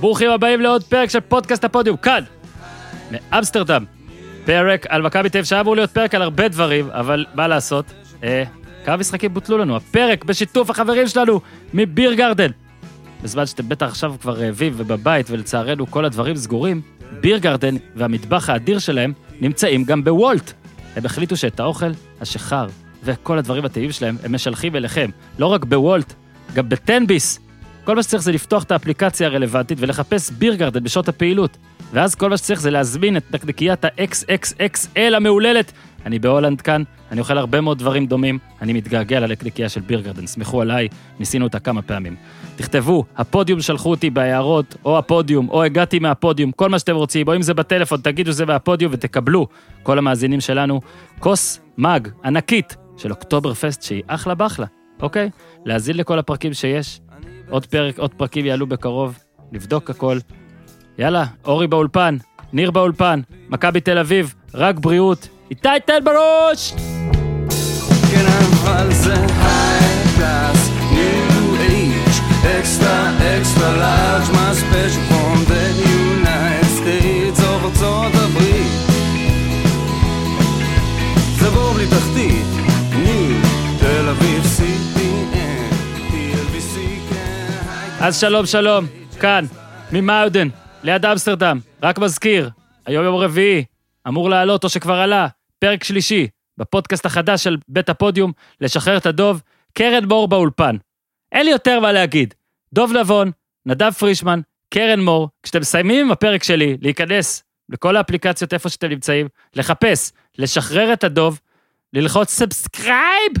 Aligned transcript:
ברוכים 0.00 0.30
הבאים 0.30 0.60
לעוד 0.60 0.84
פרק 0.84 1.10
של 1.10 1.20
פודקאסט 1.20 1.64
הפודיום, 1.64 1.96
כאן, 1.96 2.22
מאמסטרדם. 3.10 3.84
פרק 4.44 4.86
על 4.88 5.02
מכבי 5.02 5.28
תל 5.28 5.38
אביב, 5.38 5.44
שהיה 5.44 5.60
אמור 5.60 5.76
להיות 5.76 5.90
פרק 5.90 6.14
על 6.14 6.22
הרבה 6.22 6.48
דברים, 6.48 6.90
אבל 6.90 7.24
מה 7.34 7.48
לעשות, 7.48 7.84
אה, 8.24 8.44
כמה 8.84 8.96
משחקים 8.96 9.34
בוטלו 9.34 9.58
לנו. 9.58 9.76
הפרק 9.76 10.24
בשיתוף 10.24 10.70
החברים 10.70 11.08
שלנו 11.08 11.40
מביר 11.74 12.14
גרדן. 12.14 12.50
בזמן 13.22 13.46
שאתם 13.46 13.68
בטח 13.68 13.86
עכשיו 13.86 14.14
כבר 14.20 14.32
רעבים 14.32 14.72
ובבית, 14.76 15.30
ולצערנו 15.30 15.86
כל 15.86 16.04
הדברים 16.04 16.36
סגורים, 16.36 16.80
ביר 17.20 17.38
גרדן 17.38 17.74
והמטבח 17.96 18.50
האדיר 18.50 18.78
שלהם 18.78 19.12
נמצאים 19.40 19.84
גם 19.84 20.04
בוולט. 20.04 20.52
הם 20.96 21.06
החליטו 21.06 21.36
שאת 21.36 21.60
האוכל, 21.60 21.90
השחר 22.20 22.66
וכל 23.02 23.38
הדברים 23.38 23.64
הטבעיים 23.64 23.92
שלהם, 23.92 24.16
הם 24.24 24.34
משלחים 24.34 24.76
אליכם. 24.76 25.10
לא 25.38 25.46
רק 25.46 25.64
בוולט, 25.64 26.12
גם 26.54 26.68
בטנביס. 26.68 27.47
כל 27.88 27.96
מה 27.96 28.02
שצריך 28.02 28.22
זה 28.22 28.32
לפתוח 28.32 28.62
את 28.62 28.70
האפליקציה 28.70 29.26
הרלוונטית 29.26 29.78
ולחפש 29.80 30.30
ביר 30.30 30.54
גרדן 30.54 30.84
בשעות 30.84 31.08
הפעילות. 31.08 31.56
ואז 31.92 32.14
כל 32.14 32.30
מה 32.30 32.36
שצריך 32.36 32.60
זה 32.60 32.70
להזמין 32.70 33.16
את 33.16 33.34
נקניקיית 33.34 33.84
ה-XXXL 33.84 35.16
המהוללת. 35.16 35.72
אני 36.06 36.18
בהולנד 36.18 36.60
כאן, 36.60 36.82
אני 37.12 37.20
אוכל 37.20 37.38
הרבה 37.38 37.60
מאוד 37.60 37.78
דברים 37.78 38.06
דומים, 38.06 38.38
אני 38.62 38.72
מתגעגע 38.72 39.20
לנקניקייה 39.20 39.68
של 39.68 39.80
ביר 39.80 40.00
גרדן, 40.00 40.26
סמכו 40.26 40.62
עליי, 40.62 40.88
ניסינו 41.18 41.44
אותה 41.44 41.58
כמה 41.58 41.82
פעמים. 41.82 42.16
תכתבו, 42.56 43.04
הפודיום 43.16 43.60
שלחו 43.60 43.90
אותי 43.90 44.10
בהערות, 44.10 44.76
או 44.84 44.98
הפודיום, 44.98 45.48
או 45.48 45.62
הגעתי 45.62 45.98
מהפודיום, 45.98 46.52
כל 46.52 46.68
מה 46.68 46.78
שאתם 46.78 46.96
רוצים, 46.96 47.28
או 47.28 47.36
אם 47.36 47.42
זה 47.42 47.54
בטלפון, 47.54 48.00
תגידו 48.00 48.32
שזה 48.32 48.46
מהפודיום 48.46 48.92
ותקבלו, 48.94 49.46
כל 49.82 49.98
המאזינים 49.98 50.40
שלנו, 50.40 50.80
כוס 51.18 51.60
מאג 51.78 52.08
ענקית 52.24 52.76
של 52.96 53.10
אוקטובר 53.10 53.54
פסט 53.54 53.82
שהיא 53.82 54.02
אחלה 54.06 54.34
באחלה, 54.34 54.66
אוקיי? 55.02 55.30
להאזין 55.64 55.96
לכל 55.96 56.18
הפרקים 56.18 56.52
שיש, 56.52 57.00
עוד 57.50 57.66
פרק, 57.66 57.98
עוד 57.98 58.14
פרקים 58.14 58.46
יעלו 58.46 58.66
בקרוב, 58.66 59.18
נבדוק 59.52 59.90
הכל. 59.90 60.18
יאללה, 60.98 61.24
אורי 61.44 61.66
באולפן, 61.66 62.16
ניר 62.52 62.70
באולפן, 62.70 63.20
מכבי 63.48 63.80
תל 63.80 63.98
אביב, 63.98 64.34
רק 64.54 64.78
בריאות. 64.78 65.28
איתי 65.50 65.68
תן 65.86 66.04
בראש! 66.04 66.74
כן, 68.12 68.26
extra, 72.58 72.96
extra 73.36 73.68
large, 73.82 74.28
my 74.36 74.52
special 74.54 75.17
אז 88.00 88.20
שלום 88.20 88.46
שלום, 88.46 88.86
כאן, 89.20 89.44
ממאודן, 89.92 90.48
ליד 90.82 91.06
אמסטרדם, 91.06 91.58
רק 91.82 91.98
מזכיר, 91.98 92.50
היום 92.86 93.04
יום 93.04 93.16
רביעי, 93.16 93.64
אמור 94.08 94.30
לעלות 94.30 94.64
או 94.64 94.68
שכבר 94.68 94.94
עלה, 94.94 95.28
פרק 95.58 95.84
שלישי, 95.84 96.28
בפודקאסט 96.58 97.06
החדש 97.06 97.44
של 97.44 97.56
בית 97.68 97.88
הפודיום, 97.88 98.32
לשחרר 98.60 98.96
את 98.96 99.06
הדוב, 99.06 99.42
קרן 99.72 100.04
מור 100.04 100.28
באולפן. 100.28 100.76
אין 101.32 101.46
לי 101.46 101.52
יותר 101.52 101.80
מה 101.80 101.92
להגיד. 101.92 102.34
דוב 102.72 102.92
נבון, 102.92 103.30
נדב 103.66 103.90
פרישמן, 103.90 104.40
קרן 104.74 105.00
מור, 105.00 105.28
כשאתם 105.42 105.60
מסיימים 105.60 106.06
עם 106.06 106.12
הפרק 106.12 106.42
שלי, 106.42 106.76
להיכנס 106.80 107.42
לכל 107.68 107.96
האפליקציות 107.96 108.54
איפה 108.54 108.68
שאתם 108.68 108.88
נמצאים, 108.88 109.28
לחפש, 109.54 110.12
לשחרר 110.38 110.92
את 110.92 111.04
הדוב, 111.04 111.40
ללחוץ 111.92 112.30
subscribe 112.30 113.32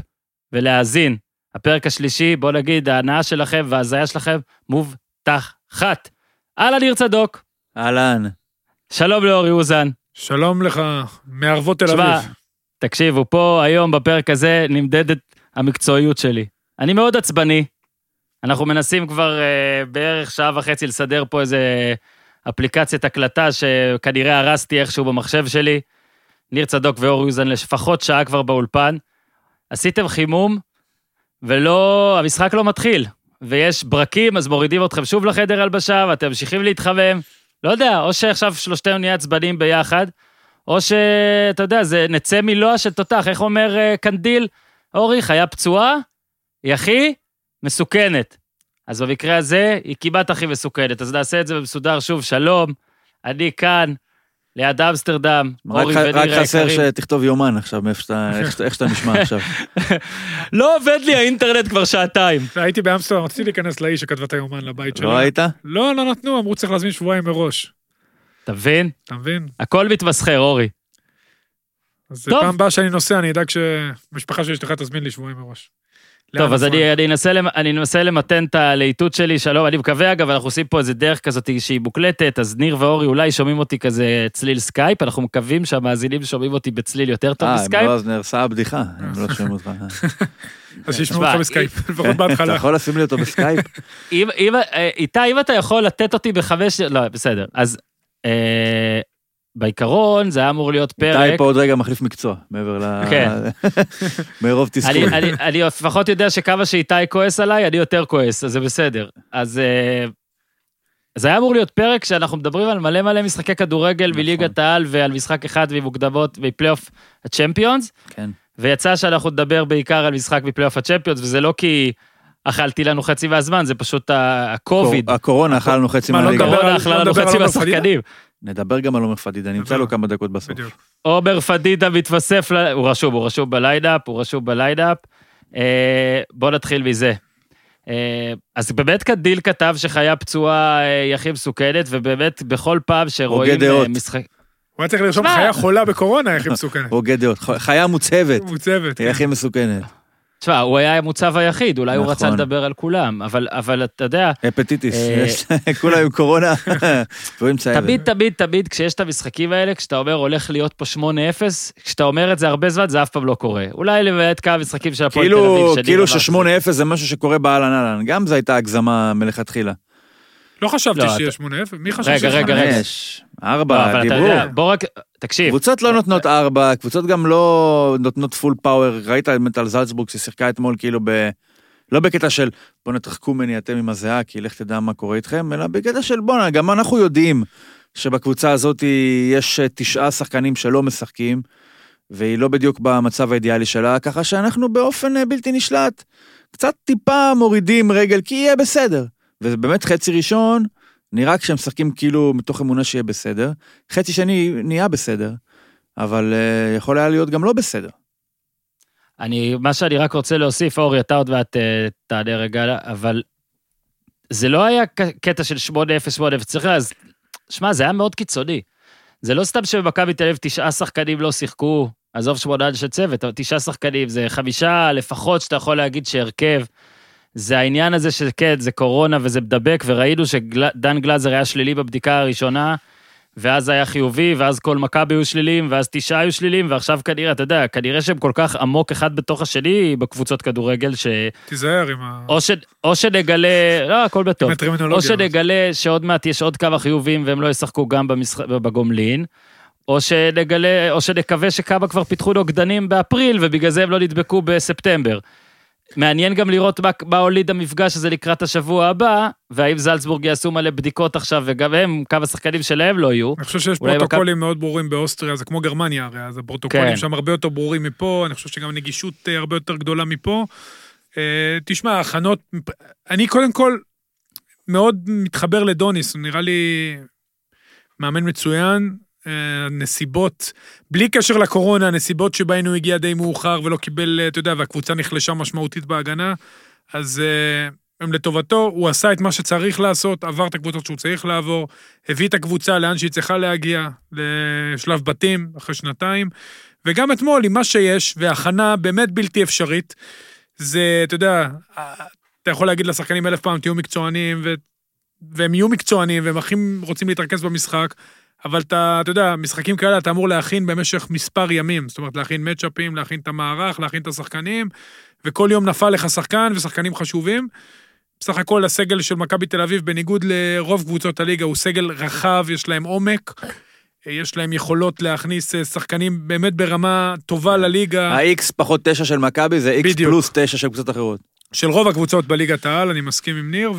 ולהאזין. 0.52 1.16
הפרק 1.54 1.86
השלישי, 1.86 2.36
בוא 2.36 2.52
נגיד, 2.52 2.88
ההנאה 2.88 3.22
שלכם 3.22 3.66
וההזיה 3.68 4.06
שלכם 4.06 4.38
מובטחת. 4.68 6.08
אהלן 6.58 6.78
ניר 6.80 6.94
צדוק, 6.94 7.44
אהלן. 7.76 8.22
שלום 8.92 9.24
לאורי 9.24 9.50
אוזן. 9.50 9.88
שלום 10.14 10.62
לך, 10.62 10.80
מערבות 11.26 11.78
תל 11.78 12.00
אביב. 12.00 12.32
תקשיבו, 12.78 13.30
פה 13.30 13.62
היום 13.64 13.90
בפרק 13.90 14.30
הזה 14.30 14.66
נמדדת 14.68 15.18
המקצועיות 15.54 16.18
שלי. 16.18 16.46
אני 16.78 16.92
מאוד 16.92 17.16
עצבני. 17.16 17.64
אנחנו 18.44 18.66
מנסים 18.66 19.06
כבר 19.06 19.38
אה, 19.40 19.84
בערך 19.90 20.30
שעה 20.30 20.58
וחצי 20.58 20.86
לסדר 20.86 21.24
פה 21.30 21.40
איזה 21.40 21.94
אפליקציית 22.48 23.04
הקלטה 23.04 23.52
שכנראה 23.52 24.40
הרסתי 24.40 24.80
איכשהו 24.80 25.04
במחשב 25.04 25.46
שלי. 25.46 25.80
ניר 26.52 26.64
צדוק 26.64 26.96
ואורי 27.00 27.26
אוזן 27.26 27.48
לפחות 27.48 28.00
שעה 28.00 28.24
כבר 28.24 28.42
באולפן. 28.42 28.96
עשיתם 29.70 30.08
חימום, 30.08 30.58
ולא, 31.42 32.16
המשחק 32.18 32.54
לא 32.54 32.64
מתחיל. 32.64 33.06
ויש 33.42 33.84
ברקים, 33.84 34.36
אז 34.36 34.48
מורידים 34.48 34.84
אתכם 34.84 35.04
שוב 35.04 35.24
לחדר 35.24 35.62
הלבשה, 35.62 36.06
ואתם 36.08 36.28
ממשיכים 36.28 36.62
להתחמם. 36.62 37.20
לא 37.64 37.70
יודע, 37.70 38.00
או 38.00 38.12
שעכשיו 38.12 38.54
שלושתנו 38.54 38.98
נהיה 38.98 39.14
עצבנים 39.14 39.58
ביחד, 39.58 40.06
או 40.68 40.80
שאתה 40.80 41.62
יודע, 41.62 41.84
זה 41.84 42.06
נצא 42.08 42.40
מלוע 42.40 42.78
של 42.78 42.92
תותח, 42.92 43.28
איך 43.28 43.40
אומר 43.40 43.78
אה, 43.78 43.96
קנדיל? 43.96 44.48
אורי, 44.94 45.22
חיה 45.22 45.46
פצועה, 45.46 45.96
היא 46.62 46.74
הכי 46.74 47.14
מסוכנת. 47.62 48.36
אז 48.86 49.02
במקרה 49.02 49.36
הזה, 49.36 49.78
היא 49.84 49.96
כמעט 50.00 50.30
הכי 50.30 50.46
מסוכנת. 50.46 51.02
אז 51.02 51.12
נעשה 51.12 51.40
את 51.40 51.46
זה 51.46 51.54
במסודר 51.54 52.00
שוב, 52.00 52.22
שלום, 52.22 52.72
אני 53.24 53.50
כאן, 53.56 53.94
ליד 54.58 54.80
אמסטרדם, 54.80 55.52
אורי 55.70 55.96
וניר 55.96 56.18
רק 56.18 56.28
חסר 56.42 56.58
היקרים. 56.66 56.88
שתכתוב 56.90 57.24
יומן 57.24 57.56
עכשיו, 57.56 57.82
איך 57.88 58.00
שאתה- 58.00 58.84
נשמע 58.86 59.20
עכשיו. 59.20 59.38
לא 60.52 60.76
עובד 60.76 60.98
לי 61.04 61.14
האינטרנט 61.14 61.68
כבר 61.68 61.84
שעתיים. 61.84 62.40
הייתי 62.56 62.82
באמסטרדם, 62.82 63.24
רציתי 63.24 63.44
להיכנס 63.44 63.80
לאיש 63.80 64.00
שכתבה 64.00 64.24
את 64.24 64.32
היומן 64.32 64.64
לבית 64.64 64.96
שלה. 64.96 65.06
לא 65.06 65.16
היית? 65.16 65.38
לא, 65.64 65.94
לא 65.94 66.04
נתנו, 66.04 66.38
אמרו 66.40 66.54
צריך 66.54 66.72
להזמין 66.72 66.92
שבועיים 66.92 67.24
מראש. 67.24 67.72
אתה 68.44 68.52
מבין? 68.52 68.90
אתה 69.04 69.14
מבין? 69.14 69.48
הכל 69.60 69.88
מתמסחר, 69.88 70.38
אורי. 70.38 70.68
אז. 72.10 72.28
פעם 72.30 72.54
הבאה 72.54 72.70
שאני 72.70 72.90
נוסע, 72.90 73.18
אני 73.18 73.30
אדאג 73.30 73.46
שמשפחה 73.50 74.44
של 74.44 74.52
אשתך 74.52 74.72
תזמין 74.72 75.04
לי 75.04 75.10
שבועיים 75.10 75.38
מראש. 75.38 75.70
טוב, 76.36 76.52
אז? 76.52 76.64
אני, 76.64 76.92
אני, 76.92 77.06
אנסה, 77.06 77.32
אני 77.56 77.70
אנסה 77.70 78.02
למתן 78.02 78.44
את 78.44 78.54
הלהיטות 78.54 79.14
שלי, 79.14 79.38
שלום, 79.38 79.66
אני 79.66 79.76
מקווה 79.76 80.12
אגב, 80.12 80.30
אנחנו 80.30 80.46
עושים 80.46 80.66
פה 80.66 80.78
איזה 80.78 80.94
דרך 80.94 81.20
כזאת 81.20 81.50
שהיא 81.58 81.80
מוקלטת, 81.80 82.38
אז 82.38 82.56
ניר 82.56 82.76
ואורי 82.78 83.06
אולי 83.06 83.32
שומעים 83.32 83.58
אותי 83.58 83.78
כזה 83.78 84.26
צליל 84.32 84.58
סקייפ, 84.58 85.02
אנחנו 85.02 85.22
מקווים 85.22 85.64
שהמאזינים 85.64 86.22
שומעים 86.22 86.52
אותי 86.52 86.70
בצליל 86.70 87.08
יותר 87.08 87.34
טוב 87.34 87.48
אה, 87.48 87.54
בסקייפ. 87.54 87.86
לא, 87.86 87.94
אז 87.94 88.06
נהרסה 88.06 88.40
הבדיחה, 88.40 88.82
הם 88.98 89.12
לא 89.16 89.34
שומעים 89.34 89.52
אותך. 89.52 89.70
אז 90.86 90.96
שישמעו 90.96 91.20
תשמע, 91.20 91.32
אותך 91.32 91.40
בסקייפ, 91.40 91.78
לפחות 91.90 92.06
אתה 92.06 92.28
בהתחלה. 92.28 92.54
יכול 92.54 92.74
לשים 92.74 92.96
לי 92.96 93.02
אותו 93.02 93.16
בסקייפ? 93.18 93.60
אם, 94.12 94.28
אם, 94.38 94.54
אה, 94.56 94.90
איתי, 94.96 95.20
אם 95.30 95.40
אתה 95.40 95.52
יכול 95.52 95.82
לתת 95.82 96.14
אותי 96.14 96.32
בחמש... 96.32 96.80
לא, 96.80 97.08
בסדר. 97.08 97.46
אז 97.54 97.78
אה, 98.26 99.00
בעיקרון 99.58 100.30
זה 100.30 100.40
היה 100.40 100.50
אמור 100.50 100.72
להיות 100.72 100.92
פרק. 100.92 101.20
איתי 101.24 101.36
פה 101.36 101.44
עוד 101.44 101.56
רגע 101.56 101.74
מחליף 101.74 102.02
מקצוע, 102.02 102.34
מעבר 102.50 102.78
ל... 102.78 103.04
כן. 103.10 103.30
מרוב 104.42 104.70
אני, 104.74 104.82
תסכול. 104.82 105.14
אני, 105.14 105.32
אני 105.40 105.62
לפחות 105.62 106.08
יודע 106.08 106.30
שכמה 106.30 106.66
שאיתי 106.66 106.94
כועס 107.08 107.40
עליי, 107.40 107.66
אני 107.66 107.76
יותר 107.76 108.04
כועס, 108.04 108.44
אז 108.44 108.52
זה 108.52 108.60
בסדר. 108.60 109.08
אז 109.32 109.58
אה, 109.58 110.06
זה 111.18 111.28
היה 111.28 111.38
אמור 111.38 111.54
להיות 111.54 111.70
פרק 111.70 112.04
שאנחנו 112.04 112.36
מדברים 112.36 112.68
על 112.68 112.78
מלא 112.78 113.02
מלא 113.02 113.22
משחקי 113.22 113.54
כדורגל 113.54 114.10
נכון. 114.10 114.20
מליגת 114.20 114.58
העל 114.58 114.84
ועל 114.86 115.12
משחק 115.12 115.44
אחד 115.44 115.72
ממוקדמות 115.72 116.38
מפלייאוף 116.38 116.90
הצ'מפיונס, 117.24 117.92
כן. 118.10 118.30
ויצא 118.58 118.96
שאנחנו 118.96 119.30
נדבר 119.30 119.64
בעיקר 119.64 120.04
על 120.04 120.14
משחק 120.14 120.42
מפלייאוף 120.44 120.76
הצ'מפיונס, 120.76 121.20
וזה 121.20 121.40
לא 121.40 121.54
כי 121.56 121.92
אכלתי 122.44 122.84
לנו 122.84 123.02
חצי 123.02 123.28
מהזמן, 123.28 123.64
זה 123.64 123.74
פשוט 123.74 124.10
הקוביד. 124.14 125.10
הקורונה 125.10 125.58
אכל 125.58 125.76
לנו 125.76 125.88
חצי 125.88 126.12
מה, 126.12 126.18
לא 126.18 126.24
מהליגה. 126.24 126.44
הקורונה 126.44 126.76
אכלה 126.76 126.94
לא 126.94 127.00
לנו 127.00 127.14
חצי 127.14 127.22
עומר 127.22 127.48
פדידה? 127.48 127.66
מהשחקנים. 127.66 128.00
נדבר 128.42 128.80
גם 128.80 128.96
על 128.96 129.02
עומר 129.02 129.16
פדידה, 129.16 129.52
נמצא 129.52 129.76
לו 129.76 129.88
כמה 129.88 130.06
דקות 130.06 130.32
בסוף. 130.32 130.50
בדיוק. 130.50 130.72
עומר 131.02 131.40
פדידה 131.40 131.90
מתווסף, 131.90 132.50
ל- 132.50 132.72
הוא 132.72 132.88
רשום, 132.88 133.14
הוא 133.14 133.26
רשום 133.26 133.50
בליינאפ, 133.50 134.00
הוא 134.08 134.20
רשום 134.20 134.44
בליינאפ. 134.44 134.98
אה, 135.56 136.20
בוא 136.32 136.50
נתחיל 136.50 136.82
מזה. 136.82 137.12
אה, 137.88 138.32
אז 138.56 138.72
באמת 138.72 139.02
קנדיל 139.02 139.40
כתב 139.40 139.74
שחיה 139.78 140.16
פצועה 140.16 140.80
אה, 140.80 141.02
היא 141.02 141.14
הכי 141.14 141.32
מסוכנת, 141.32 141.86
ובאמת 141.90 142.42
בכל 142.42 142.78
פעם 142.86 143.08
שרואים. 143.08 143.62
אה, 143.62 143.88
משחק... 143.88 144.22
הוא 144.74 144.82
היה 144.84 144.88
צריך 144.88 145.02
לרשום. 145.02 145.26
חיה 145.28 145.52
חולה 145.52 145.84
בקורונה, 145.84 146.30
היא 146.30 146.52
מסוכנת. 146.52 146.90
הוגה 146.90 147.16
דעות. 147.16 147.38
חיה 147.38 147.86
מוצבת, 147.86 148.42
מוצבת. 148.42 148.98
היא 148.98 149.06
כן. 149.06 149.10
הכי 149.10 149.26
מסוכנת. 149.26 149.82
תשמע, 150.40 150.58
הוא 150.60 150.78
היה 150.78 150.96
המוצב 150.98 151.36
היחיד, 151.36 151.78
אולי 151.78 151.96
הוא 151.96 152.02
נכון. 152.02 152.12
רצה 152.12 152.30
לדבר 152.30 152.64
על 152.64 152.72
כולם, 152.72 153.22
אבל, 153.50 153.84
אתה 153.84 154.04
יודע, 154.04 154.32
הפטיטיס, 154.44 154.94
אה, 155.50 155.74
כולם 155.80 155.98
עם 155.98 156.10
קורונה, 156.10 156.54
עם 157.40 157.56
צהבת. 157.56 157.82
תמיד, 157.82 158.00
תמיד, 158.04 158.32
תמיד, 158.36 158.68
כשיש 158.68 158.94
את 158.94 159.00
המשחקים 159.00 159.52
האלה, 159.52 159.74
כשאתה 159.74 159.96
אומר 159.98 160.12
הולך 160.12 160.50
להיות 160.50 160.72
פה 160.72 160.84
8-0, 160.84 160.98
כשאתה 161.84 162.04
אומר 162.04 162.32
את 162.32 162.38
זה 162.38 162.48
הרבה 162.48 162.68
זמן, 162.70 162.88
זה 162.88 163.02
אף 163.02 163.08
פעם 163.10 163.24
לא 163.26 163.34
קורה. 163.34 163.64
אולי 163.74 164.02
למעט 164.02 164.40
כמה 164.42 164.58
משחקים 164.58 164.94
של 164.94 165.04
הפועל 165.04 165.28
תל 165.28 165.34
אביב. 165.34 165.46
כאילו, 165.46 165.72
שניר 165.74 165.84
כאילו 165.84 166.06
שזה- 166.06 166.18
ש-8-0 166.20 166.32
זה 166.70 166.84
משהו 166.84 167.06
שקורה 167.08 167.38
באהלן 167.38 167.72
אהלן, 167.72 168.04
גם 168.04 168.26
זו 168.26 168.34
הייתה 168.34 168.56
הגזמה 168.56 169.14
מלכתחילה. 169.14 169.72
לא 170.62 170.68
חשבתי 170.68 170.98
לא, 171.00 171.08
שיהיה 171.08 171.28
אתה- 171.28 171.36
8-0, 171.44 171.78
מי 171.78 171.92
חשב 171.92 172.08
רגע, 172.10 172.18
שיש 172.18 172.34
רגע, 172.34 172.54
רגע. 172.54 172.72
חמש, 172.76 173.22
לא, 173.42 173.48
ארבע, 173.48 173.90
אבל 173.90 174.08
אתה 174.08 174.14
דיברו. 174.14 174.54
בוא 174.54 174.72
רק, 174.72 174.84
תקשיב, 175.18 175.48
קבוצות 175.48 175.82
לא 175.82 175.92
נותנות 175.92 176.26
ארבע, 176.26 176.76
קבוצות 176.76 177.06
גם 177.06 177.26
לא 177.26 177.96
נותנות 178.00 178.34
פול 178.34 178.54
פאוור, 178.62 178.98
ראית 179.04 179.28
באמת 179.28 179.58
על 179.58 179.68
זלצבורג 179.68 180.08
ששיחקה 180.08 180.48
אתמול 180.48 180.74
כאילו 180.78 181.00
לא 181.92 182.00
בקטע 182.00 182.30
של 182.30 182.50
בוא 182.86 182.92
נתרחקו 182.92 183.34
ממני 183.34 183.58
אתם 183.58 183.76
עם 183.76 183.88
הזיעה, 183.88 184.24
כי 184.24 184.40
לך 184.40 184.54
תדע 184.54 184.80
מה 184.80 184.94
קורה 184.94 185.16
איתכם, 185.16 185.52
אלא 185.52 185.66
בקטע 185.66 186.02
של 186.02 186.20
בואנה, 186.20 186.50
גם 186.50 186.70
אנחנו 186.70 186.98
יודעים 186.98 187.42
שבקבוצה 187.94 188.50
הזאת 188.50 188.84
יש 189.32 189.60
אה, 189.60 189.66
תשעה 189.74 190.10
שחקנים 190.10 190.56
שלא 190.56 190.82
משחקים, 190.82 191.42
והיא 192.10 192.38
לא 192.38 192.48
בדיוק 192.48 192.80
במצב 192.80 193.32
האידיאלי 193.32 193.66
שלה, 193.66 193.98
ככה 193.98 194.24
שאנחנו 194.24 194.72
באופן 194.72 195.16
אה, 195.16 195.24
בלתי 195.24 195.52
נשלט, 195.52 196.04
קצת 196.52 196.74
טיפה 196.84 197.32
מורידים 197.36 197.92
רגל, 197.92 198.20
כי 198.24 198.34
יהיה 198.34 198.56
בסדר. 198.56 199.04
וזה 199.40 199.56
באמת 199.56 199.84
חצי 199.84 200.12
ראשון, 200.12 200.64
נראה 201.12 201.38
כשהם 201.38 201.54
משחקים 201.54 201.90
כאילו 201.90 202.32
מתוך 202.34 202.60
אמונה 202.60 202.84
שיהיה 202.84 203.02
בסדר, 203.02 203.52
חצי 203.92 204.12
שני 204.12 204.50
נהיה 204.64 204.88
בסדר, 204.88 205.32
אבל 205.98 206.32
uh, 206.32 206.76
יכול 206.76 206.98
היה 206.98 207.08
להיות 207.08 207.30
גם 207.30 207.44
לא 207.44 207.52
בסדר. 207.52 207.88
אני, 209.20 209.54
מה 209.60 209.74
שאני 209.74 209.96
רק 209.96 210.12
רוצה 210.12 210.38
להוסיף, 210.38 210.78
אורי, 210.78 211.00
אתה 211.00 211.16
עוד 211.16 211.30
מעט 211.30 211.56
אה, 211.56 211.88
תענה 212.06 212.36
רגע, 212.36 212.78
אבל 212.82 213.22
זה 214.30 214.48
לא 214.48 214.64
היה 214.64 214.86
קטע 215.22 215.44
של 215.44 215.72
8-0, 215.72 215.76
8-0, 216.40 216.44
צריך 216.44 216.64
להז... 216.64 216.92
שמע, 217.50 217.72
זה 217.72 217.82
היה 217.82 217.92
מאוד 217.92 218.14
קיצוני. 218.14 218.60
זה 219.22 219.34
לא 219.34 219.44
סתם 219.44 219.64
שבמכבי 219.64 220.14
תל 220.14 220.24
אביב 220.24 220.36
תשעה 220.40 220.72
שחקנים 220.72 221.20
לא 221.20 221.32
שיחקו, 221.32 221.90
עזוב 222.12 222.38
שמונה 222.38 222.68
אנשי 222.68 222.88
צוות, 222.88 223.24
אבל 223.24 223.32
תשעה 223.36 223.60
שחקנים, 223.60 224.08
זה 224.08 224.24
חמישה 224.28 224.92
לפחות 224.92 225.40
שאתה 225.40 225.56
יכול 225.56 225.76
להגיד 225.76 226.06
שהרכב. 226.06 226.62
זה 227.38 227.58
העניין 227.58 227.94
הזה 227.94 228.10
שכן, 228.10 228.54
זה 228.58 228.72
קורונה 228.72 229.18
וזה 229.20 229.40
מדבק, 229.40 229.84
וראינו 229.86 230.26
שדן 230.26 230.98
גלאזר 230.98 231.30
היה 231.30 231.44
שלילי 231.44 231.74
בבדיקה 231.74 232.18
הראשונה, 232.18 232.74
ואז 233.36 233.68
היה 233.68 233.84
חיובי, 233.86 234.34
ואז 234.38 234.58
כל 234.58 234.78
מכבי 234.78 235.14
היו 235.14 235.24
שליליים, 235.24 235.66
ואז 235.70 235.88
תשעה 235.92 236.20
היו 236.20 236.32
שליליים, 236.32 236.70
ועכשיו 236.70 237.00
כנראה, 237.04 237.32
אתה 237.32 237.42
יודע, 237.42 237.68
כנראה 237.68 238.02
שהם 238.02 238.18
כל 238.18 238.32
כך 238.34 238.56
עמוק 238.56 238.92
אחד 238.92 239.16
בתוך 239.16 239.42
השני 239.42 239.96
בקבוצות 239.96 240.42
כדורגל, 240.42 240.94
ש... 240.94 241.06
תיזהר 241.46 241.88
עם 241.88 242.00
ה... 242.00 242.20
או, 242.28 242.40
ש... 242.40 242.50
או 242.84 242.96
שנגלה, 242.96 243.48
לא, 243.88 244.04
הכל 244.04 244.24
בטוב. 244.24 244.50
או 244.92 245.02
שנגלה 245.02 245.70
שעוד 245.72 246.04
מעט 246.04 246.26
יש 246.26 246.42
עוד 246.42 246.56
כמה 246.56 246.78
חיובים 246.78 247.22
והם 247.26 247.40
לא 247.40 247.48
ישחקו 247.48 247.88
גם 247.88 248.08
במשח... 248.08 248.40
בגומלין, 248.40 249.24
או 249.88 250.00
שנגלה, 250.00 250.90
או 250.90 251.00
שנקווה 251.00 251.50
שכמה 251.50 251.88
כבר 251.88 252.04
פיתחו 252.04 252.32
נוגדנים 252.32 252.88
באפריל 252.88 253.38
ובגלל 253.40 253.70
זה 253.70 253.82
הם 253.82 253.90
לא 253.90 253.98
נדבקו 253.98 254.42
בספטמבר. 254.42 255.18
מעניין 255.96 256.34
גם 256.34 256.50
לראות 256.50 256.80
מה, 256.80 256.90
מה 257.06 257.18
הוליד 257.18 257.50
המפגש 257.50 257.96
הזה 257.96 258.10
לקראת 258.10 258.42
השבוע 258.42 258.86
הבא, 258.86 259.28
והאם 259.50 259.78
זלצבורג 259.78 260.24
יעשו 260.24 260.50
מלא 260.50 260.70
בדיקות 260.70 261.16
עכשיו, 261.16 261.42
וגם 261.46 261.74
הם, 261.74 262.04
כמה 262.08 262.26
שחקנים 262.26 262.62
שלהם 262.62 262.98
לא 262.98 263.12
יהיו. 263.12 263.34
אני 263.38 263.44
חושב 263.44 263.58
שיש 263.58 263.78
פרוטוקולים 263.78 264.38
מאוד 264.38 264.60
ברורים 264.60 264.90
באוסטריה, 264.90 265.36
זה 265.36 265.44
כמו 265.44 265.60
גרמניה 265.60 266.04
הרי, 266.04 266.24
אז 266.24 266.38
הפרוטוקולים 266.38 266.88
כן. 266.88 266.96
שם 266.96 267.14
הרבה 267.14 267.32
יותר 267.32 267.48
ברורים 267.48 267.82
מפה, 267.82 268.24
אני 268.26 268.34
חושב 268.34 268.48
שגם 268.48 268.70
נגישות 268.70 269.14
אה, 269.28 269.38
הרבה 269.38 269.56
יותר 269.56 269.76
גדולה 269.76 270.04
מפה. 270.04 270.46
אה, 271.18 271.58
תשמע, 271.64 272.00
הכנות, 272.00 272.40
אני 273.10 273.26
קודם 273.26 273.52
כל 273.52 273.78
מאוד 274.68 274.96
מתחבר 275.06 275.64
לדוניס, 275.64 276.14
הוא 276.14 276.22
נראה 276.22 276.40
לי 276.40 276.96
מאמן 278.00 278.28
מצוין, 278.28 278.96
הנסיבות, 279.28 280.52
בלי 280.90 281.08
קשר 281.08 281.36
לקורונה, 281.36 281.88
הנסיבות 281.88 282.34
שבהן 282.34 282.66
הוא 282.66 282.74
הגיע 282.74 282.98
די 282.98 283.14
מאוחר 283.14 283.60
ולא 283.64 283.76
קיבל, 283.76 284.20
אה, 284.22 284.28
אתה 284.28 284.38
יודע, 284.38 284.54
והקבוצה 284.58 284.94
נחלשה 284.94 285.34
משמעותית 285.34 285.86
בהגנה, 285.86 286.34
אז 286.92 287.22
אה, 287.24 287.68
הם 288.00 288.12
לטובתו, 288.12 288.70
הוא 288.74 288.88
עשה 288.88 289.12
את 289.12 289.20
מה 289.20 289.32
שצריך 289.32 289.80
לעשות, 289.80 290.24
עבר 290.24 290.46
את 290.46 290.54
הקבוצות 290.54 290.86
שהוא 290.86 290.96
צריך 290.96 291.24
לעבור, 291.24 291.68
הביא 292.08 292.28
את 292.28 292.34
הקבוצה 292.34 292.78
לאן 292.78 292.98
שהיא 292.98 293.10
צריכה 293.10 293.38
להגיע, 293.38 293.88
לשלב 294.12 295.00
בתים, 295.04 295.48
אחרי 295.56 295.74
שנתיים, 295.74 296.28
וגם 296.86 297.12
אתמול, 297.12 297.44
עם 297.44 297.52
מה 297.52 297.64
שיש, 297.64 298.14
והכנה 298.16 298.76
באמת 298.76 299.10
בלתי 299.10 299.42
אפשרית, 299.42 299.94
זה, 300.56 301.00
אתה 301.04 301.14
יודע, 301.14 301.48
אתה 302.42 302.50
יכול 302.50 302.66
להגיד 302.66 302.86
לשחקנים 302.86 303.26
אלף 303.26 303.40
פעם, 303.40 303.60
תהיו 303.60 303.74
מקצוענים, 303.74 304.40
ו... 304.44 304.54
והם 305.32 305.54
יהיו 305.54 305.68
מקצוענים, 305.68 306.24
והם 306.24 306.36
הכי 306.36 306.54
רוצים 306.82 307.08
להתרכז 307.08 307.42
במשחק, 307.42 307.94
אבל 308.44 308.60
אתה, 308.60 308.98
אתה 309.00 309.10
יודע, 309.10 309.36
משחקים 309.36 309.76
כאלה 309.76 309.98
אתה 309.98 310.10
אמור 310.10 310.28
להכין 310.28 310.66
במשך 310.66 311.06
מספר 311.10 311.52
ימים, 311.52 311.88
זאת 311.88 311.98
אומרת, 311.98 312.16
להכין 312.16 312.50
מצ'אפים, 312.50 312.96
להכין 312.96 313.20
את 313.20 313.28
המערך, 313.28 313.80
להכין 313.80 314.02
את 314.02 314.06
השחקנים, 314.06 314.68
וכל 315.24 315.48
יום 315.52 315.68
נפל 315.68 315.90
לך 315.90 316.10
שחקן 316.10 316.52
ושחקנים 316.56 316.94
חשובים. 316.94 317.48
בסך 318.20 318.38
הכל 318.38 318.64
הסגל 318.64 319.00
של 319.02 319.14
מכבי 319.14 319.46
תל 319.46 319.60
אביב, 319.60 319.84
בניגוד 319.84 320.24
לרוב 320.28 320.82
קבוצות 320.82 321.20
הליגה, 321.20 321.44
הוא 321.44 321.56
סגל 321.56 321.90
רחב, 321.90 322.46
יש 322.50 322.68
להם 322.68 322.84
עומק, 322.84 323.40
יש 324.06 324.36
להם 324.36 324.52
יכולות 324.52 325.02
להכניס 325.02 325.54
אה, 325.54 325.64
שחקנים 325.64 326.28
באמת 326.28 326.54
ברמה 326.54 327.14
טובה 327.26 327.56
לליגה. 327.56 328.08
ה-X 328.12 328.52
פחות 328.56 328.80
9 328.84 329.04
של 329.04 329.18
מכבי 329.18 329.60
זה 329.60 329.76
X 329.80 329.84
בדיוק. 329.84 330.10
פלוס 330.10 330.30
9 330.34 330.56
של 330.56 330.68
קבוצות 330.68 330.90
אחרות. 330.90 331.20
של 331.52 331.66
רוב 331.66 331.88
הקבוצות 331.88 332.26
בליגת 332.26 332.66
העל, 332.66 332.90
אני 332.90 333.00
מסכים 333.00 333.36
עם 333.36 333.50
ניר, 333.50 333.72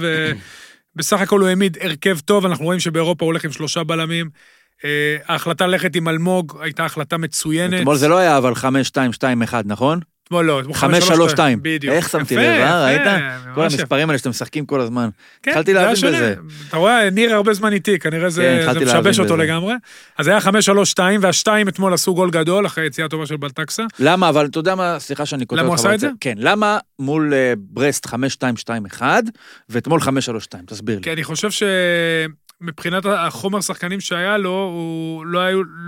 ובסך 1.00 1.22
הכל 1.22 1.40
הוא 1.40 1.50
העמיד 1.50 1.78
הרכב 1.82 2.20
טוב, 2.20 2.46
אנחנו 2.46 2.66
רואים 2.66 2.80
שבאירופה 2.80 3.26
הוא 3.26 3.32
הולך 3.32 3.46
עם 3.46 3.52
שלושה 3.52 3.84
בלמים. 3.84 4.30
אה, 4.86 5.18
ההחלטה 5.28 5.68
ללכת 5.68 5.96
עם 5.96 6.08
אלמוג 6.08 6.58
הייתה 6.62 6.86
החלטה 6.86 7.18
מצוינת. 7.18 7.80
אתמול 7.80 7.96
זה 7.96 8.08
לא 8.08 8.18
היה 8.18 8.38
אבל 8.38 8.54
5-2-2-1, 8.54 9.54
נכון? 9.66 10.00
אתמול 10.30 10.46
לא, 10.46 10.60
אתמול 10.60 10.76
5-3-2. 10.76 11.40
בדיוק. 11.62 11.94
איך 11.94 12.10
שמתי 12.10 12.36
לב, 12.36 12.44
אה? 12.44 12.86
ראית? 12.86 13.02
כל. 13.56 13.64
המספרים 13.64 14.10
האלה 14.10 14.18
שאתם 14.18 14.30
משחקים 14.30 14.66
כל 14.66 14.82
הזמן. 14.82 15.10
כן, 15.44 15.52
התחלתי 15.52 15.74
להבין. 15.74 15.96
בזה. 15.96 16.36
אתה 16.70 16.78
רואה, 16.78 17.10
ניר 17.10 17.36
הרבה 17.36 17.54
זמן 17.54 17.74
איתי, 17.74 18.00
כנראה 18.00 18.24
כן, 18.24 18.30
זה 18.30 18.64
להבין 18.66 18.84
משבש 18.88 19.20
אותו. 19.20 19.38
לגמרי. 19.38 19.74
אז 20.18 20.28
היה 20.28 20.40
5-3-2, 20.40 21.00
והשתיים 21.22 21.68
אתמול 21.68 21.94
עשו 21.94 22.16
גול 22.16 22.32
גדול, 22.32 22.66
אחרי 22.66 22.86
יציאה 22.86 23.08
טובה 23.08 23.26
של 23.26 23.38
בלטקסה. 23.38 23.84
למה, 24.00 24.30
אבל 24.30 24.46
אתה 24.46 24.60
יודע 24.60 24.76
מה, 24.76 25.00
סליחה 25.00 25.26
שאני 25.26 25.48
כותב 25.48 25.62
למה 25.62 25.68
הוא 25.68 25.76
עשה 25.76 25.94
את. 25.94 26.00
זה? 26.00 26.10
כן, 26.22 26.36
למה 26.38 26.78
מול 27.00 27.34
אה, 27.34 27.54
ברסט 27.58 28.08
5-2-2-1, 29.00 29.02
ואתמול 29.70 30.00
5-3-2, 30.00 30.08
תסביר 30.66 30.96
לי. 30.96 31.04
כי 31.04 31.14
אני 31.14 31.24
חושב 31.24 31.50
שמבחינת 32.62 33.06
החומר 33.06 33.62
שחקנים 33.62 34.02
שהיה 34.02 34.38
לו, 34.38 34.72
הוא 34.74 35.26
לא 35.26 35.42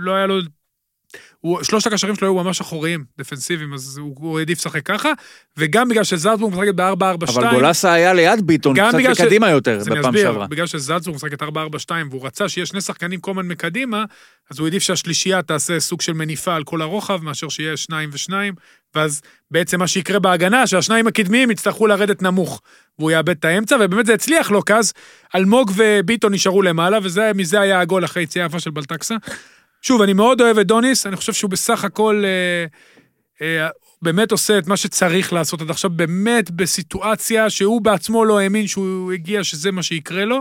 לא 0.04 0.12
היה 0.12 0.26
לו... 0.26 0.40
הוא, 1.42 1.62
שלושת 1.62 1.86
הקשרים 1.86 2.14
שלו 2.14 2.28
היו 2.28 2.34
ממש 2.34 2.60
אחוריים, 2.60 3.04
דפנסיביים, 3.18 3.74
אז 3.74 3.98
הוא, 3.98 4.16
הוא 4.18 4.38
העדיף 4.38 4.58
לשחק 4.58 4.86
ככה, 4.86 5.12
וגם 5.56 5.88
בגלל 5.88 6.04
שזלצבורג 6.04 6.54
משחקת 6.54 6.74
ב-4-4-2, 6.74 7.38
אבל 7.38 7.50
גולסה 7.54 7.92
היה 7.92 8.12
ליד 8.12 8.46
ביטון, 8.46 8.76
קצת 8.76 8.98
בגלל 8.98 9.14
ש- 9.14 9.20
מקדימה 9.20 9.50
יותר 9.50 9.78
בפעם 9.86 9.98
אסביר, 9.98 10.22
שעברה. 10.22 10.46
בגלל 10.46 10.66
שזלצבורג 10.66 11.16
משחקת 11.16 11.42
4-4-2, 11.42 11.46
והוא 12.10 12.26
רצה 12.26 12.48
שיהיה 12.48 12.66
שני 12.66 12.80
שחקנים 12.80 13.20
כל 13.20 13.30
הזמן 13.30 13.48
מקדימה, 13.48 14.04
אז 14.50 14.58
הוא 14.58 14.66
העדיף 14.66 14.82
שהשלישייה 14.82 15.42
תעשה 15.42 15.80
סוג 15.80 16.00
של 16.00 16.12
מניפה 16.12 16.54
על 16.54 16.64
כל 16.64 16.82
הרוחב, 16.82 17.22
מאשר 17.22 17.48
שיהיה 17.48 17.76
שניים 17.76 18.10
ושניים, 18.12 18.54
ואז 18.94 19.20
בעצם 19.50 19.78
מה 19.78 19.86
שיקרה 19.88 20.18
בהגנה, 20.18 20.66
שהשניים 20.66 21.06
הקדמיים 21.06 21.50
יצטרכו 21.50 21.86
לרדת 21.86 22.22
נמוך, 22.22 22.60
והוא 22.98 23.10
יאבד 23.10 23.30
את 23.30 23.44
האמצע, 23.44 23.76
ובאמת 23.80 24.06
זה 24.06 24.14
הצליח 24.14 24.50
לו, 24.50 24.64
כי 24.64 24.74
אז 24.74 24.92
אלמוג 25.34 25.72
וביטון 25.76 26.34
נשארו 26.34 26.62
למעלה, 26.62 26.98
ומזה 27.02 27.60
היה 27.60 27.80
הגול 27.80 28.04
אחרי 28.04 28.22
יציאה 28.22 28.46
יפה 28.46 28.60
של 28.60 28.70
בלטקסה. 28.70 29.16
שוב, 29.82 30.02
אני 30.02 30.12
מאוד 30.12 30.40
אוהב 30.40 30.58
את 30.58 30.66
דוניס, 30.66 31.06
אני 31.06 31.16
חושב 31.16 31.32
שהוא 31.32 31.50
בסך 31.50 31.84
הכל 31.84 32.22
אה, 32.24 32.66
אה, 33.46 33.68
באמת 34.02 34.32
עושה 34.32 34.58
את 34.58 34.66
מה 34.66 34.76
שצריך 34.76 35.32
לעשות 35.32 35.60
עד 35.60 35.70
עכשיו, 35.70 35.90
באמת 35.90 36.50
בסיטואציה 36.50 37.50
שהוא 37.50 37.82
בעצמו 37.82 38.24
לא 38.24 38.38
האמין 38.38 38.66
שהוא 38.66 39.12
הגיע, 39.12 39.44
שזה 39.44 39.72
מה 39.72 39.82
שיקרה 39.82 40.24
לו. 40.24 40.40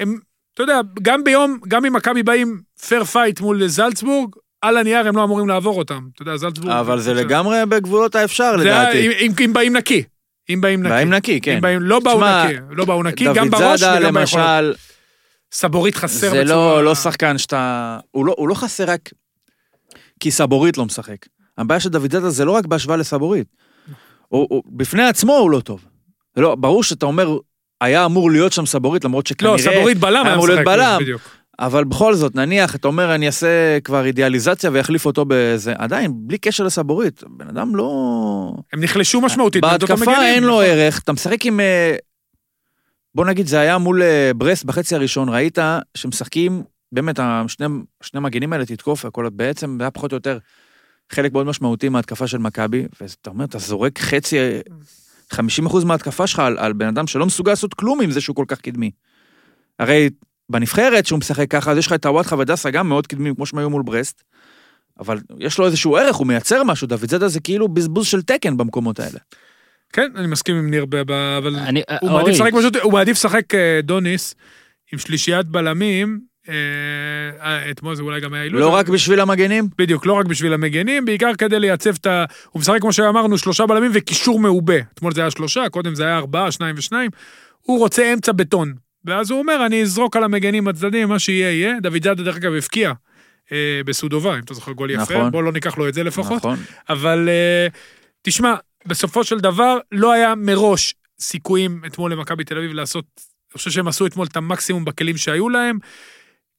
הם, 0.00 0.18
אתה 0.54 0.62
יודע, 0.62 0.80
גם 1.02 1.24
ביום, 1.24 1.58
גם 1.68 1.84
אם 1.84 1.92
מכבי 1.92 2.22
באים 2.22 2.60
fair 2.88 3.04
fight 3.04 3.40
מול 3.40 3.66
זלצבורג, 3.66 4.30
על 4.62 4.76
הנייר 4.76 5.08
הם 5.08 5.16
לא 5.16 5.24
אמורים 5.24 5.48
לעבור 5.48 5.78
אותם. 5.78 6.08
אתה 6.14 6.22
יודע, 6.22 6.36
זלצבורג... 6.36 6.70
אבל 6.70 7.00
זה 7.00 7.14
לגמרי 7.14 7.58
בגבולות 7.68 8.14
האפשר 8.14 8.56
לדעתי. 8.56 9.06
אם, 9.06 9.10
אם, 9.18 9.32
אם 9.44 9.52
באים 9.52 9.76
נקי. 9.76 10.02
אם 10.50 10.60
באים 10.60 10.82
נקי. 10.82 10.90
באים 10.90 11.14
נקי, 11.14 11.40
כן. 11.40 11.54
אם 11.54 11.60
באים, 11.60 11.82
לא 11.82 12.00
באו 12.00 12.20
נקי, 12.20 12.56
לא 12.70 12.84
באו 12.84 13.02
נקי, 13.02 13.24
גם 13.34 13.48
דוד 13.48 13.60
בראש 13.60 13.80
זאדה 13.80 13.98
וגם 14.08 14.14
ביכולת. 14.14 14.44
למשל, 14.44 14.74
סבורית 15.52 15.94
חסר 15.94 16.30
זה 16.30 16.44
בצורה... 16.44 16.44
לא 16.44 16.84
לא 16.84 16.94
שחקן 16.94 17.38
שאתה... 17.38 17.98
הוא 18.10 18.26
לא- 18.26 18.34
הוא 18.38 18.48
לא 18.48 18.54
חסר 18.54 18.84
רק 18.90 19.10
כי 20.20 20.30
סבורית 20.30 20.78
לא 20.78 20.84
משחק. 20.84 21.16
הבעיה 21.58 21.80
של 21.80 21.88
דוד 21.88 22.12
זאדה 22.12 22.30
זה 22.30 22.44
לא 22.44 22.52
רק 22.52 22.66
בהשוואה 22.66 22.96
לסבורית. 22.96 23.46
הוא- 24.28 24.46
הוא- 24.50 24.62
בפני 24.66 25.04
עצמו 25.08 25.32
הוא 25.36 25.50
לא 25.50 25.60
טוב. 25.60 25.84
זה 26.36 26.42
לא, 26.42 26.54
ברור 26.54 26.82
שאתה 26.82 27.06
אומר, 27.06 27.36
היה 27.80 28.04
אמור 28.04 28.30
להיות 28.30 28.52
שם 28.52 28.66
סבורית, 28.66 29.04
למרות 29.04 29.26
שכנראה... 29.26 29.52
לא, 29.54 29.58
סבורית 29.58 29.98
בלם 29.98 30.24
היה 30.26 30.34
אמור 30.34 30.48
להיות 30.48 30.64
בלם. 30.64 30.98
בדיוק. 31.00 31.22
אבל 31.58 31.84
בכל 31.84 32.14
זאת, 32.14 32.34
נניח, 32.34 32.74
אתה 32.74 32.88
אומר, 32.88 33.14
אני 33.14 33.26
אעשה 33.26 33.80
כבר 33.84 34.04
אידיאליזציה 34.04 34.70
ויחליף 34.72 35.06
אותו 35.06 35.24
בזה, 35.28 35.72
עדיין, 35.78 36.12
בלי 36.14 36.38
קשר 36.38 36.64
לסבורית, 36.64 37.22
בן 37.28 37.48
אדם 37.48 37.76
לא... 37.76 38.52
הם 38.72 38.80
נחלשו 38.84 39.20
משמעותית. 39.20 39.62
בהתקפה 39.62 40.22
אין 40.24 40.42
לו 40.44 40.52
נכון. 40.52 40.64
ערך, 40.64 40.98
אתה 40.98 41.12
משחק 41.12 41.46
עם... 41.46 41.60
בוא 43.18 43.26
נגיד, 43.26 43.46
זה 43.46 43.60
היה 43.60 43.78
מול 43.78 44.02
אה, 44.02 44.30
ברסט 44.36 44.64
בחצי 44.64 44.94
הראשון, 44.94 45.28
ראית 45.28 45.58
שמשחקים, 45.94 46.62
באמת, 46.92 47.20
השני, 47.22 47.66
שני 48.02 48.20
מגנים 48.20 48.52
האלה 48.52 48.66
תתקוף, 48.66 49.04
הכל 49.04 49.28
בעצם, 49.32 49.76
זה 49.78 49.84
היה 49.84 49.90
פחות 49.90 50.12
או 50.12 50.16
יותר 50.16 50.38
חלק 51.12 51.32
מאוד 51.32 51.46
משמעותי 51.46 51.88
מההתקפה 51.88 52.26
של 52.26 52.38
מכבי, 52.38 52.86
ואתה 53.00 53.30
אומר, 53.30 53.44
אתה 53.44 53.58
זורק 53.58 53.98
חצי, 53.98 54.38
אה, 54.38 54.60
50% 55.34 55.84
מההתקפה 55.84 56.26
שלך 56.26 56.38
על, 56.38 56.58
על 56.58 56.72
בן 56.72 56.86
אדם 56.86 57.06
שלא 57.06 57.26
מסוגל 57.26 57.52
לעשות 57.52 57.74
כלום 57.74 58.00
עם 58.00 58.10
זה 58.10 58.20
שהוא 58.20 58.36
כל 58.36 58.44
כך 58.48 58.60
קדמי. 58.60 58.90
הרי 59.78 60.10
בנבחרת 60.48 61.06
שהוא 61.06 61.18
משחק 61.18 61.50
ככה, 61.50 61.72
אז 61.72 61.78
יש 61.78 61.86
לך 61.86 61.92
את 61.92 62.06
הוואטחה 62.06 62.36
ודסה 62.38 62.70
גם 62.70 62.88
מאוד 62.88 63.06
קדמים, 63.06 63.34
כמו 63.34 63.46
שהם 63.46 63.58
היו 63.58 63.70
מול 63.70 63.82
ברסט, 63.82 64.22
אבל 65.00 65.18
יש 65.38 65.58
לו 65.58 65.66
איזשהו 65.66 65.96
ערך, 65.96 66.16
הוא 66.16 66.26
מייצר 66.26 66.64
משהו, 66.64 66.86
דוד 66.86 67.10
זאדה 67.10 67.28
זה 67.28 67.40
כאילו 67.40 67.68
בזבוז 67.68 68.06
של 68.06 68.22
תקן 68.22 68.56
במקומות 68.56 69.00
האלה. 69.00 69.18
כן, 69.92 70.10
אני 70.16 70.26
מסכים 70.26 70.56
עם 70.56 70.70
ניר, 70.70 70.86
אבל 71.38 71.56
אני, 71.56 71.82
הוא 72.00 72.10
אורי, 72.10 72.22
מעדיף 72.22 72.34
לשחק 72.34 72.52
פשוט, 72.58 72.76
הוא 72.76 72.92
מעדיף 72.92 73.16
לשחק 73.16 73.54
אה, 73.54 73.80
דוניס 73.82 74.34
עם 74.92 74.98
שלישיית 74.98 75.46
בלמים, 75.46 76.20
אה, 76.48 76.54
אה, 77.42 77.70
אתמול 77.70 77.94
זה 77.94 78.02
אולי 78.02 78.20
גם 78.20 78.34
היה 78.34 78.42
אילוץ. 78.42 78.60
לא 78.60 78.68
רק 78.68 78.88
בשביל 78.88 79.20
המגנים? 79.20 79.68
בדיוק, 79.78 80.06
לא 80.06 80.12
רק 80.12 80.26
בשביל 80.26 80.52
המגנים, 80.52 81.04
בעיקר 81.04 81.34
כדי 81.38 81.60
לייצב 81.60 81.94
את 81.94 82.06
ה... 82.06 82.24
הוא 82.50 82.60
משחק, 82.60 82.80
כמו 82.80 82.92
שאמרנו, 82.92 83.38
שלושה 83.38 83.66
בלמים 83.66 83.90
וקישור 83.94 84.40
מעובה. 84.40 84.78
אתמול 84.94 85.14
זה 85.14 85.20
היה 85.20 85.30
שלושה, 85.30 85.68
קודם 85.68 85.94
זה 85.94 86.04
היה 86.04 86.16
ארבעה, 86.16 86.52
שניים 86.52 86.74
ושניים. 86.78 87.10
הוא 87.60 87.78
רוצה 87.78 88.12
אמצע 88.12 88.32
בטון. 88.32 88.74
ואז 89.04 89.30
הוא 89.30 89.38
אומר, 89.38 89.66
אני 89.66 89.82
אזרוק 89.82 90.16
על 90.16 90.24
המגנים 90.24 90.68
הצדדים, 90.68 91.08
מה 91.08 91.18
שיהיה 91.18 91.52
יהיה. 91.52 91.80
דוד 91.82 92.04
זאדה, 92.04 92.22
דרך 92.22 92.36
אגב, 92.36 92.52
הבקיע 92.52 92.92
אה, 93.52 93.80
בסודובה, 93.86 94.34
אם 94.34 94.40
אתה 94.40 94.54
זוכר 94.54 94.72
גול 94.72 94.90
יפה. 94.90 95.02
נכון. 95.02 95.30
בוא 95.30 95.42
לא 95.42 95.52
ניקח 95.52 95.78
לו 95.78 95.88
את 95.88 95.94
זה 95.94 96.02
לפחות. 96.02 96.36
נכון. 96.36 96.58
אבל 96.88 97.28
אה, 97.28 97.66
תשמע, 98.22 98.54
בסופו 98.88 99.24
של 99.24 99.40
דבר 99.40 99.78
לא 99.92 100.12
היה 100.12 100.34
מראש 100.34 100.94
סיכויים 101.20 101.82
אתמול 101.86 102.12
למכבי 102.12 102.44
תל 102.44 102.58
אביב 102.58 102.72
לעשות, 102.72 103.04
אני 103.16 103.58
חושב 103.58 103.70
שהם 103.70 103.88
עשו 103.88 104.06
אתמול 104.06 104.26
את 104.26 104.36
המקסימום 104.36 104.84
בכלים 104.84 105.16
שהיו 105.16 105.48
להם. 105.48 105.78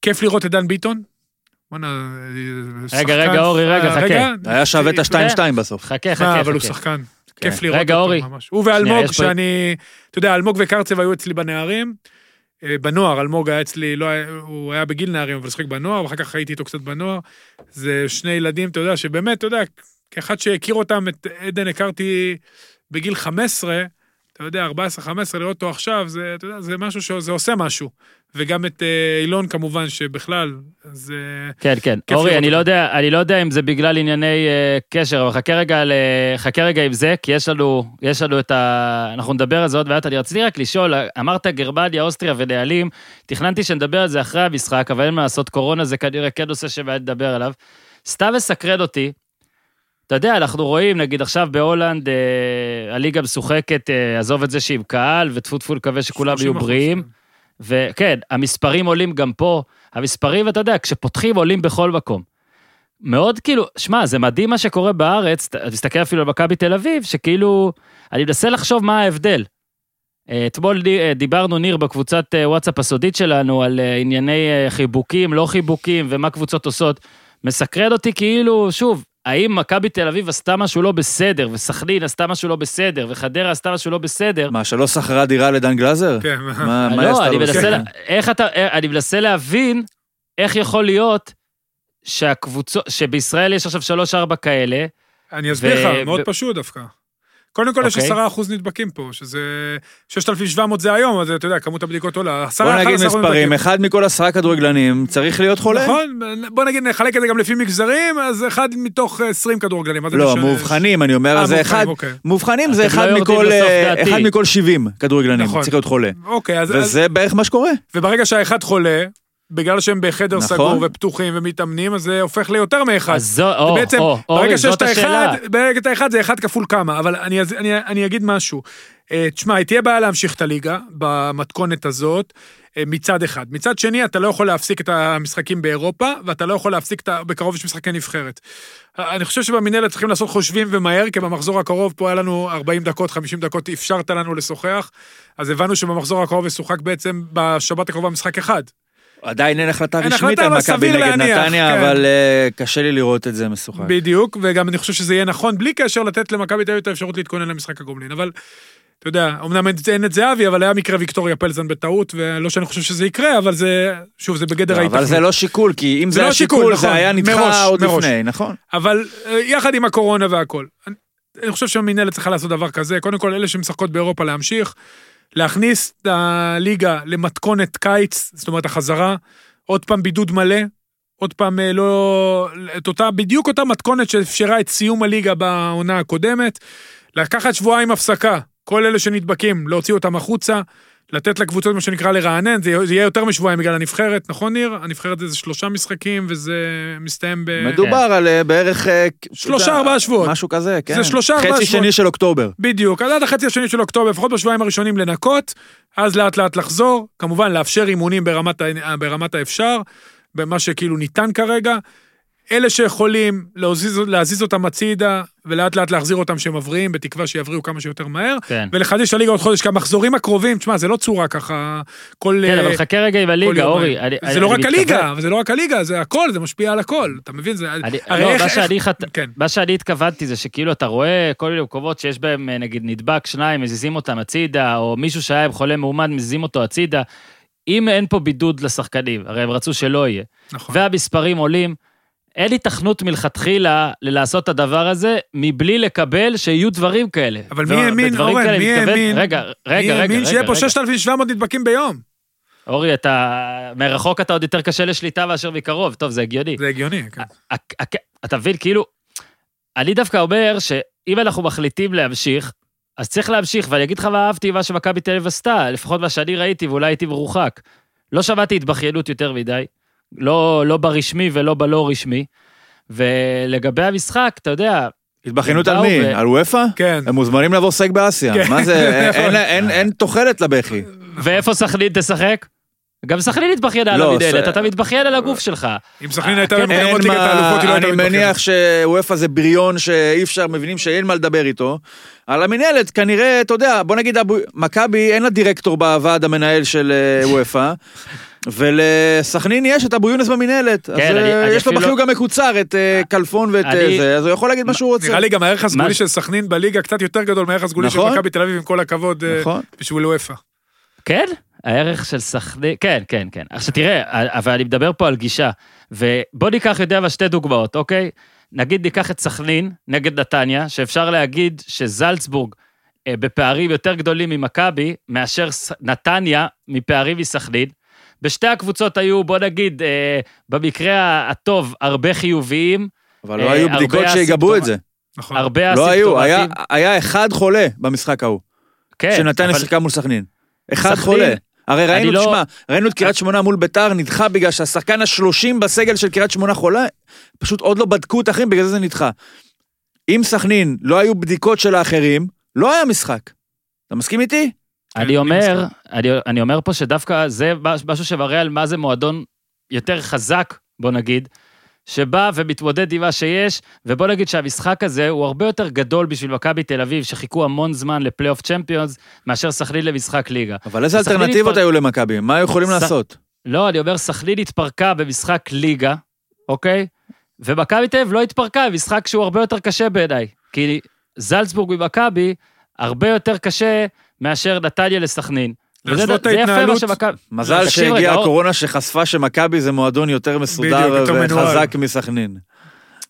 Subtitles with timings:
[0.02, 1.02] כיף לראות את דן ביטון.
[1.72, 1.88] בואנה,
[2.94, 4.52] אה, רגע, רגע, אורי, רגע, אה, חכה.
[4.52, 5.84] היה שווה את ה-2-2 בסוף.
[5.84, 6.68] חכה, מה, חכה, אבל הוא חכה.
[6.68, 7.02] שחקן.
[7.36, 7.50] כן.
[7.50, 8.22] כיף לראות רגע, אותו אורי.
[8.22, 8.50] ממש.
[8.50, 9.76] הוא ואלמוג, שאני...
[10.12, 11.94] אתה יודע, אלמוג וקרצב היו אצלי בנערים.
[12.64, 16.16] אה, בנוער, אלמוג היה אצלי, לא היה, הוא היה בגיל נערים, אבל שיחק בנוער, ואחר
[16.16, 17.20] כך הייתי איתו קצת בנוער.
[17.72, 19.62] זה שני ילדים, אתה יודע, שבאמת, אתה יודע,
[20.12, 22.38] כאחד שהכיר אותם, את עדן הכרתי
[22.92, 23.84] בגיל 15,
[24.34, 27.90] אתה יודע, 14-15, לראות אותו עכשיו, זה, אתה יודע, זה משהו שזה עושה משהו.
[28.36, 30.54] וגם את אה, אילון כמובן, שבכלל,
[30.94, 31.16] זה...
[31.60, 32.00] כן, כן.
[32.08, 32.58] כיף אורי, אני לא.
[32.58, 35.92] יודע, אני לא יודע אם זה בגלל ענייני אה, קשר, אבל חכה רגע, ל...
[36.38, 39.12] חכה רגע עם זה, כי יש לנו, יש לנו את ה...
[39.14, 40.06] אנחנו נדבר על זה עוד מעט.
[40.06, 42.90] אני רציתי רק לשאול, אמרת גרמניה, אוסטריה ונהלים,
[43.26, 46.68] תכננתי שנדבר על זה אחרי המשחק, אבל אין מה לעשות, קורונה זה כנראה כן נושא
[46.68, 47.52] שמעט לדבר עליו.
[48.08, 49.12] סתם מסקרן אותי,
[50.10, 54.84] אתה יודע, אנחנו רואים, נגיד עכשיו בהולנד, אה, הליגה משוחקת, אה, עזוב את זה שעם
[54.84, 57.04] קהל, וטפו טפו נקווה שכולם יהיו 30%, בריאים.
[57.60, 59.64] וכן, המספרים עולים גם פה.
[59.94, 62.22] המספרים, אתה יודע, כשפותחים עולים בכל מקום.
[63.02, 67.04] מאוד כאילו, שמע, זה מדהים מה שקורה בארץ, אתה מסתכל אפילו על מכבי תל אביב,
[67.04, 67.72] שכאילו,
[68.12, 69.44] אני מנסה לחשוב מה ההבדל.
[70.30, 76.08] אה, אתמול אה, דיברנו, ניר, בקבוצת אה, וואטסאפ הסודית שלנו, על ענייני חיבוקים, לא חיבוקים,
[76.10, 77.00] ומה קבוצות עושות.
[77.44, 82.50] מסקרן אותי כאילו, שוב, האם מכבי תל אביב עשתה משהו לא בסדר, וסכנין עשתה משהו
[82.50, 84.50] לא בסדר, וחדרה עשתה משהו לא בסדר?
[84.50, 86.20] מה, שלא שכרה דירה לדן גלאזר?
[86.22, 89.84] כן, מה מה היא לא, עשתה אני לו מנסה, איך אתה, אה, אני מנסה להבין
[90.38, 91.34] איך יכול להיות
[92.04, 94.86] שהקבוצות, שבישראל יש עכשיו שלוש-ארבע כאלה,
[95.34, 96.82] אני אסביר לך, מאוד פשוט דווקא.
[97.54, 98.12] קודם כל יש אוקיי.
[98.12, 99.40] 10 אחוז נדבקים פה, שזה
[100.08, 102.44] 6,700 זה היום, אז אתה יודע, כמות הבדיקות עולה.
[102.44, 103.54] 10, בוא נגיד 11 מספרים, נדבקים.
[103.54, 105.84] אחד מכל עשרה כדורגלנים צריך להיות חולה.
[105.84, 106.20] נכון,
[106.54, 110.04] בוא נגיד נחלק את זה גם לפי מגזרים, אז אחד מתוך 20 כדורגלנים.
[110.12, 110.42] לא, משנה?
[110.46, 112.10] מאובחנים, אני אומר, אה, אז זה מאובחנים, אחד, אוקיי.
[112.26, 114.04] מאובחנים אתם זה לא אחד מכל, אה.
[114.04, 115.62] אחד מכל 70 כדורגלנים, נכון.
[115.62, 116.10] צריך להיות חולה.
[116.26, 116.70] אוקיי, אז...
[116.70, 117.72] אז- וזה בערך מה שקורה.
[117.96, 119.04] וברגע שהאחד חולה,
[119.52, 120.48] בגלל שהם בחדר נכון.
[120.48, 123.16] סגור ופתוחים ומתאמנים, אז זה הופך ליותר מאחד.
[123.16, 125.38] אז זו, או, בעצם, או, אורי, ברגע שיש את האחד.
[125.52, 128.62] ברגע את האחד זה אחד כפול כמה, אבל אני, אני, אני אגיד משהו.
[129.12, 132.34] אה, תשמע, תהיה בעיה להמשיך את הליגה במתכונת הזאת,
[132.78, 133.46] אה, מצד אחד.
[133.50, 137.24] מצד שני, אתה לא יכול להפסיק את המשחקים באירופה, ואתה לא יכול להפסיק, את ה...
[137.24, 138.40] בקרוב יש משחקי נבחרת.
[139.00, 142.84] אה, אני חושב שבמינהלת צריכים לעשות חושבים ומהר, כי במחזור הקרוב פה היה לנו 40
[142.84, 144.92] דקות, 50 דקות, אפשרת לנו לשוחח,
[145.38, 148.64] אז הבנו שבמחזור הקרוב ישוחק בעצם בשבת הקרובה משחק אחד.
[149.22, 151.82] עדיין אין החלטה אין רשמית על מכבי נגד להניח, נתניה, כן.
[151.82, 153.84] אבל אה, קשה לי לראות את זה משוחק.
[153.88, 157.18] בדיוק, וגם אני חושב שזה יהיה נכון, בלי קשר לתת למכבי תל אביב את האפשרות
[157.18, 158.32] להתכונן למשחק הגומלין, אבל
[159.00, 162.82] אתה יודע, אמנם אין- את זהבי, אבל היה מקרה ויקטוריה פלזן בטעות, ולא שאני חושב
[162.82, 165.00] שזה יקרה, אבל זה, שוב, זה בגדר לא, ההתאחדות.
[165.00, 167.84] אבל זה לא שיקול, כי אם זה לא היה שיקול, נכון, זה היה נדחה עוד.
[167.84, 168.56] לפני, נכון?
[168.74, 170.96] אבל אה, יחד עם הקורונה והכל, אני,
[171.44, 174.74] אני חושב שהמינהלת צריכה לעשות דבר כזה, קודם כל אלה שמשחקות באירופה להמשיך,
[175.36, 179.16] להכניס את הליגה למתכונת קיץ, זאת אומרת החזרה,
[179.66, 180.60] עוד פעם בידוד מלא,
[181.16, 182.50] עוד פעם אה, לא...
[182.78, 186.60] את אותה, בדיוק אותה מתכונת שאפשרה את סיום הליגה בעונה הקודמת,
[187.16, 190.62] לקחת שבועיים הפסקה, כל אלה שנדבקים, להוציא אותם החוצה,
[191.14, 194.74] לתת לקבוצות מה שנקרא לרענן, זה, יהיה- זה יותר משבועיים בגלל הנבחרת, נכון ניר?
[194.82, 196.54] הנבחרת זה שלושה משחקים וזה
[197.02, 197.68] מסתיים ב...
[197.68, 198.88] מדובר על אה, בערך...
[198.88, 200.30] אה, שלושה, ארבעה שבועות.
[200.30, 201.04] משהו כזה, כן.
[201.04, 201.84] שלושה, ארבעה חצי שבועות.
[201.84, 202.50] שני של אוקטובר.
[202.60, 205.54] בדיוק, אז עד החצי השני של אוקטובר, לפחות בשבועיים הראשונים לנקות,
[205.98, 208.62] אז לאט לאט לחזור, כמובן לאפשר אימונים ברמת,
[209.00, 209.78] ברמת האפשר,
[210.36, 211.78] במה שכאילו ניתן כרגע.
[212.52, 217.82] אלה שיכולים להזיז, להזיז אותם הצידה, ולאט לאט להחזיר אותם שהם מבריאים, בתקווה שיבריאו כמה
[217.82, 218.70] שיותר מהר, כן.
[218.72, 221.82] ולחדש את הליגה עוד חודש, כי המחזורים הקרובים, תשמע, זה לא צורה ככה,
[222.18, 222.42] כל...
[222.48, 223.66] כן, אה, אבל חכה רגע עם הליגה.
[223.66, 224.00] אורי.
[224.00, 226.40] אני- זה אני- לא אני רק מתכוון- הליגה, זה לא רק הליגה, זה הכל, זה
[226.40, 227.56] משפיע על הכל, אתה מבין?
[227.56, 227.74] זה...
[227.74, 229.04] אני, הרי לא, איך- מה איך- שאני, חת...
[229.14, 229.30] כן.
[229.38, 233.28] מה שאני התכוונתי זה שכאילו אתה רואה כל מיני מקומות שיש בהם אה, נגיד נדבק
[233.28, 237.02] שניים, מזיזים אותם הצידה, או מישהו שהיה עם חולה מאומן, מזיזים אותו הצידה.
[237.68, 240.76] אם אין פה בידוד לשחקנים, הרי הם רצו שלא יהיה, נכון.
[240.78, 241.76] והמספרים עולים,
[242.36, 247.42] אין היתכנות מלכתחילה לעשות את הדבר הזה מבלי לקבל שיהיו דברים כאלה.
[247.52, 249.18] אבל מי ו- האמין, אורן, מי האמין?
[249.18, 250.60] רגע, רגע, מי רגע, האמין שיהיה פה רגע.
[250.60, 251.98] 6,700 נדבקים ביום?
[252.68, 253.72] אורי, אתה...
[253.76, 256.56] מרחוק אתה עוד יותר קשה לשליטה מאשר מקרוב, טוב, זה הגיוני.
[256.60, 257.22] זה הגיוני, כן.
[257.52, 257.96] הק-
[258.26, 258.86] אתה מבין, כאילו,
[259.78, 262.52] אני דווקא אומר שאם אנחנו מחליטים להמשיך,
[262.98, 266.10] אז צריך להמשיך, ואני אגיד לך מה אהבתי מה שמכבי תל אביב עשתה, לפחות מה
[266.10, 267.60] שאני ראיתי, ואולי הייתי מרוחק.
[268.12, 269.66] לא שמעתי התבכיינות יותר מדי,
[270.18, 272.26] לא, לא ברשמי ולא בלא רשמי.
[272.90, 274.88] ולגבי המשחק, אתה יודע,
[275.26, 276.00] התבכיינות על מי?
[276.02, 276.64] ו- על וופא?
[276.76, 277.00] כן.
[277.08, 278.34] הם מוזמנים לבוא לשחק באסיה.
[278.34, 278.50] כן.
[278.50, 280.82] מה זה, אין- אין- אין- אין תוחלת לבכי.
[281.18, 282.46] ואיפה סכנין תשחק?
[283.06, 285.68] גם סכנין התבכיינה על לא, המנהלת, ס- אתה מתבכיין על הגוף שלך.
[286.06, 288.12] אם סכנין הייתה אין ליגת האלופות, היא לא הייתה אני מתבכיינת.
[288.12, 291.80] מניח שוופא זה בריון שאי אפשר, מבינים שאין מה לדבר איתו.
[292.28, 294.18] על המנהלת, כנראה, אתה יודע, בוא נגיד,
[294.54, 296.92] מכבי אין לה דירקטור בוועד המנהל של
[297.24, 297.74] אה, וופא,
[298.48, 300.90] ולסכנין יש את אבו יונס במנהלת.
[300.90, 303.72] אז כן, אני- אה, אני יש לו בחיוג גם מקוצר, את אה, כלפון ואת אה,
[303.72, 305.08] אני- זה, אז הוא יכול להגיד מה שהוא רוצה.
[305.08, 307.98] נראה לי גם הערך הסגולי מה- של סכנין בליגה קצת יותר גדול מהערך הסגולי של
[307.98, 308.12] נכון.
[308.14, 309.62] מכבי תל אביב, עם כל הכבוד, אה, נכון.
[309.80, 310.34] בשביל וופא.
[311.06, 311.26] כן?
[311.64, 313.44] הערך של סכנין, כן, כן, כן.
[313.50, 314.02] עכשיו תראה,
[314.38, 315.50] אבל אני מדבר פה על גישה,
[315.92, 318.10] ובוא ניקח, יודע, אבל שתי דוגמאות, אוקיי?
[318.52, 322.54] נגיד ניקח את סכנין נגד נתניה, שאפשר להגיד שזלצבורג
[323.08, 327.70] אה, בפערים יותר גדולים ממכבי, מאשר ס- נתניה מפערים מסכנין.
[328.22, 332.88] בשתי הקבוצות היו, בוא נגיד, אה, במקרה הטוב, הרבה חיוביים,
[333.24, 334.76] אבל לא אה, היו הרבה בדיקות שיגבו את זה.
[335.18, 335.38] נכון.
[335.38, 336.46] הרבה לא היו, היה-.
[336.70, 338.40] היה אחד חולה במשחק ההוא,
[339.00, 340.24] כן, שנתניה אבל- שיחקה מול סכנין.
[340.74, 341.34] אחד סכנין- חולה.
[341.68, 345.96] הרי ראינו, לא- תשמע, ראינו את קריית שמונה מול ביתר, נדחה בגלל שהשחקן השלושים בסגל
[345.96, 346.86] של קריית שמונה חולה,
[347.40, 349.10] פשוט עוד לא בדקו את האחרים, בגלל זה זה נדחה.
[350.10, 353.22] אם סכנין לא היו בדיקות של האחרים, לא היה משחק.
[353.88, 354.52] אתה מסכים איתי?
[355.00, 357.54] אני אומר, אני, אני אומר פה שדווקא זה
[357.88, 359.24] משהו שמראה על מה זה מועדון
[359.72, 361.28] יותר חזק, בוא נגיד,
[361.86, 366.64] שבא ומתמודד עם מה שיש, ובוא נגיד שהמשחק הזה הוא הרבה יותר גדול בשביל מכבי
[366.64, 370.56] תל אביב, שחיכו המון זמן לפלייאוף צ'מפיונס, מאשר סכנין למשחק ליגה.
[370.66, 372.20] אבל איזה אלטרנטיבות התפר- היו למכבי?
[372.20, 373.18] מה יכולים ס- לעשות?
[373.46, 375.96] לא, אני אומר, סכנין התפרקה במשחק ליגה,
[376.50, 376.88] אוקיי?
[377.40, 380.28] ומכבי תל אביב לא התפרקה במשחק שהוא הרבה יותר קשה בעיניי.
[380.54, 380.80] כי
[381.18, 382.36] זלצבורג ממכבי,
[382.80, 383.86] הרבה יותר קשה
[384.22, 385.54] מאשר נתניה לסכנין.
[385.86, 387.12] וזה להשוות את זה יפה מה ההתנהלות- שמכבי...
[387.32, 391.04] מזל שהגיעה הקורונה שחשפה שמכבי זה מועדון יותר מסודר.
[391.30, 392.38] וחזק מסכנין.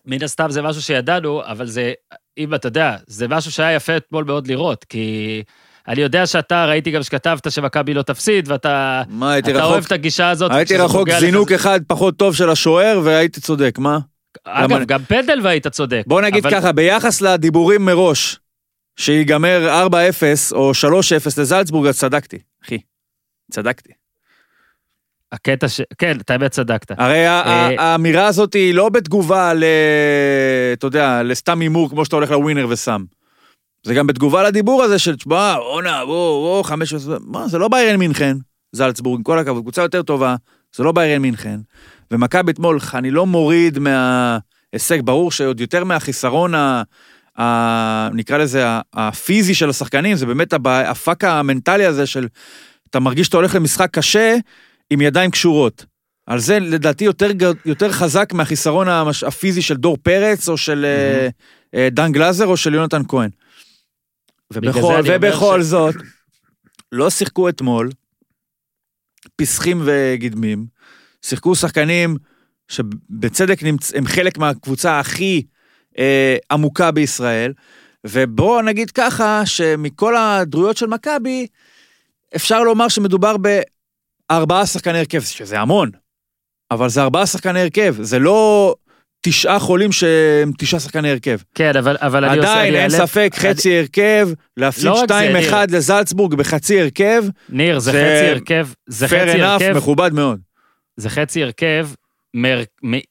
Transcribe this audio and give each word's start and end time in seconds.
מן 0.06 0.22
הסתם 0.22 0.50
זה 0.50 0.62
משהו 0.62 0.82
שידענו, 0.82 1.42
אבל 1.44 1.66
זה, 1.66 1.92
אם 2.38 2.54
אתה 2.54 2.66
יודע, 2.68 2.96
זה 3.06 3.28
משהו 3.28 3.52
שהיה 3.52 3.72
יפה 3.76 3.96
אתמול 3.96 4.24
מאוד 4.24 4.46
לראות, 4.46 4.84
כי 4.84 5.42
אני 5.88 6.00
יודע 6.00 6.26
שאתה, 6.26 6.64
ראיתי 6.66 6.90
גם 6.90 7.02
שכתבת 7.02 7.52
שמכבי 7.52 7.94
לא 7.94 8.02
תפסיד, 8.02 8.48
ואתה 8.50 9.02
מה, 9.08 9.32
הייתי 9.32 9.50
אתה 9.50 9.58
רחוק? 9.58 9.72
אוהב 9.72 9.84
את 9.84 9.92
הגישה 9.92 10.30
הזאת. 10.30 10.52
הייתי 10.54 10.76
רחוק 10.76 11.08
זינוק 11.10 11.52
אחד 11.52 11.80
פחות 11.86 12.16
טוב 12.16 12.34
של 12.36 12.50
השוער 12.50 13.00
והייתי 13.04 13.40
צודק, 13.40 13.78
מה? 13.78 13.98
אגב, 14.44 14.72
למה- 14.72 14.84
גם 14.84 15.00
פנדל 15.08 15.40
והיית 15.42 15.66
צודק. 15.66 16.02
בוא 16.06 16.20
נגיד 16.22 16.46
אבל- 16.46 16.56
ככה, 16.60 16.72
ביחס 16.72 17.20
לדיבורים 17.20 17.84
מראש, 17.84 18.38
שיגמר 18.96 19.86
4-0 19.90 19.92
או 20.52 20.70
3-0 20.70 21.40
לזלצבורג, 21.40 21.86
אז 21.86 21.98
צדקתי, 21.98 22.38
אחי. 22.64 22.78
צדקתי. 23.50 23.92
הקטע 25.32 25.68
ש... 25.68 25.80
כן, 25.98 26.18
אתה 26.20 26.32
האמת 26.32 26.50
צדקת. 26.50 26.90
הרי 26.90 27.28
אה, 27.28 27.68
האמירה 27.78 28.26
הזאת 28.26 28.54
היא 28.54 28.74
לא 28.74 28.88
בתגובה 28.88 29.54
ל... 29.54 29.64
אתה 30.72 30.86
יודע, 30.86 31.22
לסתם 31.22 31.60
הימור 31.60 31.90
כמו 31.90 32.04
שאתה 32.04 32.16
הולך 32.16 32.30
לווינר 32.30 32.66
ושם. 32.68 33.04
זה 33.82 33.94
גם 33.94 34.06
בתגובה 34.06 34.42
לדיבור 34.42 34.82
הזה 34.82 34.98
של, 34.98 35.16
תשמע, 35.16 35.56
בואנה, 35.58 36.04
בוא, 36.04 36.46
בוא, 36.46 36.62
חמש... 36.62 36.94
מה, 37.20 37.48
זה 37.48 37.58
לא 37.58 37.68
ביירן 37.68 37.96
מינכן, 37.96 38.36
זלצבורג, 38.72 39.18
עם 39.18 39.22
כל 39.22 39.38
הכבוד, 39.38 39.62
קבוצה 39.62 39.82
יותר 39.82 40.02
טובה, 40.02 40.36
זה 40.76 40.82
לא 40.82 40.92
ביירן 40.92 41.22
מינכן. 41.22 41.60
ומכבי 42.10 42.52
אתמול, 42.52 42.78
אני 42.94 43.10
לא 43.10 43.26
מוריד 43.26 43.78
מההישג, 43.78 45.00
ברור 45.04 45.32
שעוד 45.32 45.60
יותר 45.60 45.84
מהחיסרון 45.84 46.54
ה... 46.54 46.82
ה... 47.40 48.08
נקרא 48.14 48.38
לזה 48.38 48.64
הפיזי 48.92 49.54
של 49.54 49.70
השחקנים, 49.70 50.16
זה 50.16 50.26
באמת 50.26 50.52
הבע- 50.52 50.90
הפאק 50.90 51.24
המנטלי 51.24 51.86
הזה 51.86 52.06
של, 52.06 52.28
אתה 52.90 53.00
מרגיש 53.00 53.26
שאתה 53.26 53.36
הולך 53.36 53.54
למשחק 53.54 53.88
קשה 53.92 54.36
עם 54.90 55.00
ידיים 55.00 55.30
קשורות. 55.30 55.84
על 56.26 56.38
זה 56.38 56.58
לדעתי 56.58 57.04
יותר, 57.04 57.30
יותר 57.64 57.92
חזק 57.92 58.32
מהחיסרון 58.32 58.88
המש... 58.88 59.24
הפיזי 59.24 59.62
של 59.62 59.76
דור 59.76 59.96
פרץ 60.02 60.48
או 60.48 60.56
של 60.56 60.86
אה, 61.74 61.88
דן 61.90 62.12
גלאזר 62.12 62.46
או 62.46 62.56
של 62.56 62.74
יונתן 62.74 63.02
כהן. 63.08 63.30
ובכל, 64.52 65.00
ובכל 65.06 65.62
ש- 65.62 65.64
זאת, 65.64 65.94
לא 66.92 67.10
שיחקו 67.10 67.48
אתמול 67.48 67.90
פסחים 69.36 69.82
וגדמים, 69.84 70.66
שיחקו 71.22 71.54
שחקנים 71.54 72.16
שבצדק 72.68 73.62
נמצ... 73.62 73.94
הם 73.94 74.06
חלק 74.06 74.38
מהקבוצה 74.38 75.00
הכי 75.00 75.42
אה, 75.98 76.36
עמוקה 76.52 76.90
בישראל, 76.90 77.52
ובואו 78.06 78.62
נגיד 78.62 78.90
ככה, 78.90 79.42
שמכל 79.44 80.16
הדרויות 80.16 80.76
של 80.76 80.86
מכבי, 80.86 81.46
אפשר 82.36 82.62
לומר 82.62 82.88
שמדובר 82.88 83.36
בארבעה 84.30 84.66
שחקני 84.66 84.98
הרכב, 84.98 85.20
שזה 85.20 85.60
המון, 85.60 85.90
אבל 86.70 86.88
זה 86.88 87.02
ארבעה 87.02 87.26
שחקני 87.26 87.60
הרכב, 87.60 87.94
זה 88.00 88.18
לא 88.18 88.74
תשעה 89.22 89.58
חולים 89.58 89.92
שהם 89.92 90.52
תשעה 90.58 90.80
שחקני 90.80 91.10
הרכב. 91.10 91.38
כן, 91.54 91.76
אבל, 91.76 91.96
אבל 92.00 92.24
אני 92.24 92.38
עושה... 92.38 92.52
עדיין 92.52 92.74
אין 92.74 92.90
ספק, 92.90 93.30
אני- 93.34 93.50
חצי 93.54 93.78
הרכב, 93.78 94.28
להפסיד 94.56 94.84
לא 94.84 94.92
רק 95.02 95.08
זה, 95.08 95.50
2-1 95.50 95.54
לזלצבורג 95.72 96.34
בחצי 96.34 96.80
הרכב, 96.80 97.24
ניר, 97.48 97.78
זה 97.78 97.92
זה 97.92 97.98
חצי 98.16 98.30
הרכב, 98.30 98.68
זה 98.86 99.06
fair 99.06 99.08
חצי 99.08 99.38
enough, 99.38 99.42
הרכב, 99.44 99.72
מכובד 99.76 100.12
מאוד. 100.14 100.40
זה 100.96 101.10
חצי 101.10 101.42
הרכב, 101.42 101.88
מר- 102.34 102.62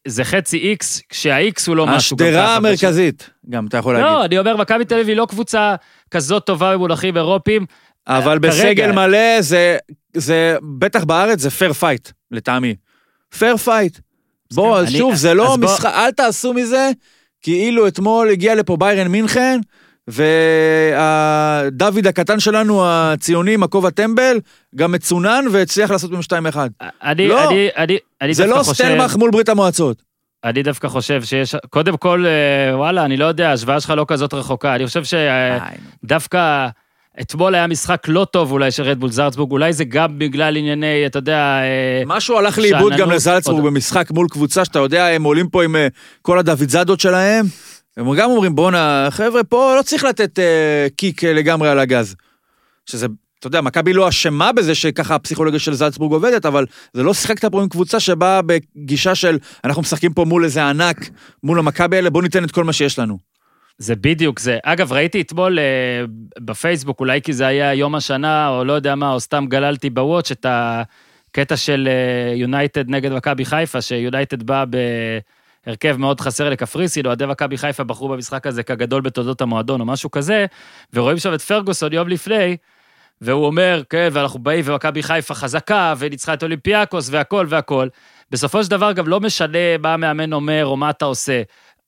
זה 0.07 0.23
חצי 0.23 0.57
איקס, 0.57 1.01
כשהאיקס 1.09 1.67
הוא 1.67 1.75
לא 1.75 1.87
משהו. 1.87 2.17
גם 2.17 2.25
השדרה 2.27 2.55
המרכזית, 2.55 3.29
גם 3.49 3.65
אתה 3.67 3.77
יכול 3.77 3.93
להגיד. 3.93 4.07
לא, 4.09 4.25
אני 4.25 4.37
אומר, 4.39 4.57
מכבי 4.57 4.85
תל 4.85 4.93
אביב 4.95 5.07
היא 5.07 5.17
לא 5.17 5.25
קבוצה 5.29 5.75
כזאת 6.11 6.45
טובה 6.45 6.73
במונחים 6.73 7.17
אירופיים. 7.17 7.65
אבל 8.07 8.23
כרגע- 8.41 8.49
בסגל 8.49 8.91
מלא 8.91 9.41
זה, 9.41 9.77
זה, 10.13 10.55
בטח 10.79 11.03
בארץ 11.03 11.39
זה 11.39 11.49
fair 11.49 11.73
fight, 11.73 12.09
לטעמי. 12.31 12.75
fair 13.37 13.57
fight. 13.57 13.99
בוא, 14.53 14.79
אני- 14.79 14.91
שוב, 14.97 15.15
זה 15.15 15.33
לא 15.33 15.53
אז 15.53 15.59
בוא- 15.59 15.69
משחק, 15.73 15.85
אל 15.95 16.11
תעשו 16.11 16.53
מזה 16.53 16.89
כאילו 17.41 17.87
אתמול 17.87 18.29
הגיע 18.29 18.55
לפה 18.55 18.77
ביירן 18.77 19.07
מינכן, 19.07 19.59
ודוד 20.09 22.07
הקטן 22.07 22.39
שלנו, 22.39 22.83
הציוני, 22.85 23.57
עם 23.57 23.65
כובע 23.65 23.85
הטמבל, 23.85 24.39
גם 24.75 24.91
מצונן 24.91 25.45
והצליח 25.51 25.91
לעשות 25.91 26.11
מהם 26.11 26.21
2-1. 26.53 26.57
אני, 27.03 27.27
לא. 27.27 27.49
אני, 27.49 27.67
אני, 27.77 27.97
אני 28.21 28.33
זה 28.33 28.45
לא 28.45 28.63
חושב, 28.63 28.73
סטלמך 28.73 29.15
מול 29.15 29.31
ברית 29.31 29.49
המועצות. 29.49 30.03
אני 30.43 30.63
דווקא 30.63 30.87
חושב 30.87 31.23
שיש, 31.23 31.55
קודם 31.69 31.97
כל, 31.97 32.25
אה, 32.27 32.77
וואלה, 32.77 33.05
אני 33.05 33.17
לא 33.17 33.25
יודע, 33.25 33.49
ההשוואה 33.49 33.79
שלך 33.79 33.93
לא 33.97 34.05
כזאת 34.07 34.33
רחוקה. 34.33 34.75
אני 34.75 34.87
חושב 34.87 35.01
שדווקא 36.03 36.67
אתמול 37.21 37.55
היה 37.55 37.67
משחק 37.67 38.03
לא 38.07 38.25
טוב 38.31 38.51
אולי 38.51 38.71
של 38.71 38.83
רדבול 38.83 39.09
זלצבורג, 39.11 39.51
אולי 39.51 39.73
זה 39.73 39.83
גם 39.83 40.19
בגלל 40.19 40.57
ענייני, 40.57 41.05
אתה 41.05 41.17
יודע, 41.19 41.37
אה, 41.37 42.03
משהו 42.05 42.37
הלך 42.37 42.57
לאיבוד 42.59 42.93
גם 42.97 43.11
לזלצבורג 43.11 43.59
עוד- 43.63 43.73
במשחק 43.73 44.11
מול 44.11 44.27
קבוצה 44.31 44.65
שאתה 44.65 44.79
יודע, 44.79 45.05
הם 45.07 45.23
עולים 45.23 45.49
פה 45.49 45.63
עם 45.63 45.75
אה, 45.75 45.87
כל 46.21 46.39
הדוידזאדות 46.39 46.99
שלהם. 46.99 47.45
הם 47.99 48.15
גם 48.15 48.29
אומרים, 48.29 48.55
בואנה, 48.55 49.07
חבר'ה, 49.11 49.43
פה 49.43 49.75
לא 49.77 49.81
צריך 49.81 50.03
לתת 50.03 50.39
אה, 50.39 50.87
קיק 50.95 51.23
אה, 51.23 51.33
לגמרי 51.33 51.69
על 51.69 51.79
הגז. 51.79 52.15
שזה, 52.85 53.07
אתה 53.39 53.47
יודע, 53.47 53.61
מכבי 53.61 53.93
לא 53.93 54.09
אשמה 54.09 54.51
בזה 54.51 54.75
שככה 54.75 55.15
הפסיכולוגיה 55.15 55.59
של 55.59 55.73
זלצבורג 55.73 56.11
עובדת, 56.11 56.45
אבל 56.45 56.65
זה 56.93 57.03
לא 57.03 57.13
שיחקת 57.13 57.45
פה 57.45 57.61
עם 57.61 57.69
קבוצה 57.69 57.99
שבאה 57.99 58.41
בגישה 58.41 59.15
של, 59.15 59.37
אנחנו 59.63 59.81
משחקים 59.81 60.13
פה 60.13 60.25
מול 60.25 60.43
איזה 60.43 60.63
ענק, 60.63 60.97
מול 61.43 61.59
המכבי 61.59 61.95
האלה, 61.95 62.09
בוא 62.09 62.21
ניתן 62.21 62.43
את 62.43 62.51
כל 62.51 62.63
מה 62.63 62.73
שיש 62.73 62.99
לנו. 62.99 63.17
זה 63.77 63.95
בדיוק 63.95 64.39
זה. 64.39 64.57
אגב, 64.63 64.93
ראיתי 64.93 65.21
אתמול 65.21 65.59
אה, 65.59 65.63
בפייסבוק, 66.39 66.99
אולי 66.99 67.21
כי 67.21 67.33
זה 67.33 67.47
היה 67.47 67.73
יום 67.73 67.95
השנה, 67.95 68.49
או 68.49 68.63
לא 68.63 68.73
יודע 68.73 68.95
מה, 68.95 69.11
או 69.11 69.19
סתם 69.19 69.45
גללתי 69.47 69.89
בוואץ' 69.89 70.31
את 70.31 70.45
הקטע 70.49 71.57
של 71.57 71.89
יונייטד 72.35 72.89
נגד 72.89 73.11
מכבי 73.11 73.45
חיפה, 73.45 73.81
שיונייטד 73.81 74.43
בא 74.43 74.65
בהרכב 75.69 75.95
מאוד 75.97 76.21
חסר 76.21 76.49
לקפריסין, 76.49 77.05
אוהדי 77.05 77.25
מכבי 77.25 77.57
חיפה 77.57 77.83
בחרו 77.83 78.07
במשחק 78.09 78.47
הזה 78.47 78.63
כגדול 78.63 79.01
בתולדות 79.01 79.41
המועדון 79.41 79.81
או 79.81 79.85
משהו 79.85 80.11
כזה, 80.11 80.45
ורואים 80.93 81.17
שם 81.17 81.33
את 81.33 81.41
פרגוסון 81.41 81.93
יום 81.93 82.07
לפני, 82.07 82.57
והוא 83.21 83.45
אומר, 83.45 83.81
כן, 83.89 84.09
ואנחנו 84.11 84.39
באים, 84.39 84.65
ומכבי 84.67 85.03
חיפה 85.03 85.33
חזקה, 85.33 85.93
וניצחה 85.97 86.33
את 86.33 86.43
אולימפיאקוס, 86.43 87.09
והכל 87.11 87.45
והכל. 87.49 87.87
בסופו 88.31 88.63
של 88.63 88.69
דבר 88.69 88.91
גם 88.91 89.07
לא 89.07 89.19
משנה 89.19 89.77
מה 89.79 89.93
המאמן 89.93 90.33
אומר 90.33 90.65
או 90.65 90.77
מה 90.77 90.89
אתה 90.89 91.05
עושה. 91.05 91.41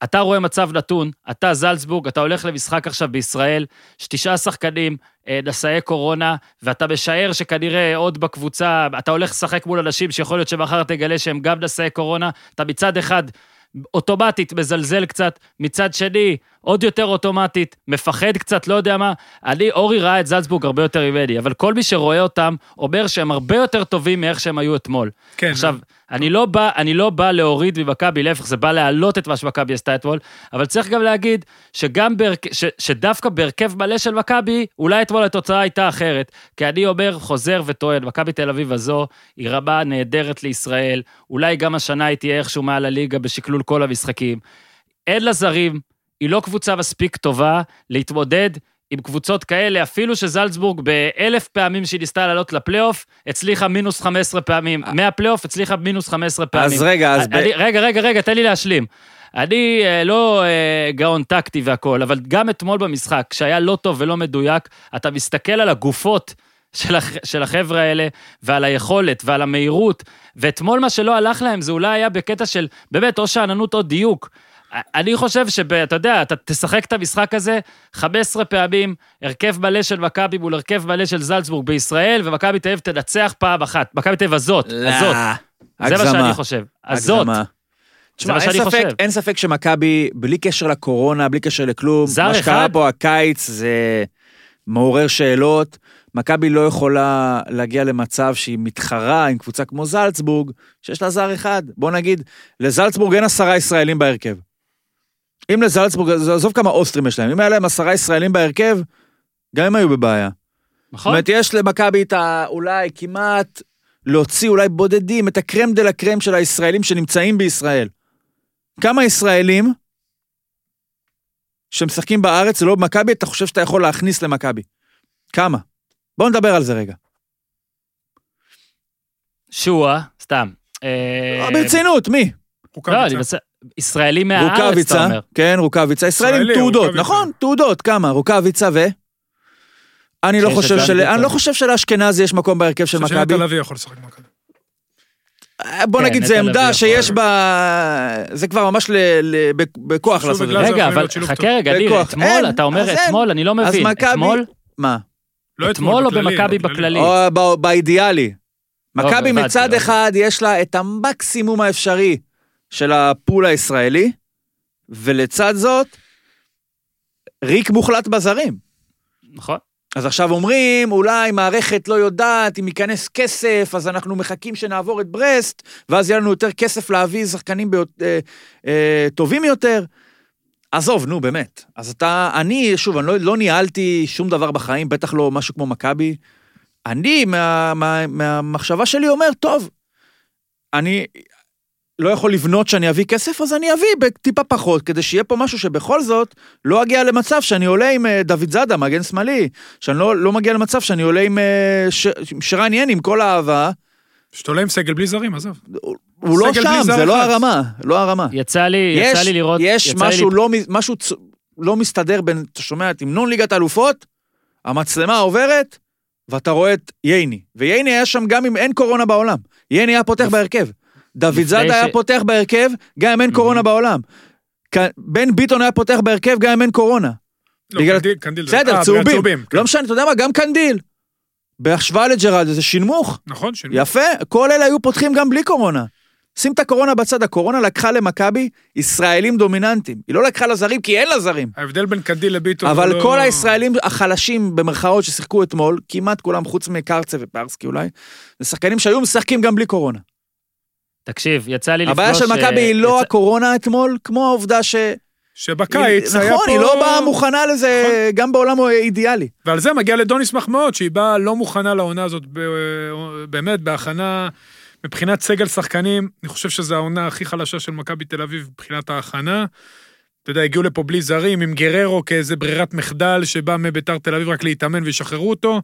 אתה 0.04 0.20
רואה 0.20 0.40
מצב 0.40 0.70
נתון, 0.74 1.12
אתה 1.32 1.54
זלצבורג, 1.54 2.08
אתה 2.08 2.20
הולך 2.22 2.46
למשחק 2.46 2.88
עכשיו 2.88 3.08
בישראל, 3.08 3.66
יש 4.02 4.08
תשעה 4.08 4.38
שחקנים, 4.38 4.98
אה, 5.28 5.40
נשאי 5.44 5.82
קורונה, 5.82 6.36
ואתה 6.64 6.88
משער 6.88 7.34
שכנראה 7.34 7.96
עוד 7.96 8.18
בקבוצה, 8.18 8.88
אתה 9.00 9.12
הולך 9.12 9.30
לשחק 9.32 9.66
מול 9.66 9.80
אנשים 9.80 10.12
שיכול 10.12 10.38
להיות 10.38 10.48
שמחר 10.48 10.84
תגלה 10.84 11.18
שהם 11.18 11.40
גם 11.40 11.60
נשאי 11.60 11.90
קורונה, 11.90 12.30
אתה 12.56 12.66
מצד 12.66 12.98
אחד 12.98 13.24
אוטומטית 13.94 14.54
מזלזל 14.54 15.06
קצת, 15.06 15.40
מצד 15.60 15.94
שני, 15.94 16.38
עוד 16.62 16.84
יותר 16.84 17.06
אוטומטית, 17.06 17.76
מפחד 17.88 18.38
קצת, 18.38 18.68
לא 18.68 18.76
יודע 18.76 18.98
מה. 18.98 19.14
אני, 19.46 19.72
אורי 19.72 20.00
ראה 20.00 20.20
את 20.20 20.28
זלצבורג 20.28 20.66
הרבה 20.66 20.82
יותר 20.82 21.12
ממני, 21.12 21.40
אבל 21.40 21.54
כל 21.54 21.74
מי 21.74 21.84
שרואה 21.84 22.22
אותם, 22.22 22.56
אומר 22.78 23.08
שהם 23.08 23.32
הרבה 23.32 23.56
יותר 23.56 23.84
טובים 23.84 24.22
מאיך 24.22 24.40
שהם 24.40 24.58
היו 24.58 24.76
אתמול. 24.76 25.12
כן. 25.38 25.52
עכשיו, 25.52 25.76
אני 26.12 26.30
לא 26.30 26.46
בא, 26.46 26.70
אני 26.78 26.94
לא 26.94 27.10
בא 27.10 27.32
להוריד 27.32 27.84
ממכבי, 27.84 28.24
להפך, 28.24 28.48
זה 28.48 28.58
בא 28.58 28.72
להעלות 28.72 29.18
את 29.18 29.28
מה 29.28 29.38
שמכבי 29.38 29.74
עשתה 29.74 29.96
אתמול, 29.96 30.20
אבל 30.54 30.66
צריך 30.66 30.90
גם 30.90 31.02
להגיד 31.02 31.46
שגם 31.74 32.18
בהרכ... 32.18 32.40
ש... 32.52 32.66
שדווקא 32.78 33.30
בהרכב 33.30 33.78
מלא 33.78 33.98
של 33.98 34.14
מכבי, 34.14 34.66
אולי 34.80 35.02
אתמול 35.02 35.24
התוצאה 35.24 35.60
הייתה 35.60 35.90
אחרת. 35.90 36.32
כי 36.58 36.66
אני 36.70 36.86
אומר, 36.86 37.20
חוזר 37.20 37.62
וטוען, 37.66 38.04
מכבי 38.06 38.34
תל 38.34 38.50
אביב 38.50 38.72
הזו 38.72 39.08
היא 39.38 39.50
רמה 39.50 39.84
נהדרת 39.84 40.44
לישראל, 40.44 41.02
אולי 41.30 41.56
גם 41.56 41.76
השנה 41.76 42.06
היא 42.06 42.18
תהיה 42.18 42.38
איכשהו 42.38 42.64
מעל 42.64 42.86
הליגה 42.86 43.20
בשקלול 43.20 43.64
כל 43.64 43.84
המשחקים. 43.84 44.40
אין 45.08 45.24
לה 45.24 45.34
זרים, 45.34 45.91
היא 46.22 46.30
לא 46.30 46.42
קבוצה 46.44 46.76
מספיק 46.76 47.18
טובה 47.18 47.62
להתמודד 47.90 48.50
עם 48.92 49.00
קבוצות 49.02 49.44
כאלה, 49.44 49.84
אפילו 49.84 50.16
שזלצבורג 50.16 50.82
באלף 50.82 51.48
פעמים 51.48 51.86
שהיא 51.86 52.00
ניסתה 52.00 52.28
לעלות 52.28 52.54
לפלייאוף, 52.54 53.06
הצליחה 53.28 53.68
מינוס 53.68 54.02
15 54.02 54.42
פעמים. 54.42 54.84
מהפלייאוף 54.94 55.46
הצליחה 55.46 55.76
מינוס 55.76 56.10
15 56.10 56.46
פעמים. 56.46 56.78
אז 56.78 56.82
רגע, 56.82 57.14
אז... 57.14 57.28
ב- 57.28 57.34
אני, 57.34 57.52
רגע, 57.54 57.80
רגע, 57.80 58.02
רגע, 58.02 58.22
תן 58.22 58.36
לי 58.36 58.44
להשלים. 58.44 58.86
אני 59.36 59.82
אה, 59.86 60.04
לא 60.04 60.44
אה, 60.44 60.92
גאון 60.92 61.24
טקטי 61.24 61.62
והכול, 61.62 62.02
אבל 62.02 62.20
גם 62.28 62.50
אתמול 62.50 62.78
במשחק, 62.78 63.26
כשהיה 63.30 63.60
לא 63.60 63.78
טוב 63.82 63.96
ולא 64.00 64.18
מדויק, 64.18 64.70
אתה 64.96 65.12
מסתכל 65.12 65.52
על 65.52 65.70
הגופות 65.70 66.34
של, 66.74 66.96
הח, 66.96 67.12
של 67.24 67.44
החבר'ה 67.44 67.82
האלה, 67.82 68.08
ועל 68.44 68.64
היכולת 68.64 69.22
ועל 69.26 69.42
המהירות, 69.42 70.04
ואתמול 70.36 70.80
מה 70.80 70.90
שלא 70.90 71.16
הלך 71.16 71.42
להם 71.42 71.62
זה 71.62 71.72
אולי 71.72 71.88
היה 71.88 72.10
בקטע 72.10 72.46
של 72.46 72.68
באמת 72.92 73.20
או 73.20 73.28
שאננות 73.28 73.74
או 73.74 73.82
דיוק. 73.82 74.30
אני 74.74 75.16
חושב 75.16 75.48
שאתה 75.48 75.96
יודע, 75.96 76.22
אתה 76.22 76.36
תשחק 76.46 76.86
את 76.86 76.94
המשחק 76.94 77.34
הזה 77.34 77.60
15 77.94 78.46
פעמים, 78.46 78.96
הרכב 79.22 79.56
מלא 79.60 79.82
של 79.82 80.00
מכבי 80.00 80.38
מול 80.38 80.54
הרכב 80.54 80.88
מלא 80.88 81.06
של 81.06 81.22
זלצבורג 81.22 81.66
בישראל, 81.66 82.22
ומכבי 82.26 82.60
תל 82.60 82.70
אביב 82.70 82.80
תנצח 82.80 83.34
פעם 83.40 83.62
אחת. 83.62 83.92
מכבי 83.96 84.16
תל 84.16 84.24
אביב 84.26 84.34
הזאת, 84.34 84.66
הזאת. 84.66 85.16
זה 85.88 85.98
מה 85.98 86.12
שאני 86.12 86.34
חושב. 86.34 86.64
הזאת. 86.88 87.28
תשמע, 88.16 88.38
אין 88.42 88.52
ספק. 88.52 88.86
אין 89.00 89.12
ספק 89.12 89.38
שמכבי, 89.38 90.10
בלי 90.14 90.38
קשר 90.38 90.68
לקורונה, 90.68 91.30
בלי 91.30 91.40
קשר 91.40 91.66
לכלום, 91.66 92.06
מה 92.18 92.34
שקרה 92.34 92.40
אחד? 92.40 92.70
פה 92.74 92.88
הקיץ 92.88 93.48
זה 93.48 94.04
מעורר 94.68 95.08
שאלות. 95.08 95.78
מכבי 96.16 96.50
לא 96.50 96.68
יכולה 96.68 97.42
להגיע 97.50 97.84
למצב 97.84 98.36
שהיא 98.36 98.58
מתחרה 98.62 99.28
עם 99.28 99.38
קבוצה 99.38 99.66
כמו 99.66 99.86
זלצבורג, 99.86 100.52
שיש 100.82 101.02
לה 101.02 101.10
זר 101.10 101.34
אחד. 101.34 101.64
בוא 101.78 101.92
נגיד, 101.92 102.24
לזלצבורג 102.60 103.14
אין 103.14 103.24
עשרה 103.24 103.58
ישראלים 103.58 104.00
בהרכב. 104.00 104.36
אם 105.54 105.62
לזלצבורג, 105.62 106.12
עזוב 106.12 106.54
כמה 106.54 106.70
אוסטרים 106.70 107.08
יש 107.08 107.20
להם, 107.20 107.32
אם 107.32 107.40
היה 107.40 107.50
להם 107.50 107.66
עשרה 107.66 107.94
ישראלים 107.94 108.34
בהרכב, 108.34 108.78
גם 109.56 109.66
הם 109.66 109.76
היו 109.76 109.90
בבעיה. 109.90 110.30
זאת 110.30 110.94
נכון? 110.94 111.12
אומרת, 111.12 111.30
יש 111.30 111.54
למכבי 111.54 112.02
את 112.02 112.14
ה... 112.14 112.46
אולי 112.48 112.90
כמעט 112.96 113.62
להוציא 114.06 114.50
אולי 114.50 114.70
בודדים, 114.70 115.28
את 115.28 115.38
הקרם 115.38 115.74
דה 115.74 115.84
לה 115.84 115.94
קרם 115.94 116.22
של 116.22 116.36
הישראלים 116.36 116.84
שנמצאים 116.84 117.38
בישראל. 117.38 117.90
כמה 118.82 119.04
ישראלים 119.04 119.74
שמשחקים 121.70 122.22
בארץ, 122.22 122.60
זה 122.60 122.66
לא 122.66 122.76
במכבי, 122.76 123.12
אתה 123.12 123.26
חושב 123.26 123.48
שאתה 123.48 123.62
יכול 123.62 123.82
להכניס 123.82 124.22
למכבי? 124.22 124.62
כמה? 125.34 125.58
בואו 126.18 126.30
נדבר 126.30 126.56
על 126.56 126.64
זה 126.64 126.74
רגע. 126.74 126.94
שועה, 129.52 130.02
סתם. 130.22 130.50
אה, 130.84 131.48
ברצינות, 131.54 132.08
מי? 132.08 132.32
לא, 132.88 133.06
אני 133.06 133.16
מנסה... 133.16 133.38
ישראלי 133.78 134.24
מהארץ, 134.24 134.52
אתה 134.54 134.64
רוקאביצה, 134.64 135.04
אומר. 135.06 135.20
כן, 135.36 135.56
רוקאביצה, 135.60 136.08
ישראלים 136.08 136.36
ישראלי, 136.42 136.54
תעודות. 136.60 136.96
נכון, 136.96 137.32
תעודות, 137.40 137.82
כמה? 137.82 138.10
רוקאביצה 138.10 138.70
ו? 138.74 138.86
אני 140.24 140.42
לא 140.42 140.50
חושב 140.50 140.80
של... 140.80 141.02
אני 141.02 141.22
לא. 141.22 141.30
חושב 141.30 141.54
שלאשכנזי 141.54 142.24
יש 142.24 142.34
מקום 142.34 142.58
בהרכב 142.58 142.86
של 142.86 142.98
אני 142.98 143.04
חושב 143.04 143.16
מכבי. 143.16 143.34
שנטע 143.34 143.46
לביא 143.46 143.60
יכול 143.60 143.76
לשחק 143.76 143.98
במכבי. 143.98 144.24
בוא 145.88 146.00
כן, 146.00 146.06
נגיד, 146.06 146.26
זו 146.26 146.36
עמדה. 146.36 146.74
שיש 146.74 147.12
בה... 147.12 148.24
זה 148.32 148.48
כבר 148.48 148.70
ממש 148.70 148.90
ל... 148.90 148.96
ל... 149.24 149.52
ב- 149.56 149.64
בכוח 149.88 150.26
לעשות 150.26 150.42
את 150.42 150.48
זה. 150.48 150.58
רגע, 150.60 150.88
אבל 150.88 151.08
חכה. 151.08 151.48
רגע, 151.58 151.78
ניר. 151.78 152.02
אתמול, 152.02 152.46
אתה 152.50 152.64
אומר. 152.64 152.94
אתמול, 152.94 153.30
אני 153.32 153.44
לא 153.44 153.52
אז 153.64 153.68
מבין. 153.76 153.88
מכבי- 153.88 154.10
אתמול, 154.12 154.46
מה? 154.78 154.98
לא 155.60 155.72
אתמול 155.72 156.06
או 156.06 156.12
במכבי 156.12 156.60
בכללי? 156.60 157.00
או 157.00 157.28
באידיאלי. 157.58 158.34
מכבי 158.96 159.12
לא, 159.12 159.18
הבנתי, 159.18 159.32
מצד 159.32 159.64
אוקיי. 159.66 159.78
אחד 159.78 160.12
יש 160.16 160.42
לה 160.42 160.62
את 160.62 160.76
המקסימום 160.76 161.62
האפשרי 161.62 162.18
של 162.72 162.92
הפול 162.92 163.46
הישראלי, 163.46 164.12
ולצד 164.90 165.56
זאת, 165.56 165.88
ריק 167.44 167.70
מוחלט 167.70 168.08
בזרים. 168.08 168.58
נכון. 169.34 169.58
אז 169.96 170.06
עכשיו 170.06 170.32
אומרים, 170.32 170.92
אולי 170.92 171.32
מערכת 171.32 171.88
לא 171.88 171.94
יודעת 171.94 172.60
אם 172.60 172.68
ייכנס 172.68 173.08
כסף, 173.08 173.72
אז 173.76 173.88
אנחנו 173.88 174.16
מחכים 174.16 174.56
שנעבור 174.56 175.02
את 175.02 175.08
ברסט, 175.08 175.64
ואז 175.90 176.10
יהיה 176.10 176.20
לנו 176.20 176.30
יותר 176.30 176.52
כסף 176.52 176.90
להביא 176.90 177.26
שחקנים 177.26 177.72
ביות, 177.72 177.90
אה, 178.02 178.20
אה, 178.68 179.08
טובים 179.16 179.44
יותר. 179.44 179.86
עזוב, 180.72 181.06
נו, 181.06 181.22
באמת. 181.22 181.64
אז 181.76 181.90
אתה, 181.90 182.32
אני, 182.34 182.78
שוב, 182.78 182.98
אני 182.98 183.08
לא, 183.08 183.18
לא 183.18 183.38
ניהלתי 183.38 184.08
שום 184.08 184.30
דבר 184.30 184.52
בחיים, 184.52 184.90
בטח 184.90 185.14
לא 185.14 185.32
משהו 185.32 185.54
כמו 185.54 185.66
מכבי. 185.66 186.16
אני, 186.86 187.26
מה, 187.26 187.74
מה, 187.74 188.08
מהמחשבה 188.08 188.86
שלי 188.86 189.10
אומר, 189.10 189.30
טוב, 189.40 189.70
אני 190.74 191.06
לא 192.02 192.10
יכול 192.10 192.34
לבנות 192.34 192.68
שאני 192.68 192.90
אביא 192.90 193.06
כסף, 193.06 193.42
אז 193.42 193.54
אני 193.54 193.74
אביא 193.74 193.86
בטיפה 194.00 194.44
פחות, 194.44 194.82
כדי 194.82 195.02
שיהיה 195.02 195.24
פה 195.24 195.36
משהו 195.36 195.60
שבכל 195.60 196.02
זאת 196.04 196.36
לא 196.66 196.84
אגיע 196.84 197.04
למצב 197.04 197.42
שאני 197.42 197.66
עולה 197.66 197.90
עם 197.90 198.06
אה, 198.06 198.24
דוד 198.24 198.52
זאדה, 198.52 198.78
מגן 198.78 199.04
שמאלי, 199.04 199.50
שאני 199.82 199.98
לא, 200.00 200.16
לא 200.16 200.32
מגיע 200.32 200.54
למצב 200.54 200.82
שאני 200.82 201.02
עולה 201.02 201.22
עם 201.22 201.38
אה, 201.38 201.88
ש, 201.90 202.08
שרן 202.42 202.74
ין, 202.74 202.90
עם 202.90 203.00
כל 203.00 203.22
האהבה, 203.22 203.72
שאתה 204.32 204.52
עולה 204.52 204.62
עם 204.62 204.70
סגל 204.70 204.94
בלי 204.94 205.08
זרים, 205.08 205.36
עזוב. 205.36 205.60
הוא 206.20 206.40
לא 206.40 206.48
סגל 206.52 206.64
בלי 206.64 206.78
שם, 206.78 206.84
זה 206.84 207.06
לא 207.06 207.22
אחד. 207.22 207.30
הרמה, 207.30 207.62
לא 207.84 207.98
הרמה. 208.00 208.28
יצא 208.32 208.68
לי, 208.68 208.96
יצא 208.98 209.20
יש, 209.22 209.28
לי 209.28 209.34
לראות... 209.34 209.62
יש 209.64 209.88
יצא 209.88 210.06
משהו, 210.08 210.30
לי- 210.30 210.36
לא, 210.36 210.50
משהו 210.70 210.96
צ- 210.96 211.14
לא 211.58 211.76
מסתדר 211.76 212.22
בין, 212.22 212.44
אתה 212.54 212.62
שומע 212.62 212.92
את 212.92 213.02
המנון 213.02 213.30
ליגת 213.30 213.52
האלופות, 213.52 214.06
המצלמה 214.66 215.18
עוברת, 215.18 215.78
ואתה 216.30 216.52
רואה 216.52 216.74
את 216.74 216.92
ייני. 217.04 217.42
וייני 217.56 217.90
היה 217.92 218.06
שם 218.06 218.26
גם 218.28 218.46
אם 218.46 218.58
אין 218.58 218.74
קורונה 218.74 219.06
בעולם. 219.06 219.38
ייני 219.72 219.92
היה 219.92 220.04
פותח 220.04 220.28
בהרכב. 220.32 220.68
דוד 221.16 221.32
לפני 221.32 221.44
זאדה 221.46 221.74
היה 221.74 221.88
ש- 221.88 221.92
פותח 221.92 222.22
בהרכב, 222.26 222.70
גם 223.00 223.12
אם 223.12 223.22
אין 223.22 223.32
קורונה 223.32 223.62
בעולם. 223.62 224.00
כ- 224.76 224.92
בן 224.98 225.36
ביטון 225.36 225.62
היה 225.62 225.72
פותח 225.72 226.00
בהרכב, 226.04 226.38
גם 226.40 226.52
אם 226.52 226.62
אין 226.62 226.72
קורונה. 226.72 227.12
לא, 227.74 227.82
בגלל- 227.82 227.96
קנדיל, 228.00 228.14
קנדיל. 228.16 228.46
בסדר, 228.46 228.76
אה, 228.76 228.84
צהובים. 228.84 229.24
כן. 229.50 229.58
לא 229.58 229.64
משנה, 229.64 229.82
אתה 229.82 229.94
יודע 229.94 230.06
מה, 230.06 230.16
גם 230.16 230.32
קנדיל. 230.32 230.80
בהשוואה 231.60 232.08
לג'רלדו 232.08 232.54
זה 232.54 232.62
שינמוך. 232.62 233.20
נכון, 233.28 233.56
של... 233.56 233.68
יפה, 233.72 234.00
כל 234.30 234.52
אלה 234.52 234.66
היו 234.66 234.80
פותחים 234.82 235.14
גם 235.14 235.30
בלי 235.30 235.44
קורונה. 235.44 235.86
שים 236.40 236.52
את 236.54 236.60
הקורונה 236.60 236.96
בצד, 236.96 237.24
הקורונה 237.24 237.60
לקחה 237.60 237.92
למכבי 237.92 238.50
ישראלים 238.76 239.38
דומיננטיים. 239.38 239.98
היא 240.08 240.16
לא 240.16 240.24
לקחה 240.24 240.48
לזרים 240.48 240.82
כי 240.82 240.98
אין 241.00 241.08
לה 241.08 241.20
זרים. 241.20 241.50
ההבדל 241.58 241.86
בין 241.86 242.02
קנדיל 242.02 242.36
לביטון... 242.36 242.70
אבל 242.70 242.90
לא- 242.90 243.02
כל 243.02 243.20
הישראלים 243.20 243.74
החלשים, 243.84 244.56
במרכאות, 244.56 245.04
ששיחקו 245.04 245.44
אתמול, 245.44 245.80
כמעט 245.90 246.22
כולם, 246.22 246.46
חוץ 246.46 246.68
מקרצב 246.68 247.18
ופרסקי 247.20 247.68
אולי, 247.68 247.88
זה 248.40 248.50
שחקנים 248.50 248.80
שהיו 248.80 249.02
משחקים 249.02 249.42
גם 249.42 249.56
בלי 249.56 249.66
קורונה. 249.66 250.00
תקשיב, 251.04 251.46
יצא 251.48 251.76
לי 251.76 251.86
לפגוש... 251.86 252.00
הבעיה 252.00 252.14
של 252.14 252.26
מכבי 252.26 252.62
היא 252.62 252.76
לא 252.76 253.02
הקורונה 253.02 253.56
אתמול, 253.56 253.98
כמו 254.04 254.26
העובדה 254.26 254.64
ש... 254.64 254.76
שבקיץ 255.36 256.16
היה 256.16 256.30
פה... 256.30 256.36
נכון, 256.36 256.50
היא 256.50 256.60
לא 256.60 256.76
באה 256.76 257.02
מוכנה 257.02 257.46
לזה, 257.46 257.84
נכון. 257.84 258.16
גם 258.16 258.32
בעולם 258.32 258.58
אידיאלי. 258.70 259.30
ועל 259.46 259.60
זה 259.60 259.74
מגיע 259.74 259.96
לדוניס 259.96 260.34
מחמאות, 260.34 260.76
שהיא 260.76 260.92
באה 260.92 261.18
לא 261.18 261.36
מוכנה 261.36 261.74
לעונה 261.74 262.04
הזאת, 262.04 262.24
ב- 262.34 263.26
באמת, 263.30 263.62
בהכנה, 263.62 264.30
מבחינת 264.86 265.22
סגל 265.22 265.48
שחקנים, 265.48 266.10
אני 266.24 266.30
חושב 266.30 266.50
שזו 266.50 266.76
העונה 266.76 267.08
הכי 267.08 267.26
חלשה 267.26 267.60
של 267.60 267.72
מכבי 267.72 268.06
תל 268.06 268.22
אביב 268.22 268.48
מבחינת 268.52 268.90
ההכנה. 268.90 269.46
אתה 270.24 270.32
יודע, 270.32 270.42
הגיעו 270.42 270.64
לפה 270.64 270.84
בלי 270.84 271.02
זרים, 271.02 271.42
עם 271.42 271.54
גררו 271.54 272.06
כאיזה 272.06 272.36
ברירת 272.36 272.74
מחדל 272.74 273.22
שבא 273.24 273.58
מביתר 273.58 273.98
תל 273.98 274.16
אביב 274.16 274.30
רק 274.30 274.44
להתאמן 274.44 274.84
וישחררו 274.84 275.30
אותו, 275.30 275.62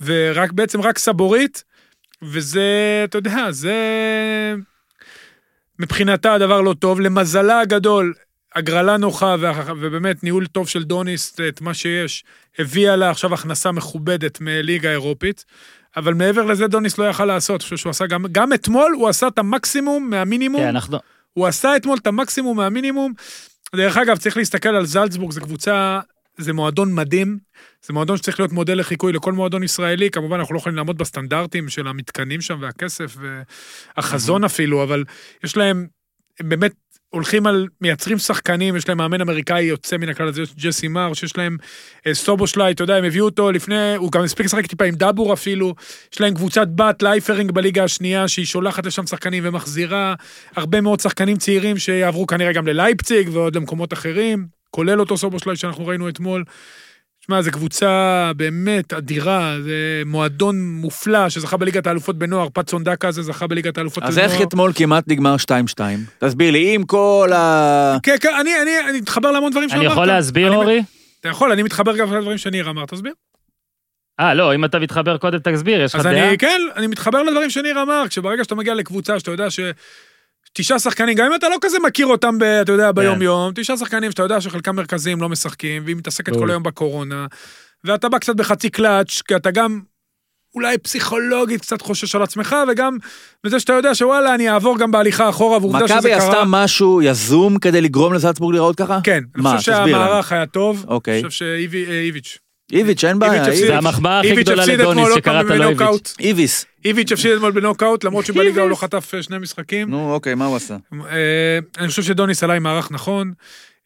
ורק, 0.00 0.52
בעצם 0.52 0.80
רק 0.80 0.98
סבורית, 0.98 1.64
וזה, 2.22 2.62
אתה 3.04 3.18
יודע, 3.18 3.46
זה... 3.50 3.74
מבחינתה 5.80 6.34
הדבר 6.34 6.60
לא 6.60 6.74
טוב. 6.78 7.00
למזלה 7.00 7.60
הגדול, 7.60 8.14
הגרלה 8.54 8.96
נוחה, 8.96 9.36
ובאמת 9.80 10.24
ניהול 10.24 10.46
טוב 10.46 10.68
של 10.68 10.82
דוניס, 10.82 11.36
את 11.48 11.60
מה 11.60 11.74
שיש, 11.74 12.24
הביאה 12.58 12.96
לה 12.96 13.10
עכשיו 13.10 13.34
הכנסה 13.34 13.72
מכובדת 13.72 14.40
מליגה 14.40 14.90
אירופית. 14.90 15.44
אבל 15.96 16.14
מעבר 16.14 16.44
לזה 16.44 16.66
דוניס 16.66 16.98
לא 16.98 17.04
יכל 17.04 17.24
לעשות, 17.24 17.60
אני 17.60 17.64
חושב 17.64 17.76
שהוא 17.76 17.90
עשה 17.90 18.06
גם, 18.06 18.24
גם 18.32 18.52
אתמול 18.52 18.92
הוא 18.98 19.08
עשה 19.08 19.28
את 19.28 19.38
המקסימום 19.38 20.10
מהמינימום. 20.10 20.60
כן, 20.60 20.68
אנחנו... 20.68 20.98
הוא 21.32 21.46
עשה 21.46 21.76
אתמול 21.76 21.98
את 22.02 22.06
המקסימום 22.06 22.56
מהמינימום. 22.56 23.12
דרך 23.76 23.96
אגב, 23.96 24.16
צריך 24.16 24.36
להסתכל 24.36 24.68
על 24.68 24.86
זלצבורג, 24.86 25.32
זו 25.32 25.40
קבוצה, 25.40 26.00
זה 26.38 26.52
מועדון 26.52 26.94
מדהים. 26.94 27.38
זה 27.86 27.92
מועדון 27.92 28.16
שצריך 28.16 28.40
להיות 28.40 28.52
מודל 28.52 28.78
לחיקוי 28.80 29.12
לכל 29.12 29.32
מועדון 29.32 29.62
ישראלי. 29.62 30.10
כמובן, 30.10 30.38
אנחנו 30.38 30.54
לא 30.54 30.58
יכולים 30.58 30.76
לעמוד 30.76 30.98
בסטנדרטים 30.98 31.68
של 31.68 31.86
המתקנים 31.86 32.40
שם 32.40 32.58
והכסף 32.60 33.16
והחזון 33.96 34.44
אפילו, 34.44 34.82
אבל 34.82 35.04
יש 35.44 35.56
להם, 35.56 35.86
הם 36.40 36.48
באמת 36.48 36.72
הולכים 37.10 37.46
על, 37.46 37.66
מייצרים 37.80 38.18
שחקנים, 38.18 38.76
יש 38.76 38.88
להם 38.88 38.98
מאמן 38.98 39.20
אמריקאי 39.20 39.62
יוצא 39.62 39.96
מן 39.96 40.08
הכלל 40.08 40.28
הזה, 40.28 40.42
ג'סי 40.56 40.88
מרש, 40.88 41.22
יש 41.22 41.36
להם 41.36 41.56
אה, 42.06 42.14
סובושליי, 42.14 42.72
אתה 42.72 42.82
יודע, 42.82 42.96
הם 42.96 43.04
הביאו 43.04 43.24
אותו 43.24 43.52
לפני, 43.52 43.94
הוא 43.96 44.12
גם 44.12 44.24
הספיק 44.24 44.46
לשחק 44.46 44.66
טיפה 44.66 44.84
עם 44.84 44.94
דאבור 44.94 45.32
אפילו, 45.32 45.74
יש 46.12 46.20
להם 46.20 46.34
קבוצת 46.34 46.68
בת, 46.74 47.02
לייפרינג 47.02 47.50
בליגה 47.50 47.84
השנייה, 47.84 48.28
שהיא 48.28 48.46
שולחת 48.46 48.86
לשם 48.86 49.06
שחקנים 49.06 49.42
ומחזירה 49.46 50.14
הרבה 50.56 50.80
מאוד 50.80 51.00
שחקנים 51.00 51.36
צעירים 51.36 51.78
שיעברו 51.78 52.26
כנראה 52.26 52.52
גם 52.52 52.66
ללייפציג 52.66 53.28
ועוד 53.32 53.56
למקומות 53.56 53.92
אחרים, 53.92 54.46
כולל 54.70 55.00
אותו 55.00 55.16
סובושליי 55.16 55.56
שאנחנו 55.56 55.86
ראינו 55.86 56.08
אתמול. 56.08 56.44
שמע, 57.26 57.42
זו 57.42 57.50
קבוצה 57.50 58.32
באמת 58.36 58.92
אדירה, 58.92 59.56
זה 59.62 60.02
מועדון 60.06 60.60
מופלא 60.60 61.28
שזכה 61.28 61.56
בליגת 61.56 61.86
האלופות 61.86 62.18
בנוער, 62.18 62.48
פצון 62.52 62.84
דקה 62.84 63.08
הזה 63.08 63.22
זכה 63.22 63.46
בליגת 63.46 63.78
האלופות 63.78 64.02
אז 64.02 64.14
בנוער. 64.14 64.30
איך 64.32 64.42
אתמול 64.42 64.72
כמעט 64.74 65.04
נגמר 65.08 65.36
2-2? 65.76 65.80
תסביר 66.18 66.50
לי, 66.50 66.74
עם 66.74 66.84
כל 66.84 67.30
ה... 67.34 67.96
כן, 68.02 68.16
כן, 68.20 68.34
אני, 68.40 68.50
אני, 68.62 68.70
אני 68.90 69.00
מתחבר 69.00 69.30
להמון 69.30 69.50
דברים 69.50 69.68
שאמרת. 69.68 69.84
אני 69.84 69.92
יכול 69.92 70.06
להסביר, 70.06 70.52
אורי? 70.52 70.82
אתה 71.20 71.28
יכול, 71.28 71.52
אני 71.52 71.62
מתחבר 71.62 71.96
גם 71.96 72.14
לדברים 72.14 72.38
שניר 72.38 72.70
אמר, 72.70 72.86
תסביר. 72.86 73.12
אה, 74.20 74.34
לא, 74.34 74.54
אם 74.54 74.64
אתה 74.64 74.78
מתחבר 74.78 75.16
קודם, 75.16 75.38
תסביר, 75.38 75.82
יש 75.82 75.94
לך 75.94 76.00
אז 76.00 76.06
דעה? 76.06 76.28
אני, 76.28 76.38
כן, 76.38 76.60
אני 76.76 76.86
מתחבר 76.86 77.22
לדברים 77.22 77.50
שניר 77.50 77.82
אמר, 77.82 78.04
כשברגע 78.08 78.44
שאתה 78.44 78.54
מגיע 78.54 78.74
לקבוצה 78.74 79.18
שאתה 79.18 79.30
יודע 79.30 79.50
ש... 79.50 79.60
תשעה 80.52 80.78
שחקנים, 80.78 81.14
גם 81.14 81.26
אם 81.26 81.34
אתה 81.34 81.48
לא 81.48 81.56
כזה 81.60 81.78
מכיר 81.78 82.06
אותם, 82.06 82.38
ב, 82.38 82.42
אתה 82.42 82.66
כן. 82.66 82.72
יודע, 82.72 82.92
ביום-יום, 82.92 83.52
תשעה 83.54 83.76
שחקנים 83.76 84.10
שאתה 84.10 84.22
יודע 84.22 84.40
שחלקם 84.40 84.76
מרכזיים 84.76 85.20
לא 85.20 85.28
משחקים, 85.28 85.82
והיא 85.84 85.96
מתעסקת. 85.96 86.32
כל 86.32 86.50
היום 86.50 86.62
בקורונה, 86.62 87.26
ואתה 87.84 88.08
בא 88.08 88.18
קצת 88.18 88.36
בחצי 88.36 88.70
קלאץ', 88.70 89.22
כי 89.28 89.36
אתה 89.36 89.50
גם 89.50 89.80
אולי 90.54 90.78
פסיכולוגית 90.78 91.60
קצת 91.60 91.82
חושש 91.82 92.14
על 92.14 92.22
עצמך, 92.22 92.56
וגם 92.68 92.96
בזה 93.44 93.60
שאתה 93.60 93.72
יודע 93.72 93.94
שוואלה, 93.94 94.34
אני 94.34 94.50
אעבור 94.50 94.78
גם 94.78 94.90
בהליכה 94.90 95.28
אחורה, 95.28 95.58
ועובדה 95.58 95.88
שזה 95.88 95.96
מכבי 95.96 96.10
קרה. 96.10 96.18
עשתה 96.28 96.42
משהו 96.46 97.02
יזום 97.02 97.58
כדי 97.58 97.80
לגרום 97.80 98.14
לזלצבורג 98.14 98.52
להיראות 98.52 98.76
ככה? 98.76 98.98
כן, 99.04 99.20
אני 99.34 99.42
מה, 99.42 99.56
חושב 99.56 99.72
תסביר 99.72 99.96
לנו. 99.96 100.04
שהמערך 100.04 100.32
היה 100.32 100.46
טוב. 100.46 100.84
אוקיי. 100.88 101.20
אני 101.20 101.28
חושב 101.28 101.44
שאיביץ'. 101.44 102.38
איביץ', 102.72 103.04
אין 103.04 103.18
בעיה. 103.18 103.54
זה 103.54 103.78
המחמאה 103.78 104.20
הכי 104.20 104.34
גדולה 104.34 104.66
לדוניס 104.66 105.08
שקראת 105.14 105.46
לו 105.46 105.68
איביץ'. 105.68 106.14
איביס. 106.20 106.66
איביץ' 106.84 107.12
הפסיד 107.12 107.32
אתמול 107.32 107.52
בנוקאוט, 107.52 108.04
למרות 108.04 108.26
שבליגה 108.26 108.62
הוא 108.62 108.70
לא 108.70 108.74
חטף 108.74 109.14
אה, 109.14 109.22
שני 109.22 109.38
משחקים. 109.38 109.90
נו, 109.90 110.12
אוקיי, 110.12 110.34
מה 110.34 110.46
הוא 110.46 110.56
עשה? 110.56 110.76
אה, 110.92 111.58
אני 111.78 111.88
חושב 111.88 112.02
שדוניס 112.02 112.42
עלה 112.42 112.54
עם 112.54 112.62
מערך 112.62 112.90
נכון. 112.90 113.32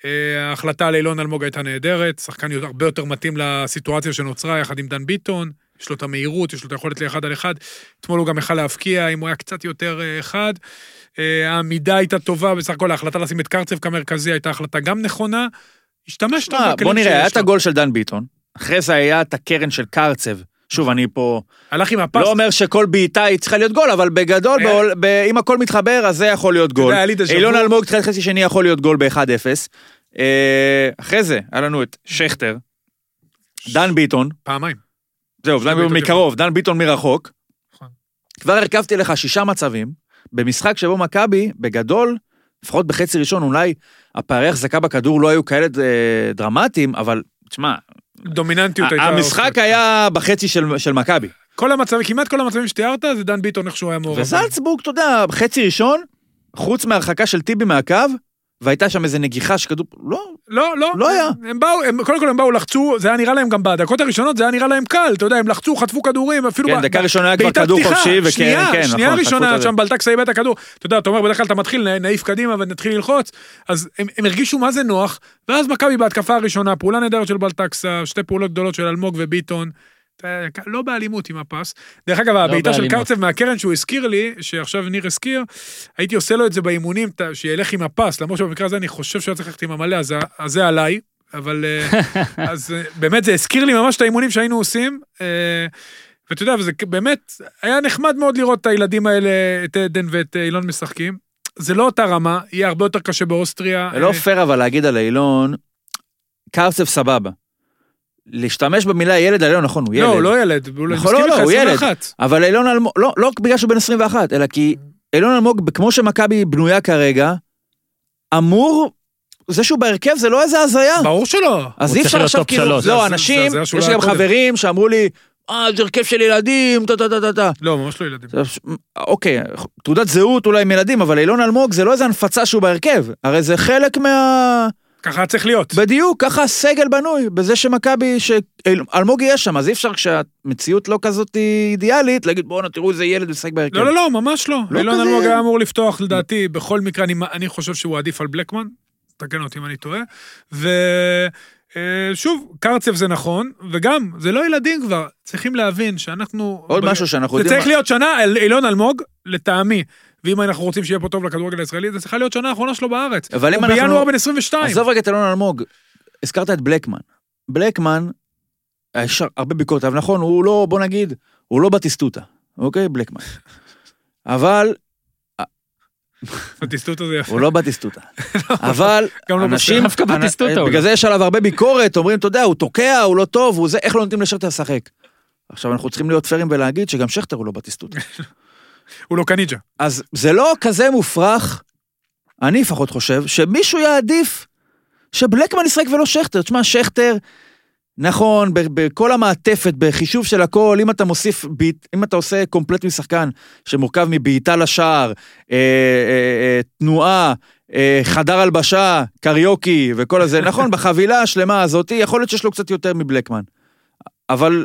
אה, 0.05 0.11
ההחלטה 0.49 0.89
על 0.89 0.95
אילון 0.95 1.21
אלמוג 1.21 1.45
הייתה 1.45 1.63
נהדרת, 1.63 2.19
שחקן 2.19 2.53
הרבה 2.53 2.87
יותר 2.87 3.05
מתאים 3.05 3.37
לסיטואציה 3.37 4.13
שנוצרה 4.13 4.59
יחד 4.59 4.79
עם 4.79 4.87
דן 4.87 5.07
ביטון, 5.07 5.51
יש 5.81 5.89
לו 5.89 5.97
את 5.97 6.03
המהירות, 6.03 6.53
יש 6.53 6.63
לו 6.63 6.67
את 6.67 6.73
היכולת 6.73 7.01
לאחד 7.01 7.25
על 7.25 7.33
אחד. 7.33 7.55
אתמול 8.01 8.19
הוא 8.19 8.27
גם 8.27 8.39
יכל 8.39 8.55
להבקיע, 8.55 9.09
אם 9.09 9.21
הוא 9.21 9.29
היה 9.29 9.37
קצת 9.37 9.65
יותר 9.65 10.01
אחד. 10.21 10.55
העמידה 11.47 11.97
הייתה 11.97 12.19
טובה, 12.19 12.55
בסך 12.55 12.75
הכל 12.75 12.91
ההחלטה 12.91 13.19
לשים 13.19 13.41
את 13.41 13.49
קרצב 13.49 13.79
כמרכזי 13.79 14.33
הייתה 14.33 14.51
החלטה 14.51 14.81
גם 14.81 15.03
נכונה. 15.03 15.47
השתמש 16.09 16.49
טוב 16.49 16.61
שמע, 16.61 16.75
בכלים 16.75 16.87
בוא 16.87 16.95
נראה, 16.95 17.13
היה 17.13 17.23
שיש 17.23 17.33
את 17.33 17.37
לו. 17.37 17.43
הגול 17.43 17.59
של 17.59 17.73
דן 17.73 17.93
ביטון, 17.93 18.25
אחרי 18.57 18.81
זה 18.81 18.95
היה 18.95 19.21
את 19.21 19.35
הקרן 19.35 19.71
של 19.71 19.85
קרצב. 19.85 20.39
שוב, 20.69 20.89
אני 20.89 21.07
פה 21.15 21.43
הלך 21.71 21.91
עם 21.93 21.99
הפס. 22.01 22.21
לא 22.23 22.31
אומר 22.31 22.51
שכל 22.51 22.87
בעיטה 22.87 23.25
היא 23.25 23.39
צריכה 23.39 23.59
להיות 23.59 23.73
גול, 23.73 23.91
אבל 23.91 24.09
בגדול, 24.11 24.61
היה- 24.61 24.69
בעול- 24.69 24.93
ב- 25.01 25.25
אם 25.31 25.39
הכל 25.39 25.59
מתחבר, 25.59 26.03
אז 26.07 26.17
זה 26.17 26.27
יכול 26.27 26.55
להיות 26.55 26.73
גול. 26.73 26.85
יודע, 26.85 26.97
היה 26.97 27.07
לי 27.07 27.15
דז'ה 27.15 27.35
אילון. 27.35 27.55
אלמוג, 27.57 27.85
תחילת 27.85 28.05
חצי 28.05 28.23
שני 28.23 28.43
יכול 28.43 28.65
להיות 28.65 28.81
גול 28.81 28.97
ב-1-0. 28.97 29.69
אה, 30.19 30.91
אחרי 31.01 31.25
זה, 31.25 31.41
היה 31.53 31.61
לנו 31.63 31.83
את 31.83 31.97
שכטר, 32.05 32.57
דן 33.73 33.95
ביטון, 33.95 34.29
פעמיים. 34.43 34.77
זהו, 35.47 35.59
דן 35.59 35.65
ביטון 35.65 35.83
ביטון 35.83 35.97
מקרוב, 36.03 36.35
דן 36.35 36.55
ביטון 36.55 36.79
מרחוק. 36.79 37.31
נכון. 37.75 37.89
כבר 38.41 38.53
הרכבתי 38.53 38.97
לך 38.97 39.17
שישה 39.17 39.45
מצבים, 39.45 39.89
במשחק 40.33 40.79
שבו 40.79 40.97
מכבי, 40.97 41.53
בגדול, 41.61 42.17
לפחות 42.65 42.87
בחצי 42.87 43.19
ראשון, 43.19 43.43
אולי 43.43 43.75
הפערי 44.15 44.49
החזקה 44.49 44.81
בכדור 44.81 45.21
לא 45.21 45.29
היו 45.29 45.45
כאלה 45.45 45.67
אה, 45.79 46.33
דרמטיים, 46.35 46.95
אבל 46.95 47.23
תשמע, 47.51 47.75
דומיננטיות 48.19 48.93
הייתה... 48.93 49.07
המשחק. 49.07 49.59
היה 49.59 50.09
בחצי 50.13 50.49
של 50.49 50.79
של 50.79 50.93
מכבי. 50.93 51.29
כל 51.55 51.73
המצבים, 51.73 52.05
כמעט 52.05 52.29
כל 52.29 52.41
המצבים 52.41 52.69
שתיארת, 52.69 53.05
זה 53.17 53.25
דן 53.25 53.43
ביטון 53.43 53.67
איך 53.67 53.77
שהוא 53.77 53.91
היה 53.91 53.99
מעורב. 53.99 54.19
וזלצבורג, 54.19 54.81
אתה 54.81 54.91
יודע, 54.91 55.25
חצי 55.31 55.65
ראשון, 55.65 56.03
חוץ 56.57 56.85
מהרחקה 56.85 57.27
של 57.27 57.41
טיבי 57.43 57.65
מהקו, 57.65 57.95
והייתה 58.65 58.89
שם 58.89 59.05
איזה 59.05 59.19
נגיחה 59.19 59.59
שכדור, 59.59 59.87
לא, 60.09 60.25
לא, 60.49 60.75
לא. 60.79 60.93
לא 60.97 61.09
היה. 61.09 61.29
הם 61.51 61.59
באו, 61.61 61.83
הם, 61.89 62.05
קודם 62.05 62.21
כל 62.21 62.29
הם 62.29 62.37
באו, 62.37 62.51
לחצו, 62.51 62.97
זה 62.99 63.09
היה 63.09 63.17
נראה 63.17 63.35
להם 63.35 63.49
גם 63.49 63.63
בדקות 63.63 64.01
הראשונות, 64.01 64.37
זה 64.37 64.43
היה 64.43 64.51
נראה 64.51 64.67
להם 64.67 64.85
קל, 64.85 65.13
אתה 65.17 65.27
יודע, 65.27 65.37
הם 65.37 65.49
לחצו, 65.49 65.77
חטפו 65.77 66.03
כדורים, 66.03 66.47
אפילו... 66.47 66.69
כן, 66.69 66.79
ב- 66.79 66.83
דקה 66.83 67.01
ראשונה 67.01 67.29
היה 67.29 67.37
כבר 67.37 67.51
כדור 67.51 67.81
פתיחה, 67.81 67.95
חופשי, 67.95 68.19
וכן, 68.19 68.31
שנייה, 68.31 68.69
כן, 68.73 68.83
שנייה 68.83 69.09
נכון, 69.09 69.21
ראשונה, 69.21 69.63
שם 69.63 69.77
בלטקס 69.77 70.09
איבד 70.09 70.21
את 70.21 70.29
הכדור. 70.29 70.57
אתה 70.79 70.87
יודע, 70.87 70.99
אתה 70.99 71.11
אומר, 71.11 71.23
בדרך 71.23 71.37
כלל 71.37 71.47
אתה 71.47 71.55
מתחיל, 71.55 71.99
נעיף 71.99 72.23
קדימה 72.23 72.55
ונתחיל 72.55 72.95
ללחוץ, 72.95 73.31
אז 73.69 73.89
הם, 73.99 74.07
הם 74.19 74.27
הרגישו 74.27 74.59
מה 74.59 74.73
זה 74.73 74.83
נוח, 74.83 75.21
ואז 75.49 75.67
מכבי 75.69 75.97
בהתקפה 75.97 76.37
הראשונה, 76.37 76.77
פעולה 76.77 77.01
נהדרת 77.01 77.27
של 77.27 77.37
בלטקסה, 77.37 78.03
שתי 78.05 78.23
פעולות 78.23 78.51
גדולות 78.51 78.75
של 78.75 78.87
אלמוג 78.87 79.15
וביטון. 79.19 79.71
אתה- 80.19 80.39
לא 80.67 80.83
באלימות 80.83 81.31
עם 81.31 81.37
הפס. 81.37 81.75
דרך 82.07 82.19
אגב, 82.19 82.37
הבעיטה 82.37 82.73
של. 82.73 82.89
קרצב 82.89 83.19
מהקרן 83.21 83.59
שהוא 83.59 83.73
הזכיר 83.73 84.07
לי, 84.07 84.35
שעכשיו 84.41 84.83
ניר 84.89 85.07
הזכיר, 85.07 85.43
הייתי 85.99 86.15
עושה 86.15 86.37
לו 86.37 86.47
את 86.47 86.53
זה 86.53 86.63
באימונים, 86.63 87.09
שילך 87.33 87.73
עם 87.73 87.83
הפס, 87.83 88.21
למרות 88.21 88.39
שבמקרה 88.39 88.67
הזה 88.67 88.77
אני 88.77 88.89
חושב 88.89 89.21
שהוא 89.21 89.33
היה 89.33 89.37
צריך 89.37 89.49
ללכת 89.49 89.63
עם 89.63 89.71
המלא, 89.71 89.97
אז 89.97 90.07
זה- 90.07 90.19
אז 90.39 90.53
זה 90.53 90.67
עליי, 90.69 91.01
אבל 91.35 91.65
אה, 91.65 92.01
אז 92.53 92.73
אה, 92.75 92.83
באמת 92.97 93.25
זה 93.25 93.35
הזכיר 93.35 93.65
לי 93.65 93.75
ממש 93.75 93.97
את 93.97 94.01
האימונים 94.01 94.31
שהיינו 94.31 94.57
עושים, 94.57 95.01
אה, 95.21 95.67
ואתה 96.31 96.43
יודע, 96.43 96.55
וזה 96.59 96.73
באמת, 96.89 97.33
היה 97.63 97.81
נחמד 97.81 98.17
מאוד 98.17 98.37
לראות 98.39 98.61
את 98.61 98.67
הילדים 98.67 99.07
האלה, 99.07 99.31
את 99.65 99.77
עדן 99.77 100.07
ואת 100.11 100.37
אה, 100.37 100.45
אילון 100.45 100.67
משחקים. 100.67 101.17
זה 101.59 101.75
לא 101.75 101.87
אותה 101.87 102.05
רמה, 102.05 102.41
יהיה 102.53 102.69
הרבה 102.69 102.85
יותר 102.85 102.99
קשה 102.99 103.25
באוסטריה. 103.25 103.91
זה 103.95 103.99
לא 104.01 104.09
אה, 104.09 104.13
פייר 104.13 104.43
אבל 104.43 104.57
להגיד 104.57 104.87
על 104.87 104.97
אילון, 104.97 105.55
קרצב 106.53 106.85
סבבה. 106.85 107.31
להשתמש 108.33 108.85
במילה 108.85 109.19
ילד 109.19 109.43
על 109.43 109.49
אילון, 109.51 109.65
נכון, 109.65 109.85
הוא 109.87 109.95
ילד. 109.95 110.05
לא, 110.07 110.13
הוא 110.13 110.23
לא 110.23 110.43
ילד, 110.43 110.69
הוא 110.79 110.89
נכון, 110.89 111.13
מסכים 111.15 111.29
לא, 111.29 111.35
איתך, 111.35 111.43
הוא 111.45 111.53
ילד. 111.53 111.69
21. 111.75 112.13
אבל 112.21 112.45
אילון 112.45 112.67
אלמוג, 112.67 112.93
לא, 112.99 113.13
לא 113.17 113.31
בגלל 113.41 113.57
שהוא 113.57 113.69
בן 113.71 113.77
21, 113.77 114.33
אלא 114.33 114.47
כי 114.47 114.77
אילון 115.13 115.35
אלמוג, 115.35 115.71
כמו 115.75 115.93
שמכבי 115.93 116.45
בנויה 116.45 116.81
כרגע, 116.81 117.33
אמור, 118.39 118.91
זה 119.51 119.65
שהוא 119.65 119.79
בהרכב 119.79 120.13
זה 120.17 120.29
לא 120.29 120.43
איזה 120.43 120.61
הזיה. 120.61 120.95
ברור 121.03 121.27
שלא. 121.27 121.67
אז 121.79 121.97
אי 121.97 122.03
אפשר 122.03 122.23
עכשיו 122.25 122.45
כאילו, 122.47 122.65
לא, 122.65 122.81
זה- 122.81 123.07
אנשים, 123.07 123.51
זה- 123.51 123.59
זה 123.59 123.67
שהוא 123.67 123.81
יש 123.81 123.89
לא 123.89 123.95
גם 123.95 124.01
קודם. 124.01 124.13
חברים 124.13 124.57
שאמרו 124.57 124.89
לי, 124.89 125.09
אה, 125.51 125.67
זה 125.77 125.83
הרכב 125.83 126.03
של 126.03 126.21
ילדים, 126.21 126.87
טה 126.87 126.97
טה 126.97 127.09
טה 127.09 127.21
טה 127.21 127.33
טה. 127.33 127.51
לא, 127.63 127.79
ממש 127.79 128.01
לא 128.01 128.07
ילדים. 128.07 128.29
אוקיי, 128.97 129.41
תעודת 129.85 130.09
זהות 130.09 130.47
אולי 130.47 130.63
עם 130.63 130.71
ילדים, 130.71 131.01
אבל 131.03 131.19
אילון 131.19 131.41
אלמוג 131.41 131.73
זה 131.73 131.85
לא 131.85 131.93
איזה 131.93 132.05
הנפצה 132.05 132.47
שהוא 132.47 132.63
בהרכב, 132.63 133.05
הרי 133.25 133.43
זה 133.43 133.57
חלק 133.57 133.97
מה... 133.99 134.69
ככה 135.05 135.27
צריך 135.27 135.47
להיות. 135.47 135.75
בדיוק, 135.75 136.21
ככה 136.25 136.43
הסגל 136.43 136.89
בנוי, 136.91 137.31
בזה 137.31 137.57
שמכבי, 137.57 138.17
שאלמוג 138.21 139.23
יהיה 139.23 139.37
שם, 139.37 139.57
אז 139.57 139.69
אי 139.69 139.73
אפשר 139.73 139.93
כשהמציאות 139.95 140.89
לא 140.89 140.99
כזאת 141.03 141.37
אידיאלית, 141.71 142.27
להגיד 142.27 142.47
בואנה 142.49 142.69
תראו 142.69 142.91
איזה 142.91 143.05
ילד 143.05 143.31
משחק 143.31 143.53
בהרכב. 143.53 143.77
לא, 143.77 143.85
לא, 143.85 143.95
לא, 143.95 144.11
ממש 144.11 144.49
לא. 144.49 144.59
לא 144.71 144.79
אילון 144.79 144.95
כזה- 144.95 145.03
אלמוג 145.03 145.23
היה 145.25 145.39
אמור 145.41 145.59
לפתוח, 145.59 146.01
לדעתי, 146.01 146.49
בכל 146.49 146.81
מקרה, 146.81 147.05
אני, 147.05 147.15
אני 147.33 147.49
חושב 147.49 147.75
שהוא 147.75 147.99
עדיף 147.99 148.21
על 148.21 148.27
בלקמן, 148.27 148.65
תקן 149.17 149.41
אותי 149.41 149.59
אם 149.59 149.65
אני 149.65 149.77
טועה. 149.77 150.01
ושוב, 152.13 152.53
קרצב 152.61 152.95
זה 152.95 153.09
נכון, 153.09 153.51
וגם, 153.73 154.11
זה 154.19 154.33
לא 154.33 154.47
ילדים 154.47 154.83
כבר, 154.87 155.07
צריכים 155.25 155.55
להבין 155.55 155.99
שאנחנו... 155.99 156.65
עוד 156.69 156.85
ב- 156.85 156.89
משהו 156.91 157.07
שאנחנו 157.07 157.37
זה 157.37 157.43
יודעים... 157.43 157.57
צריך 157.61 157.67
להיות 157.67 157.87
שנה, 157.87 158.07
אילון 158.37 158.65
אלמוג, 158.65 159.03
לטעמי, 159.27 159.85
ואם 160.25 160.41
אנחנו 160.41 160.65
רוצים 160.65 160.85
שיהיה 160.85 161.01
פה 161.01 161.09
טוב 161.09 161.25
לכדורגל 161.25 161.61
הישראלי, 161.61 161.93
זה 161.93 162.01
צריכה 162.01 162.19
להיות 162.19 162.33
שנה 162.33 162.49
האחרונה 162.49 162.75
שלו 162.75 162.89
בארץ. 162.89 163.35
אבל 163.35 163.55
אם 163.55 163.65
הוא 163.65 163.67
אנחנו- 163.67 163.83
בינואר 163.83 164.05
בן 164.05 164.15
22. 164.15 164.65
עזוב 164.65 164.89
רגע 164.89 165.01
את 165.01 165.09
אלון 165.09 165.29
אלמוג, 165.29 165.63
הזכרת 166.23 166.51
את 166.51 166.61
בלקמן. 166.61 166.99
בלקמן, 167.49 168.11
יש 168.97 169.23
הרבה 169.37 169.55
ביקורת, 169.55 169.85
אבל 169.85 169.99
נכון, 169.99 170.21
הוא 170.21 170.45
לא, 170.45 170.67
בוא 170.69 170.81
נגיד, 170.81 171.13
הוא 171.49 171.61
לא 171.61 171.69
בטיסטוטה, 171.69 172.21
אוקיי? 172.59 172.89
בלקמן. 172.89 173.21
אבל, 174.27 174.75
בטיסטוטה 176.63 177.07
זה 177.07 177.17
יפה. 177.17 177.33
הוא 177.33 177.41
לא 177.41 177.51
בטיסטוטה. 177.51 178.01
אבל 178.71 179.09
גם 179.31 179.39
לא 179.39 179.45
אנשים, 179.45 179.83
דווקא 179.83 180.05
בטיסטוטה 180.05 180.65
בגלל 180.65 180.75
לא. 180.75 180.81
זה 180.81 180.91
יש 180.91 181.05
עליו 181.05 181.25
הרבה 181.25 181.41
ביקורת, 181.41 181.97
אומרים, 181.97 182.19
אתה 182.19 182.27
יודע, 182.27 182.43
הוא 182.43 182.55
תוקע, 182.55 183.01
הוא 183.01 183.17
לא 183.17 183.25
טוב, 183.25 183.59
הוא 183.59 183.69
זה, 183.69 183.79
איך 183.79 183.97
לא 183.97 184.03
נותנים 184.03 184.23
לשכטר 184.23 184.47
לשחק? 184.47 184.91
עכשיו 185.49 185.73
אנחנו 185.73 185.91
צריכים 185.91 186.11
להיות 186.11 186.27
פיירים 186.27 186.49
ולהגיד 186.51 186.89
שגם 186.89 187.09
שכטר 187.09 187.37
הוא 187.37 187.47
לא 187.47 187.53
בטיסטוטה. 187.53 187.99
הוא 189.09 189.19
לא 189.19 189.25
קניג'ה. 189.25 189.57
אז 189.79 190.03
זה 190.13 190.33
לא 190.33 190.53
כזה 190.61 190.91
מופרך, 190.91 191.63
אני 192.43 192.61
לפחות 192.61 192.91
חושב, 192.91 193.27
שמישהו 193.27 193.79
יעדיף 193.79 194.47
שבלקמן 195.13 195.67
ישחק 195.67 195.85
ולא 195.93 196.07
שכטר. 196.07 196.43
תשמע, 196.43 196.65
שכטר, 196.65 197.17
נכון, 197.99 198.51
בכל 198.55 199.13
המעטפת, 199.13 199.75
בחישוב 199.79 200.27
של 200.27 200.43
הכל, 200.43 200.79
אם 200.81 200.91
אתה 200.91 201.05
מוסיף, 201.05 201.45
אם 201.95 202.05
אתה 202.05 202.17
עושה 202.17 202.47
קומפלט 202.47 202.85
משחקן 202.85 203.29
שמורכב 203.65 204.07
מבעיטה 204.11 204.57
לשער, 204.57 205.13
אה, 205.53 205.57
אה, 205.57 205.59
אה, 206.41 206.61
תנועה, 206.79 207.35
אה, 207.75 208.01
חדר 208.05 208.39
הלבשה, 208.39 209.05
קריוקי 209.21 209.93
וכל 209.97 210.23
הזה, 210.23 210.41
נכון, 210.49 210.71
בחבילה 210.71 211.23
השלמה 211.23 211.63
הזאת, 211.63 211.91
יכול 211.91 212.21
להיות 212.21 212.31
שיש 212.31 212.45
לו 212.45 212.51
קצת 212.51 212.71
יותר 212.71 212.95
מבלקמן. 212.95 213.43
אבל 214.31 214.65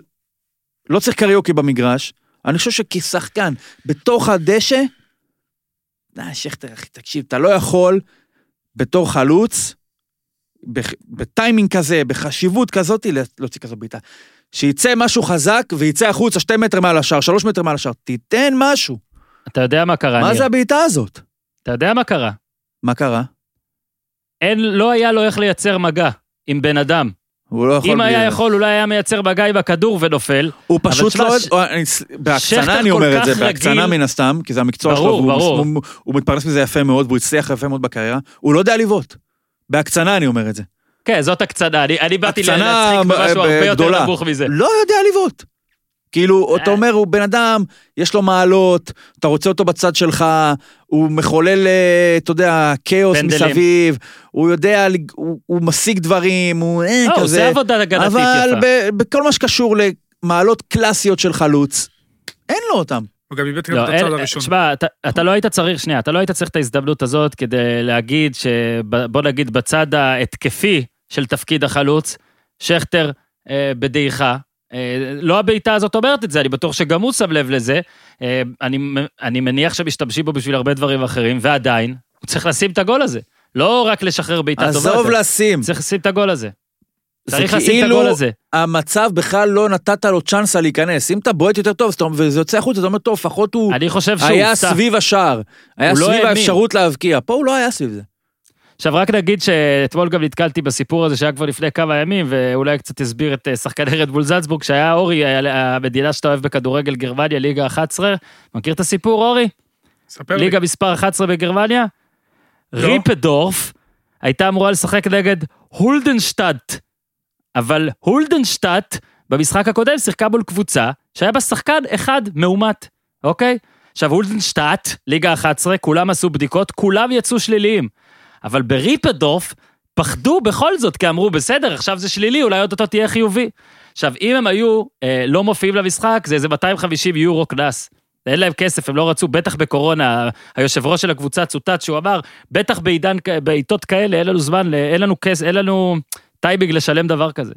לא 0.90 1.00
צריך 1.00 1.18
קריוקי 1.18 1.54
במגרש. 1.54 2.14
אני 2.46 2.58
חושב 2.58 2.72
שכשחקן 2.72 3.54
בתוך 3.86 4.30
הדשא, 4.30 4.82
אה, 6.20 6.34
שכטר, 6.36 6.74
אחי, 6.74 6.90
תקשיב, 6.90 7.26
אתה 7.28 7.38
לא 7.38 7.50
יכול 7.50 8.00
בתור 8.76 9.12
חלוץ, 9.12 9.76
בטיימינג 11.10 11.78
כזה, 11.78 12.02
בחשיבות 12.08 12.72
כזאת, 12.72 13.06
לה- 13.06 13.22
להוציא 13.40 13.62
כזו 13.62 13.76
בעיטה. 13.76 13.98
שיצא 14.52 14.94
משהו 14.98 15.24
חזק 15.24 15.64
ויצא 15.78 16.08
החוצה 16.10 16.40
שתי 16.40 16.58
מטר 16.58 16.80
מעל 16.82 16.98
השער, 16.98 17.22
שלוש 17.22 17.46
מטר 17.46 17.64
מעל 17.64 17.76
השער, 17.76 17.94
תיתן 18.04 18.54
משהו. 18.58 18.98
אתה 19.48 19.62
יודע 19.62 19.86
מה 19.86 19.98
קרה, 19.98 20.22
מה 20.22 20.28
ניר? 20.28 20.38
זה 20.38 20.46
הבעיטה 20.46 20.76
הזאת? 20.78 21.20
אתה 21.64 21.72
יודע 21.72 21.94
מה 21.94 22.04
קרה? 22.04 22.32
מה 22.84 22.96
קרה? 22.96 23.24
אין, 24.42 24.60
לא 24.60 24.92
היה 24.92 25.12
לו 25.12 25.24
איך 25.24 25.38
לייצר 25.40 25.78
מגע 25.78 26.10
עם 26.48 26.62
בן 26.62 26.78
אדם. 26.78 27.10
הוא 27.50 27.68
לא 27.68 27.74
יכול... 27.74 27.92
אם 27.92 28.02
היה 28.02 28.24
יכול, 28.26 28.54
אולי 28.54 28.70
היה 28.70 28.86
מייצר 28.86 29.22
מגע 29.22 29.46
עם 29.46 29.58
הכדור 29.58 29.98
ונופל. 30.02 30.52
הוא 30.68 30.80
פשוט 30.84 31.16
לא... 31.16 31.40
ש- 31.40 31.48
אני- 31.52 31.84
בהקצנה 32.20 32.80
אני 32.80 32.92
אומר 32.92 33.18
את 33.20 33.26
זה, 33.26 33.36
בהקצנה 33.36 33.88
מן 33.88 34.02
הסתם, 34.02 34.40
כי 34.44 34.54
זה 34.54 34.62
המקצוע 34.62 34.96
שלו. 34.96 35.06
הוא- 36.04 36.16
מתפרנס 36.16 36.46
מזה 36.46 36.62
יפה 36.62 36.84
מאוד, 36.84 37.06
והוא 37.06 37.18
הצליח 37.18 37.50
יפה 37.50 37.68
מאוד 37.68 37.82
בקריירה, 37.82 38.18
הוא 38.40 38.54
לא 38.54 38.60
יודע 38.60 38.78
לבעוט. 38.78 39.16
בהקצנה 39.70 40.18
אני 40.18 40.28
אומר 40.28 40.50
את 40.50 40.56
זה. 40.56 40.64
כן, 41.06 41.22
זאת 41.22 41.42
הקצנה. 41.42 41.84
אני, 41.84 42.18
באתי 42.18 42.44
להצחיק 42.44 43.00
במשהו 43.00 43.42
הרבה 43.42 43.66
יותר. 43.66 44.04
נמוך 44.04 44.24
מזה. 44.24 44.46
לא 44.50 44.68
יודע 44.82 44.96
לבעוט. 45.12 45.44
כאילו, 46.12 46.56
אתה 46.56 46.72
אה. 46.72 46.76
אומר, 46.76 46.92
הוא 46.92 47.08
בן 47.08 47.22
אדם, 47.22 47.64
יש 47.98 48.14
לו 48.14 48.22
מעלות, 48.22 48.92
אתה 49.20 49.28
רוצה 49.28 49.50
אותו 49.50 49.66
בצד 49.66 49.96
שלך, 49.96 50.26
הוא 50.86 51.12
מחולל, 51.12 51.68
אה, 51.68 52.18
אתה 52.18 52.32
יודע, 52.32 52.74
כאוס. 52.86 53.18
מסביב, 53.24 53.98
הוא 54.32 54.50
יודע, 54.50 54.88
הוא, 55.12 55.40
הוא 55.46 55.62
משיג 55.62 56.00
דברים, 56.00 56.60
הוא 56.60 56.84
אה, 56.84 57.06
לא, 57.08 57.14
הוא 57.14 57.24
כזה. 57.24 57.38
עושה 57.38 57.50
עבודה 57.50 57.82
הגנתית 57.82 58.08
אבל 58.08 58.50
יפה. 58.50 58.60
ב- 58.62 58.90
בכל 58.98 59.24
מה 59.24 59.32
שקשור 59.32 59.76
למעלות 60.24 60.62
קלאסיות 60.62 61.20
של 61.20 61.34
חלוץ, 61.34 61.88
אין 62.50 62.60
לו 62.70 62.80
אותם. 62.80 63.04
הוא 63.28 63.38
גם 63.38 63.46
איבד 63.46 63.68
גם 63.68 63.76
לא, 63.76 63.84
את 63.84 63.90
הצד 63.90 64.04
הראשון. 64.04 64.42
תשמע, 64.42 64.74
אתה, 64.74 64.88
אתה 65.10 65.24
לא 65.24 65.32
היית 65.32 65.46
צריך, 65.46 65.80
שנייה, 65.80 66.00
אתה 66.00 66.12
לא 66.12 66.20
היית 66.20 66.32
צריך 66.32 66.50
את 66.50 66.56
ההזדמנות 66.56 67.02
הזאת 67.02 67.36
כדי 67.36 67.84
להגיד 67.84 68.36
ש... 68.36 68.48
בוא 69.12 69.22
נגיד, 69.22 69.54
בצד 69.54 69.94
ההתקפי 69.94 70.86
של 71.10 71.26
תפקיד 71.26 71.64
החלוץ, 71.64 72.18
שכטר 72.60 73.12
אה, 73.50 73.72
בדעיכה. 73.80 74.38
אה, 74.74 75.14
לא 75.22 75.40
הבעיטה 75.40 75.74
הזאת 75.74 75.96
אומרת 75.96 76.24
את 76.24 76.32
זה, 76.32 76.40
אני 76.42 76.50
בטוח 76.50 76.74
שגם 76.74 77.02
הוא 77.02 77.12
שם 77.12 77.32
לב 77.32 77.50
לזה. 77.50 77.80
אה, 78.22 78.42
אני, 78.62 78.78
אני 79.22 79.40
מניח 79.40 79.74
שמשתמשים 79.74 80.26
בו 80.26 80.34
בשביל 80.34 80.56
הרבה 80.56 80.74
דברים 80.74 81.04
אחרים, 81.04 81.38
ועדיין, 81.42 81.96
הוא 82.20 82.28
צריך 82.28 82.46
לשים 82.46 82.72
את 82.72 82.78
הגול 82.78 83.02
הזה. 83.02 83.20
לא 83.56 83.82
רק 83.82 84.04
לשחרר 84.04 84.42
בעיטה 84.42 84.74
טובה. 84.74 84.92
עזוב. 84.92 85.10
לשים. 85.10 85.62
צריך 85.62 85.80
לשים 85.80 86.00
את 86.00 86.06
הגול 86.06 86.30
הזה. 86.30 86.50
זה 87.26 87.38
צריך 87.38 87.54
לשים 87.54 87.76
את 87.76 87.82
כאילו 87.82 87.96
הגול 88.00 88.12
הזה. 88.12 88.30
המצב 88.54 89.10
בכלל 89.14 89.50
לא 89.50 89.70
נתת 89.70 90.06
לו 90.06 90.22
צ'אנסה 90.22 90.62
להיכנס. 90.62 91.12
אם 91.12 91.20
אתה 91.20 91.34
בועט 91.34 91.58
יותר 91.58 91.74
טוב, 91.74 92.14
וזה 92.16 92.40
יוצא 92.40 92.58
החוצה, 92.58 92.80
אתה 92.80 92.88
אומר, 92.88 92.98
טוב, 92.98 93.14
לפחות 93.14 93.54
הוא 93.54 93.74
אני 93.74 93.90
חושב 93.90 94.18
שהוא 94.18 94.30
היה. 94.30 94.56
סביב 94.56 94.96
השער. 94.96 95.42
היה 95.78 95.92
לא 95.92 95.96
סביב 95.96 96.10
האמין. 96.10 96.28
האפשרות 96.28 96.74
להבקיע. 96.74 97.20
פה 97.26 97.34
הוא 97.34 97.46
לא 97.46 97.56
היה 97.56 97.72
סביב 97.72 97.90
זה. 97.90 98.02
עכשיו 98.80 98.94
רק 98.96 99.10
נגיד 99.10 99.42
שאתמול 99.42 100.10
גם 100.10 100.24
נתקלתי 100.24 100.62
בסיפור 100.62 101.06
הזה 101.06 101.18
שהיה 101.18 101.32
כבר 101.32 101.46
לפני 101.46 101.72
כמה 101.72 101.96
ימים 101.96 102.26
ואולי 102.30 102.78
קצת 102.78 103.02
הסביר 103.02 103.34
את 103.34 103.48
אה, 103.48 103.56
שחקני 103.56 103.98
רדבול 103.98 104.24
זלצבורג 104.24 104.64
שהיה 104.64 104.94
אורי, 104.94 105.26
היה- 105.26 105.76
המדינה 105.76 106.14
שאתה 106.14 106.28
אוהב 106.28 106.40
בכדורגל 106.42 106.96
גרמניה, 106.96 107.40
ליגה 107.40 107.66
11. 107.66 108.16
מכיר 108.56 108.74
את 108.74 108.80
הסיפור 108.80 109.26
אורי? 109.26 109.48
ספר 110.10 110.36
לי. 110.36 110.44
ליגה 110.44 110.60
מספר 110.60 110.94
11 110.94 111.28
בגרמניה? 111.28 111.86
לא. 112.74 112.88
ריפדורף 112.88 113.74
הייתה 114.22 114.48
אמורה 114.50 114.72
לשחק 114.72 115.08
נגד 115.08 115.38
הולדנשטאט, 115.68 116.76
אבל 117.56 117.90
הולדנשטאט 118.00 118.98
במשחק 119.30 119.68
הקודם 119.68 119.98
שיחקה 119.98 120.30
מול 120.30 120.44
קבוצה 120.44 120.92
שהיה 121.14 121.32
בה 121.32 121.42
שחקן 121.42 121.80
אחד 121.96 122.22
מאומת, 122.36 122.88
אוקיי? 123.24 123.58
עכשיו 123.92 124.12
הולדנשטאט, 124.12 124.90
ליגה 125.08 125.34
11, 125.34 125.78
כולם 125.78 126.10
עשו 126.10 126.30
בדיקות, 126.30 126.72
כולם 126.72 127.12
יצאו 127.12 127.40
שליליים. 127.40 127.88
אבל 128.44 128.62
בריפדורף 128.62 129.54
פחדו 129.94 130.42
בכל 130.42 130.78
זאת, 130.78 130.98
כי 130.98 131.10
אמרו, 131.10 131.30
בסדר, 131.30 131.74
עכשיו 131.74 131.98
זה 131.98 132.10
שלילי, 132.10 132.44
אולי 132.44 132.60
עוד 132.60 132.72
אותו 132.72 132.86
תהיה 132.86 133.08
חיובי. 133.08 133.50
עכשיו, 133.92 134.14
אם 134.22 134.36
הם 134.36 134.48
היו 134.48 134.84
אה, 135.04 135.26
לא 135.28 135.44
מופיעים 135.44 135.76
למשחק, 135.76 136.24
זה 136.28 136.36
איזה 136.36 136.48
250 136.50 137.16
יורו 137.16 137.46
קנס. 137.46 137.90
אין 138.26 138.40
להם 138.40 138.54
כסף, 138.54 138.90
הם 138.90 138.96
לא 138.96 139.10
רצו, 139.10 139.28
בטח 139.28 139.56
בקורונה, 139.56 140.30
היושב 140.56 140.86
ראש 140.86 141.02
של 141.02 141.12
הקבוצה 141.12 141.46
צוטט 141.46 141.82
שהוא 141.82 141.98
אמר, 141.98 142.20
בטח 142.52 142.80
בעידן, 142.80 143.18
בעיתות 143.44 143.86
כאלה, 143.86 144.18
אין 144.18 144.28
לנו 144.28 144.40
זמן, 144.40 144.74
אין 144.74 145.02
לנו 145.02 145.16
כסף, 145.22 145.46
אין 145.46 145.56
לנו 145.56 145.98
טייבינג 146.40 146.72
לשלם 146.72 147.08
דבר 147.08 147.32
כזה. 147.32 147.54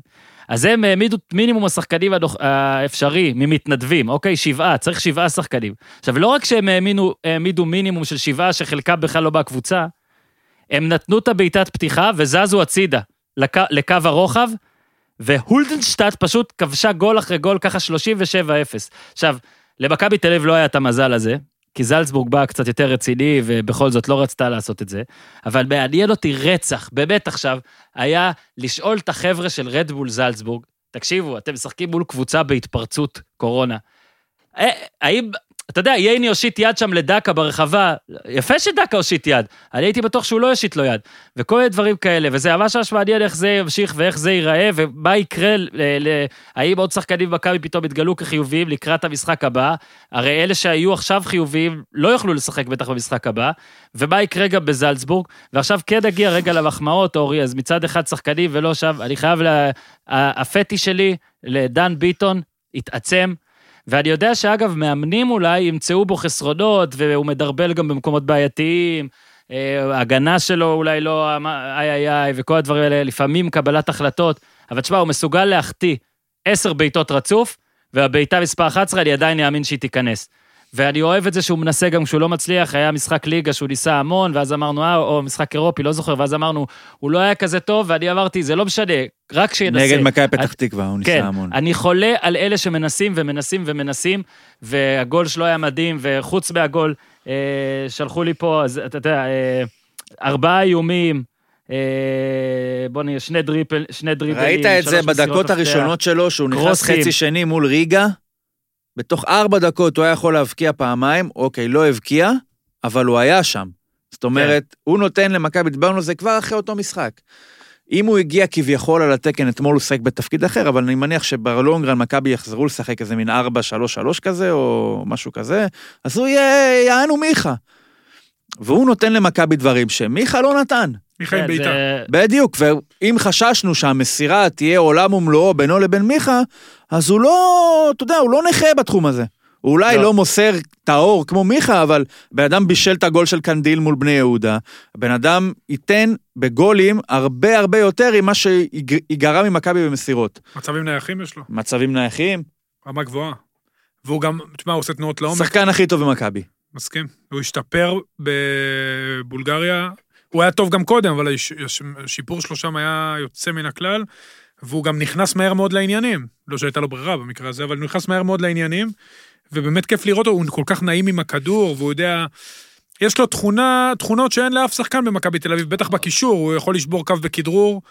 אז 0.49 0.65
הם 0.65 0.85
העמידו 0.85 1.17
את 1.17 1.35
מינימום 1.35 1.65
השחקנים 1.65 2.13
האפשרי 2.41 3.33
ממתנדבים, 3.37 4.09
אוקיי? 4.09 4.37
שבעה, 4.37 4.79
צריך 4.79 5.01
שבעה 5.01 5.29
שחקנים. 5.29 5.75
עכשיו, 5.99 6.19
לא 6.19 6.27
רק 6.27 6.45
שהם 6.45 6.69
העמידו, 6.69 7.15
העמידו 7.25 7.65
מינימום 7.65 8.05
של 8.05 8.17
שבעה 8.17 8.53
שחלקם 8.53 9.01
בכלל 9.01 9.23
לא 9.23 9.31
בקבוצה, 9.31 9.87
הם 10.73 10.89
נתנו 10.89 11.19
את 11.19 11.29
הבעיטת 11.29 11.69
פתיחה 11.69 12.11
וזזו 12.17 12.63
הצידה 12.63 13.01
לקו, 13.37 13.61
לקו 13.71 13.97
הרוחב, 14.05 14.49
והולדנשטאט 15.21 16.15
פשוט 16.15 16.53
כבשה 16.59 16.93
גול 16.93 17.19
אחרי 17.19 17.39
גול, 17.39 17.59
ככה 17.59 17.79
37-0. 17.79 17.83
עכשיו, 19.13 19.37
למכבי 19.81 20.19
תל 20.19 20.29
אביב 20.29 20.47
לא 20.47 20.53
היה 20.53 20.65
את 20.65 20.75
המזל 20.75 21.13
הזה, 21.13 21.37
כי 21.75 21.85
זלצבורג 21.85 22.31
באה 22.31 22.47
קצת 22.47 22.69
יותר 22.69 22.87
רציני, 22.91 23.41
ובכל 23.45 23.91
זאת 23.91 24.09
לא 24.09 24.23
רצתה 24.23 24.49
לעשות 24.49 24.83
את 24.83 24.89
זה, 24.89 25.03
אבל 25.47 25.67
מעניין 25.67 26.11
אותי 26.11 26.37
רצח, 26.37 26.89
באמת 26.93 27.29
עכשיו, 27.29 27.59
היה 27.95 28.33
לשאול 28.59 28.99
את 28.99 29.09
החבר'ה 29.09 29.51
של 29.51 29.69
רדבול 29.69 30.09
זלצבורג, 30.09 30.65
תקשיבו, 30.91 31.39
אתם 31.39 31.53
משחקים 31.53 31.91
מול 31.91 32.05
קבוצה 32.05 32.43
בהתפרצות 32.43 33.21
קורונה. 33.37 33.77
אה, 34.59 34.71
האם, 35.01 35.31
אתה 35.71 35.81
יודע, 35.81 35.91
ייני 35.91 36.29
הושיט 36.29 36.59
יד 36.59 36.79
שם 36.79 36.93
לדקה 36.93 37.33
ברחבה, 37.33 37.95
יפה 38.29 38.59
שדקה 38.59 38.97
הושיט 38.97 39.27
יד, 39.27 39.47
אני 39.75 39.85
הייתי 39.85 40.03
בטוח 40.03 40.25
שהוא 40.25 40.41
לא 40.41 40.47
יושיט 40.47 40.77
לו 40.77 40.85
יד, 40.85 41.01
וכל 41.37 41.57
מיני 41.57 41.69
דברים 41.69 41.97
כאלה, 41.97 42.29
וזה 42.33 42.57
ממש 42.57 42.77
ממש 42.77 42.93
מעניין 42.93 43.23
איך 43.23 43.37
זה 43.37 43.49
ימשיך 43.49 43.95
ואיך 43.97 44.19
זה 44.19 44.33
ייראה, 44.33 44.71
ומה 44.75 45.17
יקרה, 45.17 45.57
ל, 45.57 45.71
ל, 46.01 46.09
האם 46.57 46.79
עוד 46.79 46.93
שחקנים 46.93 47.31
במכבי 47.31 47.59
פתאום 47.59 47.85
יתגלו 47.85 48.17
כחיוביים 48.17 48.69
לקראת 48.69 49.05
המשחק 49.05 49.45
הבא, 49.45 49.75
הרי 50.13 50.45
אלה 50.45 50.55
שהיו 50.55 50.93
עכשיו 50.93 51.23
חיוביים 51.25 51.83
לא 51.93 52.09
יוכלו 52.09 52.35
לשחק 52.35 52.67
בטח 52.67 52.89
במשחק 52.89 53.27
הבא, 53.27 53.51
ומה 53.95 54.23
יקרה 54.23 54.49
גם 54.49 54.65
בזלצבורג, 54.65 55.27
ועכשיו 55.53 55.81
כן 55.87 55.99
נגיע 56.05 56.31
רגע 56.31 56.53
למחמאות, 56.53 57.17
אורי, 57.17 57.43
אז 57.43 57.55
מצד 57.55 57.85
אחד 57.85 58.07
שחקנים 58.07 58.51
ולא 58.53 58.75
שם, 58.75 58.97
אני 59.01 59.17
חייב, 59.17 59.43
לה, 59.43 59.71
הפטי 60.09 60.79
שלי 60.79 61.17
לדן 61.45 61.95
ביטון 61.99 62.41
התעצם, 62.75 63.35
ואני 63.87 64.09
יודע 64.09 64.35
שאגב, 64.35 64.75
מאמנים 64.75 65.31
אולי 65.31 65.61
ימצאו 65.61 66.05
בו 66.05 66.17
חסרונות, 66.17 66.95
והוא 66.97 67.27
מדרבל 67.27 67.73
גם 67.73 67.89
במקומות 67.89 68.27
בעייתיים, 68.27 69.09
אה, 69.51 69.97
ההגנה 69.97 70.39
שלו 70.39 70.73
אולי 70.73 71.01
לא, 71.01 71.37
איי 71.79 71.91
איי 71.91 72.11
איי, 72.11 72.33
וכל 72.37 72.57
הדברים 72.57 72.83
האלה, 72.83 73.03
לפעמים 73.05 73.51
קבלת 73.51 73.89
החלטות, 73.89 74.41
אבל 74.71 74.81
תשמע, 74.81 74.99
הוא 74.99 75.09
מסוגל 75.09 75.45
להחטיא 75.45 75.97
עשר 76.45 76.73
בעיטות 76.73 77.11
רצוף, 77.11 77.57
והבעיטה 77.93 78.41
מספר 78.41 78.67
11, 78.67 79.03
אני 79.03 79.13
עדיין 79.13 79.41
אאמין 79.41 79.65
שהיא 79.65 79.79
תיכנס. 79.79 80.29
ואני 80.75 81.03
אוהב 81.03 81.27
את 81.27 81.33
זה 81.33 81.43
שהוא 81.43 81.59
מנסה 81.59 81.89
גם 81.89 82.05
כשהוא 82.05 82.21
לא 82.21 82.29
מצליח, 82.29 82.75
היה 82.75 82.93
משחק 82.93 83.27
ליגה 83.27 83.53
שהוא 83.53 83.69
ניסה 83.69 83.95
המון, 83.95 84.37
ואז 84.37 84.53
אמרנו, 84.53 84.83
אה, 84.83 84.97
או 84.97 85.23
משחק 85.23 85.55
אירופי, 85.55 85.83
לא 85.83 85.93
זוכר, 85.93 86.15
ואז 86.19 86.35
אמרנו, 86.35 86.67
הוא 86.99 87.11
לא 87.11 87.19
היה 87.19 87.35
כזה 87.35 87.61
טוב, 87.61 87.87
ואני 87.89 88.11
אמרתי, 88.11 88.43
זה 88.43 88.57
לא 88.57 88.65
משנה, 88.65 88.93
רק 89.33 89.55
שינסה. 89.55 89.85
נגד 89.85 90.01
מכבי 90.01 90.29
פתח 90.29 90.53
תקווה, 90.53 90.87
הוא 90.87 90.99
כן, 91.05 91.15
ניסה 91.15 91.29
המון. 91.29 91.51
אני 91.53 91.75
חולה 91.75 92.15
על 92.21 92.37
אלה 92.37 92.57
שמנסים 92.57 93.13
ומנסים 93.17 93.63
ומנסים, 93.67 94.23
והגול 94.63 95.27
שלו 95.27 95.45
היה 95.45 95.59
מדהים, 95.59 95.99
וחוץ 96.01 96.51
מהגול, 96.51 96.95
אה, 97.29 97.33
שלחו 97.89 98.25
לי 98.25 98.35
פה, 98.35 98.65
אז 98.65 98.81
אתה 98.87 98.99
יודע, 98.99 99.25
אה, 99.25 99.63
ארבעה 100.23 100.63
איומים, 100.63 101.23
אה, 101.71 101.77
בוא 102.91 103.03
נראה, 103.03 103.21
שני 103.21 103.43
דריפל, 103.43 103.85
שני 103.91 104.15
דריבלים, 104.15 104.45
ראית 104.45 104.67
את 104.67 104.85
זה 104.85 105.03
בדקות. 105.03 105.51
הראשונות 105.51 106.01
שלו, 106.01 106.31
שהוא 106.31 106.51
נכנס. 106.51 106.83
חצי 106.83 107.13
שני 107.13 107.45
מול 107.45 107.67
ריגה, 107.67 108.07
בתוך 108.97 109.25
ארבע 109.29 109.59
דקות 109.59 109.97
הוא 109.97 110.05
היה 110.05 110.13
יכול 110.13 110.35
להבקיע 110.35 110.73
פעמיים, 110.73 111.31
אוקיי, 111.37 111.69
לא 111.69 111.87
הבקיע, 111.87 112.31
אבל 112.85 113.07
הוא 113.07 113.19
היה 113.19 113.43
שם. 113.43 113.69
זאת 114.11 114.25
אומרת, 114.25 114.77
הוא 114.85 114.99
נותן 114.99 115.33
למכבי, 115.33 115.71
דיברנו 115.71 115.97
על 115.97 116.03
זה 116.03 116.15
כבר 116.15 116.39
אחרי 116.39 116.57
אותו 116.57 116.75
משחק. 116.75 117.11
אם 117.93 118.07
הוא 118.07 118.19
הגיע 118.19 118.47
כביכול 118.47 119.03
על 119.03 119.13
התקן, 119.13 119.49
אתמול 119.49 119.75
הוא 119.75 119.81
שיחק 119.81 120.01
בתפקיד 120.01 120.45
אחר, 120.45 120.69
אבל 120.69 120.85
אני 120.85 120.95
מניח 120.95 121.23
שבלונגרן 121.23 121.99
מכבי 121.99 122.31
יחזרו 122.31 122.67
לשחק 122.67 123.01
איזה 123.01 123.17
מין 123.17 123.31
4-3-3 123.31 123.33
כזה, 124.23 124.51
או 124.51 125.03
משהו 125.07 125.33
כזה, 125.33 125.67
אז 126.05 126.17
הוא 126.17 126.27
יהיה 126.27 126.85
יענו 126.87 127.17
מיכה. 127.17 127.55
והוא 128.61 128.87
נותן 128.87 129.13
למכבי 129.13 129.57
דברים 129.57 129.89
שמיכה 129.89 130.41
לא 130.41 130.61
נתן. 130.61 130.93
מיכה 131.23 131.37
עם 131.37 131.47
בעיטה. 131.47 131.71
בדיוק, 132.11 132.57
ואם 132.59 133.17
חששנו 133.19 133.75
שהמסירה 133.75 134.51
תהיה 134.51 134.79
עולם 134.79 135.13
ומלואו 135.13 135.55
בינו 135.55 135.79
לבין 135.79 136.03
מיכה, 136.03 136.41
אז 136.91 137.11
הוא 137.11 137.21
לא, 137.21 137.91
אתה 137.97 138.05
יודע, 138.05 138.17
הוא 138.17 138.31
לא 138.31 138.41
נכה 138.51 138.67
בתחום 138.77 139.07
הזה. 139.07 139.25
הוא 139.61 139.73
אולי 139.73 139.97
לא. 139.97 140.03
לא 140.03 140.13
מוסר 140.13 140.53
טהור 140.85 141.27
כמו 141.27 141.45
מיכה, 141.45 141.83
אבל 141.83 142.05
בן 142.33 142.45
אדם 142.45 142.67
בישל 142.67 142.93
את 142.93 143.05
הגול 143.05 143.27
של 143.27 143.41
קנדיל 143.41 143.79
מול 143.79 143.95
בני 143.95 144.11
יהודה. 144.11 144.59
בן 144.97 145.11
אדם 145.11 145.53
ייתן 145.69 146.15
בגולים 146.37 147.01
הרבה 147.09 147.59
הרבה 147.59 147.79
יותר 147.79 148.11
ממה 148.15 148.35
שיגרע 148.35 149.43
ממכבי 149.49 149.89
במסירות. 149.89 150.41
מצבים 150.57 150.85
נייחים 150.85 151.21
יש 151.21 151.37
לו, 151.37 151.43
מצבים 151.49 151.93
נייחים, 151.93 152.43
רמה 152.89 153.03
גבוהה. 153.05 153.33
והוא 154.05 154.21
גם, 154.21 154.39
תשמע, 154.57 154.73
הוא 154.73 154.81
עושה 154.81 154.95
תנועות 154.95 155.23
לעומק, 155.23 155.39
שחקן 155.39 155.69
הכי 155.69 155.87
טוב 155.87 156.05
במכבי. 156.05 156.43
מסכים. 156.75 157.07
הוא 157.33 157.41
השתפר 157.41 157.99
בבולגריה, 158.21 159.91
הוא 160.33 160.43
היה 160.43 160.51
טוב 160.53 160.71
גם 160.71 160.85
קודם, 160.85 161.13
אבל 161.13 161.35
הש- 161.35 161.53
הש- 161.65 161.83
השיפור 162.05 162.41
שלו 162.43 162.57
שם 162.57 162.77
היה 162.77 163.17
יוצא 163.21 163.53
מן 163.53 163.67
הכלל, 163.67 164.05
והוא 164.63 164.85
גם 164.85 164.99
נכנס 164.99 165.37
מהר 165.37 165.55
מאוד 165.55 165.73
לעניינים. 165.73 166.27
לא 166.49 166.59
שהייתה 166.59 166.81
לו 166.81 166.89
ברירה 166.89 167.17
במקרה 167.17 167.49
הזה, 167.49 167.65
אבל 167.65 167.77
הוא 167.77 167.85
נכנס 167.85 168.09
מהר 168.09 168.23
מאוד 168.23 168.41
לעניינים, 168.41 168.89
ובאמת 169.53 169.87
כיף 169.87 170.07
לראות 170.07 170.27
אותו, 170.27 170.39
הוא 170.39 170.47
כל 170.51 170.63
כך 170.67 170.83
נעים 170.83 171.07
עם 171.07 171.19
הכדור, 171.19 171.75
והוא 171.79 171.93
יודע... 171.93 172.25
יש 173.01 173.19
לו 173.19 173.27
תכונה, 173.27 173.93
תכונות 173.99 174.33
שאין 174.33 174.53
לאף 174.53 174.75
שחקן 174.75 175.05
במכבי 175.05 175.39
תל 175.39 175.53
אביב, 175.53 175.71
בטח 175.71 175.89
בקישור, 175.89 176.35
הוא 176.35 176.55
יכול 176.55 176.75
לשבור 176.75 177.05
קו 177.07 177.17
בכדרור, 177.17 177.83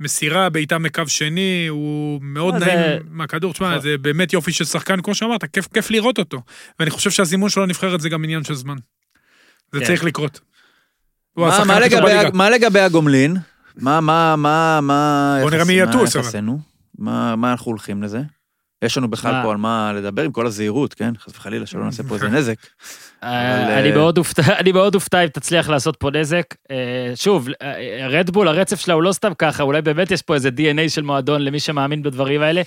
מסירה, 0.00 0.48
בעיטה 0.48 0.78
מקו 0.78 1.02
שני, 1.08 1.66
הוא 1.68 2.20
מאוד 2.22 2.54
אה, 2.54 2.58
נעים 2.60 2.78
זה- 2.78 2.98
מהכדור. 3.10 3.52
תשמע, 3.52 3.68
נכון. 3.70 3.80
זה 3.82 3.98
באמת 3.98 4.32
יופי 4.32 4.52
של 4.52 4.64
שחקן, 4.64 5.02
כמו 5.02 5.14
שאמרת, 5.14 5.44
כיף, 5.52 5.68
כיף 5.74 5.90
לראות 5.90 6.18
אותו. 6.18 6.42
ואני 6.78 6.90
חושב 6.90 7.10
שהזימון 7.10 7.50
שלו 7.50 7.62
לנבחרת 7.66 8.00
זה 8.00 8.08
גם 8.08 8.24
עניין 8.24 8.44
של 8.44 8.54
זמן. 8.54 8.76
זה 9.72 9.80
כן. 9.80 9.86
צריך 9.86 10.04
לקרות. 10.04 10.40
מה- 11.36 11.64
מה 12.32 12.50
לגבי 12.50 12.78
מה 12.80 12.84
הגומלין? 12.84 13.36
מה, 13.76 14.00
מה, 14.00 14.36
מה, 14.36 14.80
מה... 14.82 15.38
בוא 15.42 15.50
נראה 15.50 15.64
מי 15.64 15.82
מה 15.82 15.88
יטוס, 15.90 16.16
אבל. 16.16 16.24
יחסנו? 16.24 16.58
מה 16.98 17.36
מה 17.36 17.50
אנחנו 17.50 17.70
הולכים 17.70 18.02
לזה? 18.02 18.20
יש 18.82 18.98
לנו 18.98 19.08
בכלל 19.08 19.32
מה? 19.32 19.42
פה 19.42 19.50
על 19.50 19.56
מה 19.56 19.92
לדבר, 19.96 20.22
עם 20.22 20.32
כל 20.32 20.46
הזהירות, 20.46 20.94
כן? 20.94 21.12
חס 21.24 21.32
וחלילה, 21.36 21.66
שלא 21.66 21.84
נעשה 21.84 22.02
פה 22.02 22.14
איזה 22.14 22.28
נזק. 22.38 22.54
אה, 23.22 23.78
אני 23.78 23.90
אה, 23.90 23.94
מאוד 23.96 24.18
אופתע, 24.18 24.42
אני 24.60 24.72
מאוד 24.72 24.94
אופתע 24.94 25.22
אם 25.22 25.28
תצליח 25.28 25.68
לעשות 25.68 25.96
פה 25.96 26.10
נזק. 26.10 26.54
אה, 26.70 26.76
שוב, 27.14 27.48
רדבול, 28.10 28.48
הרצף 28.48 28.80
שלה 28.80 28.94
הוא 28.94 29.02
לא 29.02 29.12
סתם 29.12 29.32
ככה, 29.38 29.62
אולי 29.62 29.82
באמת 29.82 30.10
יש 30.10 30.22
פה 30.22 30.34
איזה 30.34 30.48
DNA 30.48 30.88
של 30.88 31.02
מועדון 31.02 31.42
למי 31.42 31.60
שמאמין 31.60 32.02
בדברים 32.02 32.42
האלה. 32.42 32.62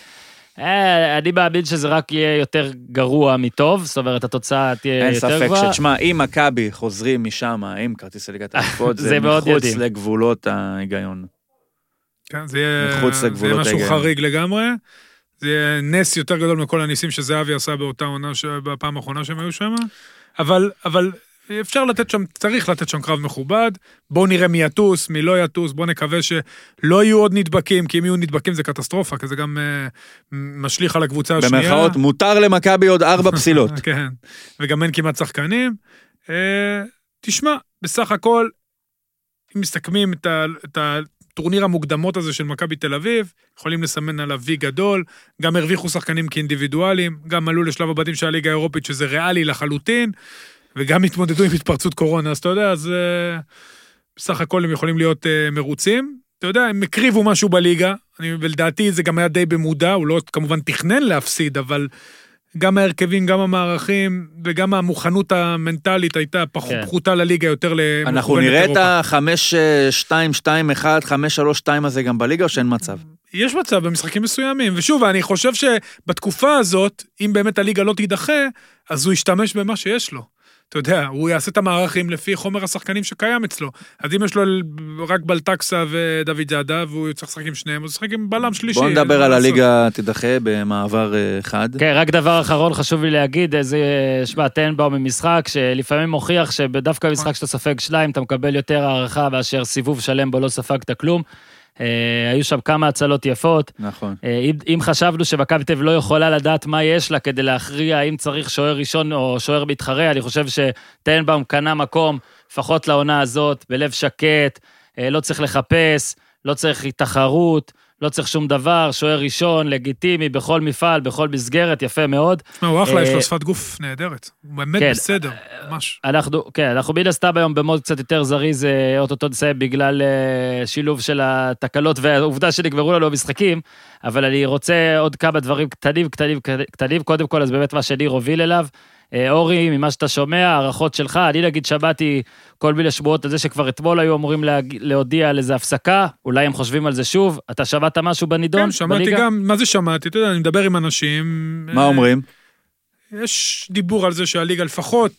אה, 0.60 1.18
אני 1.18 1.32
מאמין 1.32 1.66
שזה 1.66 1.88
רק 1.88 2.12
יהיה 2.12 2.38
יותר 2.38 2.72
גרוע 2.92 3.38
מטוב, 3.38 3.86
זאת 3.86 3.98
אומרת, 3.98 4.24
התוצאה 4.24 4.74
תהיה 4.76 5.06
אין 5.06 5.14
יותר 5.14 5.38
ספק 5.38 5.46
גבוהה. 5.46 5.68
שתשמע, 5.68 5.98
אם 5.98 6.22
מכבי 6.24 6.72
חוזרים 6.72 7.24
משם 7.24 7.64
עם 7.64 7.96
כרטיס 7.96 8.30
לליגת 8.30 8.56
האלופות, 8.56 8.98
זה 9.10 9.20
מחוץ. 9.20 9.64
לגבולות 9.78 10.48
ההיגיון. 10.48 11.26
כן, 12.30 12.48
זה 12.48 12.60
יהיה, 12.60 13.02
משהו. 13.56 13.80
חריג 13.88 14.20
לגמרי. 14.20 14.66
זה 15.38 15.50
יהיה 15.50 15.82
נס 15.82 16.18
יותר 16.18 16.38
גדול 16.38 16.58
מכל 16.58 16.82
הניסים 16.82 17.12
שזהבי 17.12 17.54
עשה 17.54 17.76
באותה 17.76 18.06
עונה, 18.06 18.32
בפעם 18.64 18.98
האחרונה 18.98 19.26
שהם 19.26 19.40
היו 19.40 19.52
שם. 19.52 19.76
אבל, 20.40 20.72
אבל 20.86 21.12
אפשר 21.62 21.86
לתת 21.86 22.10
שם, 22.10 22.24
צריך 22.34 22.70
לתת 22.70 22.90
שם 22.90 23.02
קרב 23.02 23.20
מכובד. 23.20 23.72
בואו 24.10 24.26
נראה 24.28 24.48
מי 24.48 24.64
יטוס, 24.64 25.10
מי 25.10 25.22
לא 25.22 25.44
יטוס, 25.44 25.72
בואו 25.72 25.88
נקווה 25.88 26.20
שלא 26.22 27.04
יהיו 27.04 27.18
עוד 27.18 27.34
נדבקים, 27.34 27.88
כי 27.88 28.00
אם 28.00 28.06
יהיו 28.06 28.16
נדבקים 28.16 28.54
זה 28.54 28.64
קטסטרופה, 28.64 29.18
כי 29.18 29.28
זה 29.28 29.36
גם 29.36 29.58
אה, 29.58 29.88
משליך 30.32 30.96
על 30.96 31.04
הקבוצה 31.04 31.38
השנייה. 31.38 31.64
במרכאות, 31.64 31.96
מותר 31.96 32.40
למכבי 32.40 32.88
עוד 32.88 33.04
ארבע 33.04 33.32
פסילות. 33.32 33.72
כן, 33.84 34.08
וגם 34.60 34.84
אין 34.84 34.92
כמעט 34.92 35.16
שחקנים. 35.16 35.76
אה, 36.30 36.84
תשמע, 37.22 37.56
בסך 37.82 38.12
הכל, 38.12 38.50
אם 39.56 39.62
מסתכמים 39.62 40.14
את, 40.14 40.26
ה, 40.26 40.46
את 40.66 40.78
הטורניר 40.78 41.64
המוקדמות 41.64 42.18
הזה 42.18 42.34
של 42.34 42.44
מכבי 42.44 42.76
תל 42.76 42.94
אביב, 42.94 43.34
יכולים 43.60 43.84
לסמן 43.84 44.20
עליו 44.20 44.42
וי 44.44 44.58
גדול, 44.58 45.04
גם 45.42 45.56
הרוויחו 45.56 45.90
שחקנים 45.90 46.28
כאינדיבידואלים, 46.28 47.18
גם 47.28 47.50
עלו 47.50 47.64
לשלב 47.64 47.90
הבתים 47.90 48.16
של 48.16 48.28
הליגה 48.28 48.50
האירופית, 48.50 48.86
שזה 48.86 49.06
ריאלי 49.06 49.46
לחלוטין, 49.46 50.12
וגם 50.80 51.04
התמודדו 51.04 51.44
עם 51.44 51.52
התפרצות 51.52 51.94
קורונה, 51.94 52.32
אז 52.32 52.38
אתה 52.38 52.50
יודע, 52.50 52.72
אז 52.72 52.88
אה, 52.88 53.40
בסך 54.16 54.42
הכל 54.42 54.64
הם 54.64 54.72
יכולים 54.72 54.98
להיות 54.98 55.26
אה, 55.26 55.52
מרוצים. 55.52 56.20
אתה 56.40 56.48
יודע, 56.48 56.62
הם 56.62 56.84
הקריבו 56.84 57.24
משהו 57.24 57.50
בליגה, 57.50 57.94
אני, 58.20 58.34
ולדעתי 58.40 58.92
זה 58.92 59.04
גם 59.04 59.18
היה 59.18 59.28
די 59.28 59.46
במודע, 59.46 59.94
הוא 59.94 60.08
לא 60.08 60.22
כמובן 60.34 60.60
תכנן 60.60 61.04
להפסיד, 61.04 61.58
אבל 61.58 61.88
גם 62.58 62.78
ההרכבים, 62.78 63.26
גם 63.26 63.40
המערכים, 63.40 64.28
וגם 64.46 64.74
המוכנות 64.74 65.32
המנטלית 65.32 66.16
הייתה 66.16 66.44
פח, 66.46 66.70
כן. 66.70 66.82
פחותה 66.82 67.16
לליגה 67.16 67.48
יותר 67.48 67.74
למכוונת 67.74 68.08
אנחנו 68.08 68.40
נראה 68.40 68.66
את 68.66 68.78
אירופה. 68.78 69.18
ה-5-2-2-1, 70.78 70.86
5-3-2 71.68 71.86
הזה 71.86 72.04
גם 72.04 72.18
בליגה, 72.18 72.44
או 72.44 72.50
שאין 72.50 72.68
מצב? 72.70 72.98
יש 73.34 73.56
מצב 73.56 73.88
במשחקים 73.88 74.22
מסוימים, 74.22 74.74
ושוב, 74.76 75.04
אני 75.04 75.22
חושב 75.22 75.52
שבתקופה 75.54 76.58
הזאת, 76.58 77.04
אם 77.22 77.34
באמת 77.34 77.60
הליגה 77.60 77.84
לא 77.84 77.94
תידחה, 77.94 78.48
אז 78.90 79.06
הוא 79.06 79.14
ישתמש 79.14 79.56
במה 79.56 79.76
שיש 79.76 80.12
לו. 80.12 80.39
אתה 80.70 80.80
יודע, 80.80 81.06
הוא 81.06 81.30
יעשה 81.30 81.52
את 81.52 81.58
המערכים 81.58 82.10
לפי 82.10 82.36
חומר 82.36 82.64
השחקנים 82.64 83.04
שקיים 83.04 83.44
אצלו. 83.44 83.72
אז 84.04 84.14
אם 84.16 84.24
יש 84.24 84.36
לו 84.36 84.44
רק 85.08 85.22
בלטקסה 85.22 85.84
ודוד 85.90 86.50
זאדה, 86.50 86.84
והוא 86.90 87.14
צריך 87.14 87.32
לשחק 87.32 87.46
עם 87.46 87.56
שניהם, 87.56 87.84
אז 87.84 87.90
הוא 87.90 87.92
ישחק 87.92 88.14
עם 88.14 88.30
בלם 88.30 88.54
שלישי. 88.54 88.80
בוא 88.80 88.90
נדבר 88.90 89.24
על. 89.24 89.34
הליגה 89.34 89.88
תידחה 89.94 90.38
במעבר 90.44 91.16
אה, 91.16 91.40
חד. 91.42 91.70
כן, 91.80 91.94
רק 91.96 92.10
דבר 92.10 92.42
אחרון 92.42 92.74
חשוב 92.74 93.04
לי 93.04 93.12
להגיד, 93.12 93.56
איזה, 93.56 93.80
שמע, 94.26 94.48
טנבאום 94.48 94.94
ממשחק 94.94 95.46
שלפעמים 95.48 96.10
מוכיח 96.10 96.52
שבדווקא 96.52 97.10
במשחק 97.10 97.36
שאתה 97.36 97.48
סופג 97.48 97.80
שניים, 97.80 98.12
אתה 98.12 98.22
מקבל 98.22 98.56
יותר 98.56 98.84
הערכה 98.84 99.30
מאשר 99.30 99.66
סיבוב 99.66 100.02
שלם 100.02 100.32
בו 100.32 100.40
לא 100.40 100.48
ספגת 100.48 100.92
כלום. 101.00 101.24
אה, 101.80 102.32
היו 102.34 102.44
שם 102.44 102.62
כמה 102.62 102.88
הצלות 102.88 103.26
יפות. 103.26 103.72
נכון. 103.80 104.16
אה, 104.24 104.40
אם, 104.40 104.56
אם 104.74 104.80
חשבנו 104.82 105.26
שמכבי 105.26 105.64
תל 105.64 105.74
אביב 105.74 105.84
לא 105.84 105.96
יכולה 105.96 106.30
לדעת 106.30 106.66
מה 106.66 106.84
יש 106.84 107.12
לה 107.12 107.20
כדי 107.20 107.44
להכריע 107.44 107.98
האם 107.98 108.18
צריך 108.18 108.50
שוער 108.50 108.78
ראשון 108.78 109.14
או 109.14 109.40
שוער 109.40 109.66
מתחרה, 109.66 110.12
אני 110.12 110.22
חושב 110.22 110.46
שטנבאום 110.48 111.44
קנה 111.44 111.74
מקום, 111.74 112.20
לפחות 112.52 112.88
לעונה 112.88 113.22
הזאת, 113.22 113.66
בלב 113.70 113.92
שקט, 113.92 114.60
אה, 115.00 115.10
לא 115.10 115.20
צריך 115.20 115.42
לחפש, 115.42 116.16
לא 116.46 116.54
צריך 116.54 116.86
תחרות, 116.86 117.72
לא 118.02 118.10
צריך 118.10 118.28
שום 118.28 118.48
דבר, 118.48 118.92
שוער 118.92 119.20
ראשון, 119.20 119.68
לגיטימי, 119.68 120.30
בכל 120.30 120.62
מפעל, 120.62 121.02
בכל 121.02 121.28
מסגרת, 121.28 121.82
יפה 121.82 122.08
מאוד. 122.08 122.42
תשמע, 122.42 122.70
הוא 122.70 122.84
אחלה, 122.84 123.02
יש 123.02 123.10
אה, 123.10 123.14
לו 123.14 123.22
שפת 123.22 123.44
גוף 123.44 123.78
נהדרת. 123.82 124.30
הוא 124.44 124.58
באמת 124.58 124.80
כן, 124.80 124.92
בסדר, 124.92 125.30
ממש. 125.70 126.02
אנחנו, 126.06 126.44
כן, 126.54 126.70
אנחנו 126.70 126.94
מן 126.94 127.08
הסתם 127.08 127.38
היום 127.38 127.54
במוד 127.54 127.82
קצת 127.82 128.00
יותר 128.00 128.24
זריז, 128.24 128.66
אה, 128.66 129.00
אוטוטו 129.00 129.28
נסיים 129.28 129.60
בגלל 129.60 130.02
אה, 130.02 130.68
שילוב 130.68 131.02
של 131.02 131.20
התקלות 131.24 132.00
והעובדה 132.02 132.52
שנגמרו 132.52 132.94
לנו 132.94 133.06
המשחקים, 133.08 133.62
אבל 134.04 134.26
אני 134.26 134.46
רוצה 134.46 135.00
עוד 135.00 135.16
כמה 135.16 135.40
דברים 135.40 135.70
קטנים, 135.70 136.10
קטנים, 136.10 136.40
קטנים. 136.72 137.04
קודם 137.04 137.28
כל, 137.28 137.42
אז 137.42 137.52
באמת 137.52 137.74
מה 137.74 137.82
שניר 137.82 138.10
הוביל 138.10 138.42
אליו. 138.42 138.68
אה, 139.14 139.32
אורי, 139.32 139.70
ממה 139.70 139.92
שאתה 139.92 140.08
שומע, 140.08 140.48
הערכות 140.48 140.94
שלך, 140.94 141.20
אני 141.30 141.42
נגיד 141.42 141.66
שמעתי 141.66 142.22
כל 142.58 142.74
מיני 142.74 142.92
שמועות 142.92 143.26
על 143.26 143.32
זה 143.32 143.38
שכבר 143.38 143.70
אתמול 143.70 144.00
היו 144.00 144.16
אמורים 144.16 144.44
להג... 144.44 144.78
להודיע 144.80 145.30
על 145.30 145.38
איזה 145.38 145.56
הפסקה, 145.56 146.08
אולי 146.26 146.46
הם 146.46 146.54
חושבים 146.54 146.86
על 146.86 146.94
זה 146.94 147.04
שוב. 147.04 147.40
אתה 147.52 147.66
שמעת 147.66 147.98
משהו 147.98 148.28
בנידון? 148.28 148.62
כן, 148.62 148.72
שמעתי 148.72 149.04
בליגה? 149.04 149.18
גם, 149.20 149.48
מה 149.48 149.56
זה 149.56 149.66
שמעתי? 149.66 150.10
אתה 150.10 150.18
יודע, 150.18 150.32
אני 150.32 150.40
מדבר 150.40 150.64
עם 150.64 150.76
אנשים. 150.76 151.26
מה 151.66 151.82
אה, 151.82 151.88
אומרים? 151.88 152.22
יש 153.12 153.68
דיבור 153.72 154.06
על 154.06 154.12
זה 154.12 154.26
שהליגה 154.26 154.64
לפחות, 154.64 155.12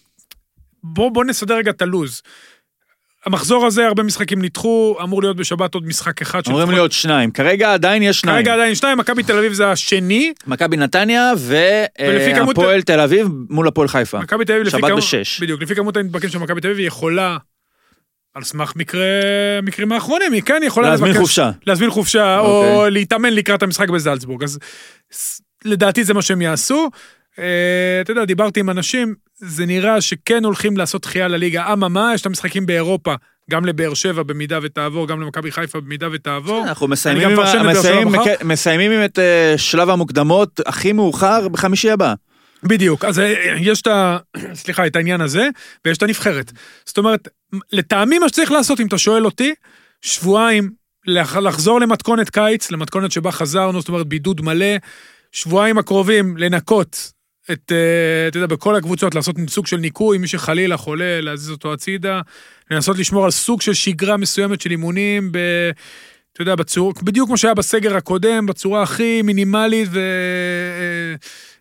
בוא, 0.85 1.11
בוא 1.11 1.25
נסדר 1.25 1.57
רגע 1.57 1.71
את 1.71 1.83
הלוז. 1.83 2.23
המחזור 3.27 3.67
הזה, 3.67 3.87
הרבה 3.87 4.03
משחקים 4.03 4.43
נדחו, 4.45 4.97
אמור 5.03 5.23
להיות 5.23 5.37
בשבת 5.37 5.75
עוד 5.75 5.87
משחק 5.87 6.23
אחד. 6.23 6.41
אמורים 6.47 6.63
שלפחות- 6.67 6.75
להיות 6.79 6.93
שניים. 6.93 7.31
כרגע 7.31 7.73
עדיין 7.75 8.03
יש 8.03 8.21
שניים. 8.21 8.37
כרגע 8.45 8.55
עדיין 8.55 8.75
שניים, 8.75 8.99
מכבי 8.99 9.23
תל 9.23 9.39
אביב 9.39 9.53
זה 9.53 9.71
השני, 9.71 10.33
מכבי 10.47 10.77
נתניה 10.77 11.33
ולפי 11.39 12.35
כמות- 12.35 12.59
והפועל 12.59 12.83
תל 12.83 13.01
אביב 13.01 13.29
מול 13.51 13.69
הפועל 13.69 13.89
חיפה. 13.89 14.19
מכבי 14.21 14.45
תל 14.45 14.53
אביב 14.53 14.69
שבת 14.69 14.81
כמות... 14.81 14.99
בשש. 14.99 15.41
בדיוק, 15.41 15.63
לפי 15.63 15.75
כמות 15.75 15.97
הנדבקים 15.97 16.31
של 16.31 16.39
מכבי 16.39 16.61
תל 16.61 16.67
אביב, 16.67 16.79
היא 16.79 16.87
יכולה, 16.87 17.37
על 18.35 18.43
סמך 18.45 18.73
מקרה, 18.77 19.01
מקרים 19.63 19.93
האחרונים, 19.93 20.33
היא 20.33 20.43
כן 20.43 20.61
יכולה 20.65 20.91
להזמין 20.91 21.15
חופשה. 21.15 21.51
להזמין 21.67 21.91
חופשה, 21.91 22.39
או 22.39 22.65
אוקיי. 22.75 22.91
להתאמן 22.91 23.33
לקראת 23.33 23.63
המשחק 23.63 23.89
בזלצבורג. 23.89 24.43
אז 24.45 24.59
לדעתי 25.65 26.05
זה 26.05 26.15
מה 26.15 26.23
שהם 26.23 26.43
יעשו. 26.43 26.91
אה, 27.39 27.45
אתה 28.01 28.13
יודע, 28.13 28.25
דיברתי 28.25 28.61
עם 28.61 28.71
אנשים, 28.71 29.15
זה 29.37 29.67
נראה 29.67 30.01
שכן 30.01 30.45
הולכים 30.45 30.77
לעשות 30.77 31.03
דחייה 31.03 31.29
לליגה. 31.29 31.73
אממה, 31.73 32.11
יש 32.15 32.21
את 32.21 32.27
המשחקים 32.27 32.67
באירופה, 32.67 33.15
גם 33.51 33.65
לבאר 33.65 33.95
שבע 33.95 34.23
במידה 34.23 34.59
ותעבור, 34.63 35.09
גם 35.09 35.21
למכבי 35.21 35.53
חיפה 35.53 35.81
במידה 35.81 36.09
ותעבור. 36.13 36.65
אנחנו 36.69 36.89
מסיימים 36.89 37.37
מסיימים-. 37.67 38.09
מסיימים 38.45 39.05
את 39.05 39.19
אה, 39.19 39.55
שלב 39.57 39.91
המוקדמות 39.91 40.61
הכי 40.67 40.93
מאוחר 40.93 41.49
בחמישי 41.49 41.91
הבא. 41.91 42.15
בדיוק, 42.63 43.05
אז 43.05 43.19
אה, 43.19 43.55
יש 43.61 43.81
את 43.83 43.87
ה... 43.87 44.19
סליחה, 44.55 44.87
את 44.87 44.97
העניין 44.97 45.21
הזה, 45.21 45.49
ויש 45.85 45.99
את 45.99 46.03
הנבחרת. 46.03 46.53
זאת 46.85 46.99
אומרת, 46.99 47.29
לטעמי 47.73 48.19
מה 48.19 48.29
שצריך 48.29 48.53
לעשות, 48.53 48.81
אם 48.81 48.87
אתה 48.87 48.99
שואל 48.99 49.25
אותי, 49.25 49.55
שבועיים 50.03 50.71
לח- 51.07 51.37
לחזור 51.37 51.81
למתכונת 51.81 52.31
קיץ, 52.31 52.71
למתכונת 52.71 53.13
שבה 53.13 53.33
חזרנו, 53.33 53.81
זאת 53.81 53.89
אומרת 53.89 54.07
בידוד 54.07 54.41
מלא, 54.41 54.77
שבועיים 55.33 55.79
הקרובים 55.79 56.37
לנקות 56.37 57.13
את, 57.53 57.73
אה, 57.73 58.29
אתה 58.29 58.37
יודע, 58.37 58.47
בכל 58.47 58.77
הקבוצות, 58.77 59.15
לעשות 59.15 59.37
סוג 59.49 59.67
של 59.67 59.77
ניקוי, 59.77 60.19
מי 60.19 60.29
שחלילה 60.29 60.77
חולה, 60.77 61.21
להזיז 61.21 61.51
אותו 61.51 61.73
הצידה, 61.73 62.21
לנסות 62.71 62.99
לשמור 62.99 63.25
על 63.25 63.31
סוג 63.31 63.63
של 63.63 63.75
שגרה 63.75 64.17
מסוימת 64.17 64.61
של 64.61 64.71
אימונים, 64.71 65.33
ב... 65.33 65.39
אתה 66.33 66.43
יודע, 66.43 66.55
בצורה, 66.55 66.93
בדיוק 67.03 67.29
כמו 67.29 67.37
שהיה 67.37 67.55
בסגר 67.55 67.97
הקודם, 67.97 68.47
בצורה 68.47 68.83
הכי 68.83 69.23
מינימלית 69.23 69.89
ו... 69.93 70.01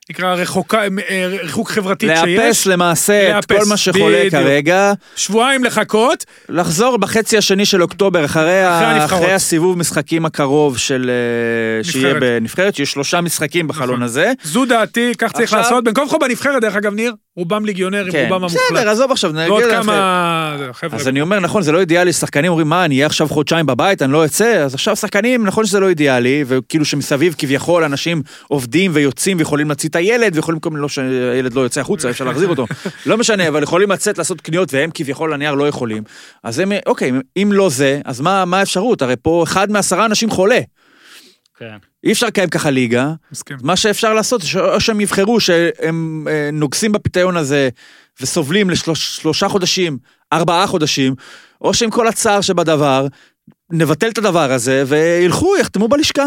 נקרא 0.10 0.34
רחוקה, 0.36 0.82
אה, 1.10 1.28
ריחוק 1.41 1.70
חברתית 1.72 2.10
שיש. 2.24 2.39
לאפס 2.39 2.66
למעשה 2.66 3.30
את 3.30 3.36
לאפס, 3.36 3.64
כל 3.64 3.70
מה 3.70 3.78
שחולה 3.78 4.18
בדיוק. 4.18 4.34
כרגע, 4.34 4.93
שבועיים 5.16 5.64
לחכות, 5.64 6.26
לחזור 6.49 6.97
בחצי 6.97 7.38
השני 7.38 7.66
של 7.66 7.82
אוקטובר, 7.82 8.26
אחרי, 8.26 8.68
אחרי. 8.70 9.05
אחרי 9.05 9.34
הסיבוב 9.34 9.78
משחקים 9.78 10.26
הקרוב 10.26 10.78
של... 10.78 11.12
אה, 11.80 11.84
שיהיה 11.84 12.14
נבחרת. 12.14 12.22
בנבחרת, 12.24 12.76
שיש 12.76 12.91
שלושה 12.91 13.22
משחקים 13.22 13.68
בחלון 13.68 13.89
נכון. 13.89 14.03
הזה. 14.03 14.32
זו 14.43 14.66
דעתי, 14.66 15.12
כך 15.18 15.32
צריך 15.32 15.53
עכשיו- 15.53 15.60
לעשות. 15.60 15.84
וכה 16.07 16.18
בנבחרת, 16.18 16.62
דרך 16.62 16.76
אגב, 16.76 16.93
ניר, 16.93 17.14
רובם 17.40 17.66
ליגיונרים, 17.66 18.12
כן, 18.12 18.24
רובם 18.24 18.44
המוחלט. 18.44 18.60
בסדר, 18.72 18.90
עזוב 18.90 19.12
עכשיו, 19.12 19.32
נגיד... 19.32 19.50
ועוד 19.50 19.64
כמה... 19.72 20.58
חבר'ה, 20.74 21.00
אז 21.00 21.08
אני 21.08 21.22
אומר, 21.22 21.40
נכון, 21.40 21.62
זה 21.62 21.72
לא 21.72 21.80
אידיאלי, 21.80 22.14
שחקנים 22.14 22.52
אומרים, 22.52 22.70
מה, 22.70 22.86
אני 22.86 22.96
אהיה 22.96 23.06
עכשיו 23.06 23.28
חודשיים 23.28 23.66
בבית, 23.66 24.02
אני 24.02 24.12
לא 24.12 24.26
אצא? 24.26 24.64
אז 24.66 24.74
עכשיו 24.74 24.96
שחקנים, 24.96 25.46
נכון 25.46 25.66
שזה 25.66 25.80
לא 25.80 25.90
אידיאלי, 25.90 26.44
וכאילו 26.48 26.86
שמסביב 26.86 27.36
כביכול 27.38 27.84
אנשים 27.84 28.22
עובדים 28.48 28.92
ויוצאים 28.94 29.38
ויכולים 29.38 29.68
להוציא 29.68 29.90
את 29.90 29.96
הילד, 29.96 30.36
ויכולים 30.36 30.60
כל 30.60 30.70
מיני, 30.70 30.82
לא 30.82 30.90
שהילד 30.90 31.54
לא 31.54 31.62
יוצא 31.62 31.82
החוצה, 31.82 32.10
אפשר 32.10 32.26
להחזיר 32.26 32.48
אותו. 32.48 32.66
לא 33.06 33.18
משנה, 33.18 33.48
אבל 33.48 33.64
יכולים 33.64 33.92
לצאת 33.92 34.18
לעשות 34.18 34.42
קניות, 34.42 34.74
והם 34.74 34.90
כביכול 34.94 35.34
הנייר 35.34 35.54
לא 35.54 35.68
יכולים. 35.68 36.04
אז 36.44 36.60
הם, 36.60 36.72
אוקיי, 36.86 37.12
אם 37.38 37.50
לא 37.54 37.70
זה, 37.70 38.00
אז 38.06 38.22
מה 38.22 38.46
מה 38.46 38.60
האפשרות? 38.60 39.02
הרי 39.02 39.16
פה 39.22 39.44
אחד 39.44 39.72
מעשרה 39.72 40.06
אנשים 40.06 40.30
חולה. 40.30 40.60
כן. 41.60 41.78
אי 42.03 42.12
אפשר 42.12 42.28
לקיים 42.28 42.49
ככה 42.49 42.70
ליגה, 42.70 43.14
מסכים. 43.32 43.57
מה 43.64 43.76
שאפשר 43.76 44.14
לעשות, 44.14 44.41
או 44.60 44.80
שהם 44.82 45.01
יבחרו 45.01 45.39
שהם 45.39 46.28
אה, 46.30 46.49
נוגסים 46.53 46.91
בפיתיון 46.91 47.38
הזה 47.38 47.70
וסובלים 48.22 48.70
לשלושה 48.70 49.49
חודשים, 49.49 49.97
ארבעה 50.34 50.68
חודשים, 50.68 51.16
או 51.62 51.74
שעם 51.74 51.89
כל 51.89 52.07
הצער 52.07 52.41
שבדבר, 52.41 53.07
נבטל 53.72 54.10
את 54.10 54.18
הדבר 54.18 54.51
הזה 54.51 54.84
וילכו, 54.88 55.57
יחתמו 55.57 55.88
בלשכה. 55.88 56.26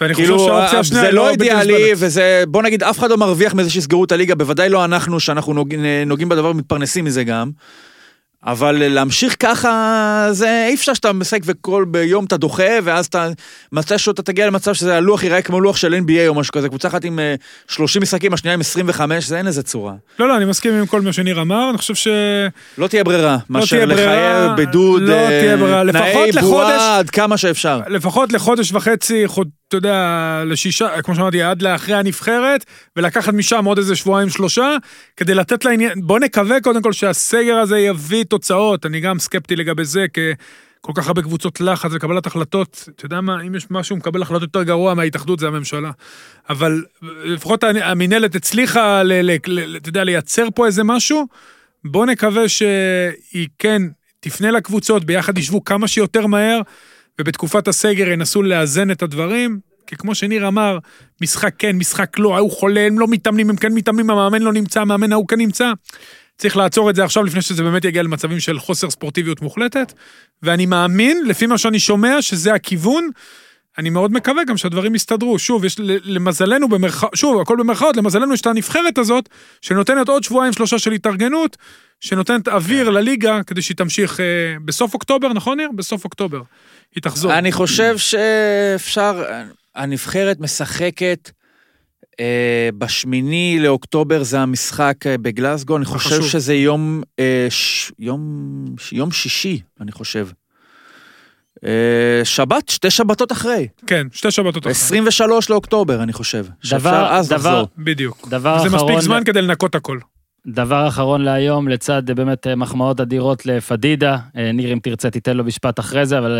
ואני 0.00 0.14
חושב 0.14 0.26
כאילו, 0.26 0.38
שהאופציה 0.38 0.74
אה, 0.74 0.80
השנייה 0.80 1.02
זה 1.02 1.08
היא 1.08 1.14
לא 1.14 1.30
בלתי 1.30 1.50
אידיאלי. 1.50 1.92
וזה, 1.96 2.44
בוא 2.48 2.62
נגיד, 2.62 2.82
אף 2.82 2.98
אחד 2.98 3.10
לא 3.10 3.16
מרוויח 3.16 3.54
מזה 3.54 3.70
שיסגרו 3.70 4.04
את 4.04 4.12
הליגה, 4.12 4.34
בוודאי 4.34 4.68
לא 4.68 4.84
אנחנו, 4.84 5.20
שאנחנו 5.20 5.54
נוג, 5.54 5.74
נוגעים 6.06 6.28
בדבר 6.28 6.50
ומתפרנסים 6.50 7.04
מזה 7.04 7.24
גם. 7.24 7.50
אבל 8.46 8.88
להמשיך 8.88 9.36
ככה, 9.40 10.28
זה 10.30 10.66
אי 10.68 10.74
אפשר 10.74 10.94
שאתה 10.94 11.12
משחק 11.12 11.40
וכל 11.44 11.84
ביום 11.88 12.24
אתה 12.24 12.36
דוחה, 12.36 12.72
ואז 12.84 13.06
אתה, 13.06 13.28
מתישהו 13.72 14.12
אתה 14.12 14.22
תגיע 14.22 14.46
למצב 14.46 14.74
שזה 14.74 14.96
הלוח 14.96 15.22
ייראה 15.22 15.42
כמו 15.42 15.60
לוח 15.60 15.76
של 15.76 15.94
NBA 15.94 16.28
או 16.28 16.34
משהו 16.34 16.52
כזה, 16.52 16.68
קבוצה 16.68 16.88
אחת 16.88 17.04
עם 17.04 17.18
אה, 17.18 17.34
30 17.68 18.02
משחקים, 18.02 18.32
השנייה 18.32 18.54
עם 18.54 18.60
25, 18.60 19.26
זה 19.26 19.38
אין 19.38 19.46
לזה 19.46 19.62
צורה. 19.62 19.92
לא, 20.18 20.28
לא, 20.28 20.36
אני 20.36 20.44
מסכים 20.44 20.74
עם 20.74 20.86
כל 20.86 21.00
מה 21.00 21.12
שניר 21.12 21.40
אמר, 21.40 21.70
אני 21.70 21.78
חושב 21.78 21.94
ש... 21.94 22.08
לא 22.78 22.86
תהיה 22.86 23.04
ברירה, 23.04 23.38
מאשר 23.50 23.76
תהיה 23.76 23.86
ברירה, 23.86 24.12
לחייב 24.14 24.56
בידוד, 24.56 25.02
לא 25.02 25.12
אה, 25.12 25.40
תהיה 25.40 25.56
ברירה, 25.56 25.84
לפחות 25.84 26.06
תנאי 26.12 26.32
לחודש. 26.32 26.42
בועה 26.42 26.98
עד 26.98 27.10
כמה 27.10 27.36
שאפשר. 27.36 27.80
לפחות 27.88 28.32
לחודש 28.32 28.72
וחצי, 28.72 29.22
חוד, 29.26 29.48
אתה 29.74 29.86
יודע, 29.86 30.42
לשישה, 30.46 31.02
כמו 31.02 31.14
שאמרתי, 31.14 31.42
עד 31.42 31.62
לאחרי 31.62 31.94
הנבחרת, 31.94 32.64
ולקחת 32.96 33.34
משם 33.34 33.64
עוד 33.64 33.78
איזה 33.78 33.96
שבועיים 33.96 34.30
שלושה, 34.30 34.76
כדי 35.16 35.34
לתת 35.34 35.64
לעניין, 35.64 35.92
בוא 36.06 36.18
נקווה 36.18 36.60
קודם 36.60 36.82
כל 36.82 36.92
שהסגר 36.92 37.56
הזה 37.56 37.78
יביא 37.78 38.24
תוצאות, 38.24 38.86
אני 38.86 39.00
גם 39.00 39.18
סקפטי 39.18 39.56
לגבי 39.56 39.84
זה, 39.84 40.06
כי 40.12 40.20
כל 40.80 40.92
כך 40.94 41.06
הרבה 41.06 41.22
קבוצות 41.22 41.60
לחץ 41.60 41.90
וקבלת 41.92 42.26
החלטות, 42.26 42.88
אתה 42.96 43.06
יודע 43.06 43.20
מה, 43.20 43.42
אם 43.42 43.54
יש 43.54 43.66
משהו 43.70 43.96
מקבל 43.96 44.22
החלטות 44.22 44.42
יותר 44.42 44.62
גרוע 44.62 44.94
מההתאחדות, 44.94 45.38
זה 45.38 45.46
הממשלה. 45.46 45.90
אבל 46.50 46.84
לפחות 47.24 47.64
המינהלת 47.64 48.34
הצליחה, 48.34 49.02
אתה 49.76 49.88
יודע, 49.88 50.04
לייצר 50.04 50.46
פה 50.54 50.66
איזה 50.66 50.84
משהו, 50.84 51.26
בוא 51.84 52.06
נקווה 52.06 52.48
שהיא 52.48 53.48
כן 53.58 53.82
תפנה 54.20 54.50
לקבוצות, 54.50 55.04
ביחד 55.04 55.38
ישבו 55.38 55.64
כמה 55.64 55.88
שיותר 55.88 56.26
מהר, 56.26 56.60
ובתקופת 57.20 57.68
הסגר 57.68 58.08
ינסו 58.08 58.42
לאזן 58.42 58.90
את 58.90 59.02
הדברים, 59.02 59.58
כי 59.86 59.96
כמו 59.96 60.14
שניר 60.14 60.48
אמר, 60.48 60.78
משחק 61.20 61.54
כן, 61.58 61.76
משחק 61.76 62.18
לא, 62.18 62.36
ההוא 62.36 62.50
חולה, 62.50 62.80
הם 62.80 62.98
לא 62.98 63.06
מתאמנים, 63.08 63.50
הם 63.50 63.56
כן 63.56 63.72
מתאמנים, 63.72 64.10
המאמן 64.10 64.42
לא 64.42 64.52
נמצא, 64.52 64.80
המאמן 64.80 65.12
ההוא 65.12 65.28
כן 65.28 65.38
נמצא. 65.38 65.72
צריך 66.38 66.56
לעצור 66.56 66.90
את 66.90 66.94
זה 66.94 67.04
עכשיו 67.04 67.24
לפני 67.24 67.42
שזה 67.42 67.62
באמת 67.62 67.84
יגיע 67.84 68.02
למצבים 68.02 68.40
של 68.40 68.58
חוסר 68.58 68.90
ספורטיביות 68.90 69.42
מוחלטת, 69.42 69.92
ואני 70.42 70.66
מאמין, 70.66 71.26
לפי 71.26 71.46
מה 71.46 71.58
שאני 71.58 71.78
שומע, 71.80 72.22
שזה 72.22 72.54
הכיוון. 72.54 73.10
אני 73.78 73.90
מאוד 73.90 74.12
מקווה 74.12 74.44
גם 74.44 74.56
שהדברים 74.56 74.94
יסתדרו. 74.94 75.38
שוב, 75.38 75.64
יש 75.64 75.76
למזלנו 76.04 76.68
במרכאות, 76.68 77.14
שוב, 77.14 77.40
הכל 77.40 77.56
במרכאות, 77.58 77.96
למזלנו 77.96 78.34
יש 78.34 78.40
את 78.40 78.46
הנבחרת 78.46 78.98
הזאת, 78.98 79.28
שנותנת 79.60 80.08
עוד 80.08 80.24
שבועיים 80.24 80.52
שלושה 80.52 80.78
של 80.78 80.92
התארגנות, 80.92 81.56
שנותנת 82.00 82.48
אוויר 82.48 82.90
לליגה 82.90 83.42
כדי 83.46 83.62
שהיא 83.62 83.76
תמשיך 83.76 84.20
אה, 84.20 84.24
בסוף 84.64 84.94
אוקטובר, 84.94 85.32
נכון 85.32 85.56
ניר? 85.56 85.70
בסוף 85.74 86.04
אוקטובר. 86.04 86.42
היא 86.94 87.02
תחזור. 87.02 87.38
אני 87.38 87.52
חושב 87.52 87.98
שאפשר, 87.98 89.24
הנבחרת 89.74 90.40
משחקת 90.40 91.30
אה, 92.20 92.68
בשמיני 92.78 93.58
לאוקטובר 93.60 94.22
זה 94.22 94.40
המשחק 94.40 95.06
אה, 95.06 95.18
בגלסגו, 95.18 95.76
אני 95.76 95.84
חושב 95.84 96.10
חשוב. 96.10 96.28
שזה 96.28 96.54
יום, 96.54 97.02
אה, 97.18 97.46
ש, 97.50 97.92
יום, 97.98 98.20
ש, 98.78 98.92
יום 98.92 99.10
שישי, 99.10 99.60
אני 99.80 99.92
חושב. 99.92 100.28
אה, 101.64 101.70
שבת, 102.24 102.68
שתי 102.68 102.90
שבתות 102.90 103.32
אחרי, 103.32 103.68
כן, 103.86 104.06
שתי 104.12 104.30
שבתות 104.30 104.62
אחרי. 104.62 104.72
23 104.72 105.50
לאוקטובר, 105.50 106.02
אני 106.02 106.12
חושב. 106.12 106.46
שאפשר 106.62 106.78
דבר- 106.78 107.08
אז 107.14 107.28
דבר- 107.28 107.36
לחזור. 107.36 107.68
בדיוק. 107.78 108.28
דבר 108.28 108.58
זה 108.58 108.64
מספיק 108.64 108.74
אחרון, 108.76 109.00
זמן 109.00 109.22
כדי 109.24 109.42
לנקות 109.42 109.74
הכל. 109.74 109.98
דבר 110.46 110.88
אחרון 110.88 111.22
להיום, 111.22 111.68
לצד 111.68 112.08
אה, 112.08 112.14
באמת 112.14 112.46
אה, 112.46 112.56
מחמאות 112.56 113.00
אדירות 113.00 113.46
לפדידה. 113.46 114.16
אה, 114.36 114.52
ניר, 114.52 114.72
אם 114.72 114.78
תרצה, 114.82 115.10
תיתן 115.10 115.36
לו 115.36 115.44
משפט 115.44 115.80
אחרי 115.80 116.06
זה, 116.06 116.18
אבל 116.18 116.38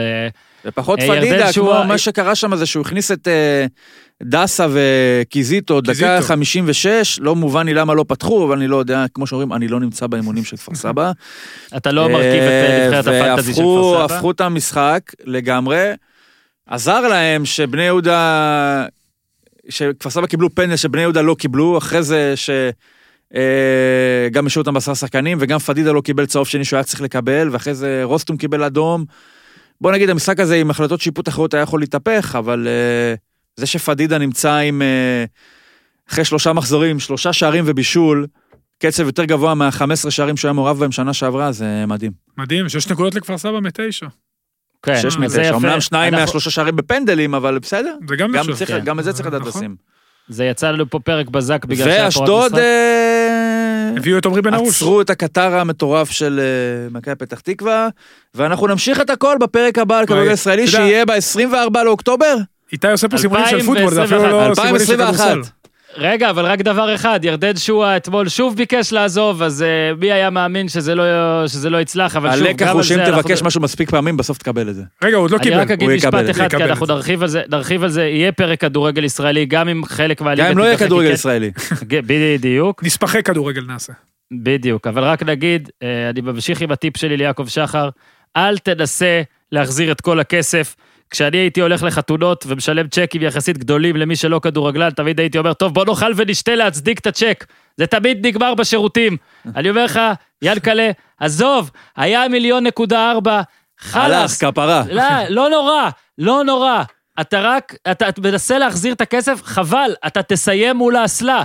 ופחות 0.64 0.98
ירדן 1.00 1.20
פדידה, 1.20 1.52
שועה- 1.52 1.80
כמו 1.80 1.88
מה 1.88 1.98
שקרה 1.98 2.34
שם 2.34 2.56
זה 2.56 2.66
שהוא 2.66 2.80
הכניס 2.80 3.12
את 3.12 3.28
דסה 4.22 4.66
וקיזיטו, 4.70 5.80
דקה 5.80 5.92
קיזיטו. 5.92 6.22
56, 6.22 7.18
לא 7.20 7.36
מובן 7.36 7.66
לי 7.66 7.74
למה 7.74 7.94
לא 7.94 8.04
פתחו, 8.08 8.46
אבל 8.46 8.56
אני 8.56 8.68
לא 8.68 8.76
יודע, 8.76 9.04
כמו 9.14 9.26
שאומרים, 9.26 9.52
אני 9.52 9.68
לא 9.68 9.80
נמצא 9.80 10.06
באימונים 10.06 10.44
של 10.44 10.56
כפר 10.56 10.74
סבא. 10.74 11.12
אתה 11.76 11.92
לא 11.92 12.08
מרכיב 12.08 12.42
את 12.42 12.84
נבחרת 12.84 13.06
הפנטזי 13.06 13.54
של 13.54 13.62
והפכו 13.62 13.94
כפר 13.94 14.06
סבא. 14.06 14.14
הפכו 14.14 14.30
את 14.30 14.40
המשחק 14.40 15.00
לגמרי. 15.24 15.92
עזר 16.66 17.00
להם 17.00 17.44
שבני 17.44 17.82
יהודה, 17.82 18.86
שכפר 19.68 20.10
סבא 20.10 20.26
קיבלו 20.26 20.54
פנדל 20.54 20.76
שבני 20.76 21.02
יהודה 21.02 21.22
לא 21.22 21.36
קיבלו, 21.38 21.78
אחרי 21.78 22.02
זה 22.02 22.32
ש... 22.36 22.50
אה, 23.34 24.28
גם 24.32 24.46
השאירו 24.46 24.62
אותם 24.62 24.74
בעשרה 24.74 24.94
שחקנים, 24.94 25.38
וגם 25.40 25.58
פדידה 25.58 25.92
לא 25.92 26.00
קיבל 26.00 26.26
צהוב 26.26 26.46
שני 26.48 26.64
שהוא 26.64 26.76
היה 26.76 26.84
צריך 26.84 27.00
לקבל, 27.00 27.48
ואחרי 27.52 27.74
זה 27.74 28.00
רוסטום 28.04 28.36
קיבל 28.36 28.62
אדום. 28.62 29.04
בוא 29.80 29.92
נגיד, 29.92 30.10
המשחק 30.10 30.40
הזה 30.40 30.56
עם 30.56 30.70
החלטות 30.70 31.00
שיפוט 31.00 31.28
אחרות 31.28 31.54
היה 31.54 31.62
יכול 31.62 31.80
להתהפך, 31.80 32.36
אבל 32.38 32.66
אה, 32.68 33.14
זה 33.56 33.66
שפדידה 33.66 34.18
נמצא 34.18 34.54
עם, 34.56 34.82
אה, 34.82 35.24
אחרי 36.10 36.24
שלושה 36.24 36.52
מחזורים, 36.52 37.00
שלושה 37.00 37.32
שערים 37.32 37.64
ובישול, 37.66 38.26
קצב 38.82 39.06
יותר 39.06 39.24
גבוה 39.24 39.54
מה-15 39.54 40.10
שערים 40.10 40.36
שהוא 40.36 40.48
היה 40.48 40.52
מעורב 40.52 40.78
בהם 40.78 40.92
שנה 40.92 41.12
שעברה, 41.12 41.52
זה 41.52 41.84
מדהים. 41.88 42.12
מדהים, 42.38 42.68
שש 42.68 42.88
נקודות 42.90 43.14
לכפר 43.14 43.38
סבא 43.38 43.60
מתשע. 43.60 44.06
כן, 44.82 44.96
שש 45.02 45.16
מתשע. 45.16 45.56
אמנם 45.56 45.80
שניים 45.80 46.14
אנחנו- 46.14 46.26
מהשלושה 46.26 46.50
שערים 46.50 46.76
בפנדלים, 46.76 47.34
אבל 47.34 47.58
בסדר. 47.58 47.94
זה 48.08 48.16
גם 48.16 48.32
גם. 48.32 48.44
צריך, 48.54 48.70
כן. 48.70 48.80
גם 48.84 48.98
את 48.98 49.04
זה 49.04 49.12
צריך 49.12 49.26
לדעת 49.26 49.40
נכון. 49.40 49.60
לשים. 49.62 49.76
זה 50.28 50.44
יצא 50.44 50.70
לנו 50.70 50.90
פה 50.90 50.98
פרק 51.00 51.28
בזק 51.28 51.64
בגלל 51.64 51.84
שהיה 51.84 51.96
פה 51.98 52.02
רק 52.06 52.06
ואשדוד 52.06 52.52
משחק. 52.52 52.58
אה, 52.58 53.13
הביאו 53.96 54.18
את 54.18 54.26
עמרי 54.26 54.42
בן 54.42 54.54
ארוש. 54.54 54.76
עצרו 54.76 55.00
את 55.00 55.10
הקטר 55.10 55.54
המטורף 55.54 56.10
של 56.10 56.40
אה, 56.42 56.90
מכבי 56.90 57.14
פתח 57.14 57.40
תקווה, 57.40 57.88
ואנחנו 58.34 58.66
נמשיך 58.66 59.00
את 59.00 59.10
הכל 59.10 59.36
בפרק 59.40 59.78
הבא 59.78 59.98
על 59.98 60.06
כדורגל 60.06 60.22
וואי, 60.24 60.34
ישראלי, 60.34 60.68
שיהיה 60.68 61.04
ב-24 61.06 61.82
לאוקטובר. 61.84 62.36
איתי 62.72 62.90
עושה 62.90 63.08
פה 63.08 63.18
סימונים 63.18 63.46
של 63.46 63.62
פוטבול, 63.62 63.94
זה 63.94 64.04
אפילו 64.04 64.46
2021. 64.46 64.48
לא 64.48 64.54
סימונים 64.54 64.86
של 64.86 64.92
2021. 64.92 65.30
כדורסל. 65.30 65.63
רגע, 65.96 66.30
אבל 66.30 66.44
רק 66.46 66.60
דבר 66.60 66.94
אחד, 66.94 67.20
ירדן 67.22 67.56
שועה 67.56 67.96
אתמול 67.96 68.28
שוב 68.28 68.56
ביקש 68.56 68.92
לעזוב, 68.92 69.42
אז 69.42 69.62
אה, 69.62 69.68
מי 70.00 70.12
היה 70.12 70.30
מאמין 70.30 70.68
שזה 70.68 70.94
לא, 70.94 71.02
שזה 71.46 71.70
לא 71.70 71.80
יצלח, 71.80 72.16
אבל 72.16 72.36
שוב, 72.36 72.46
הלקח 72.46 72.66
גם 72.66 72.72
הוא 72.72 72.78
על 72.78 72.82
שאם 72.84 72.96
זה 72.96 73.04
אנחנו- 73.06 73.22
תבקש 73.22 73.42
משהו 73.42 73.60
מספיק 73.60 73.90
פעמים, 73.90 74.16
בסוף 74.16 74.38
תקבל 74.38 74.68
את 74.68 74.74
זה. 74.74 74.82
רגע, 75.04 75.16
הוא 75.16 75.24
עוד 75.24 75.30
לא 75.30 75.36
אני 75.36 75.44
קיבל. 75.44 75.56
רק 75.60 75.70
אגיד 75.70 75.88
הוא 75.88 75.96
יקבל 75.96 76.18
משפט 76.18 76.30
את 76.30 76.34
זה. 76.34 76.42
אחד, 76.46 76.56
כי 76.56 76.64
אנחנו. 76.64 76.86
נרחיב 76.86 77.22
על 77.22 77.28
זה, 77.28 77.42
נרחיב 77.50 77.82
על 77.82 77.88
זה, 77.90 78.04
יהיה 78.04 78.32
פרק 78.32 78.60
כדורגל 78.60 79.04
ישראלי, 79.04 79.46
גם 79.46 79.68
אם 79.68 79.84
חלק 79.84 80.20
מהליגה... 80.20 80.44
גם 80.44 80.50
אם 80.52 80.58
לא 80.58 80.64
יהיה 80.64 80.76
כדורגל 80.78 81.08
מכס- 81.10 81.14
ישראלי. 81.18 81.50
בדיוק, 82.06 82.84
נספחי 82.84 83.22
כדורגל 83.22 83.62
נעשה. 83.68 83.92
בדיוק, 84.42 84.86
אבל 84.86 85.04
רק 85.04 85.22
נגיד, 85.22 85.70
אה, 85.82 86.10
אני 86.10 86.20
ממשיך 86.20 86.60
עם 86.60 86.70
הטיפ 86.72 86.96
שלי 86.96 87.16
ליעקב 87.16 87.46
שחר, 87.46 87.88
אל 88.36 88.58
תנסה 88.58 89.22
להחזיר 89.52 89.92
את 89.92 90.00
כל 90.00 90.20
הכסף 90.20 90.76
כשאני 91.14 91.36
הייתי 91.36 91.60
הולך 91.60 91.82
לחתונות 91.82 92.44
ומשלם 92.48 92.88
צ'קים 92.88 93.22
יחסית 93.22 93.58
גדולים 93.58 93.96
למי 93.96 94.16
שלא 94.16 94.40
כדורגלן, 94.42 94.90
תמיד 94.90 95.20
הייתי 95.20 95.38
אומר, 95.38 95.52
טוב, 95.52 95.74
בוא 95.74 95.84
נאכל 95.84 96.12
ונשתה 96.16 96.54
להצדיק 96.54 96.98
את 96.98 97.06
הצ'ק. 97.06 97.44
זה 97.76 97.86
תמיד 97.86 98.26
נגמר 98.26 98.54
בשירותים. 98.54 99.16
אני 99.56 99.70
אומר 99.70 99.84
לך, 99.84 100.00
ינקלה, 100.42 100.90
עזוב, 101.20 101.70
היה 101.96 102.28
מיליון 102.28 102.66
נקודה 102.66 103.10
ארבע, 103.10 103.34
הלך, 103.34 103.44
חלאס. 103.78 104.42
כפרה. 104.42 104.82
לא, 104.90 105.02
לא 105.28 105.50
נורא, 105.50 105.88
לא 106.18 106.44
נורא. 106.44 106.82
אתה 107.20 107.40
רק, 107.40 107.74
אתה 107.90 108.08
אתה 108.08 108.20
מנסה 108.20 108.58
להחזיר 108.58 108.92
את 108.92 109.00
הכסף, 109.00 109.42
חבל, 109.42 109.94
אתה 110.06 110.22
תסיים 110.22 110.76
מול 110.76 110.96
האסלה. 110.96 111.42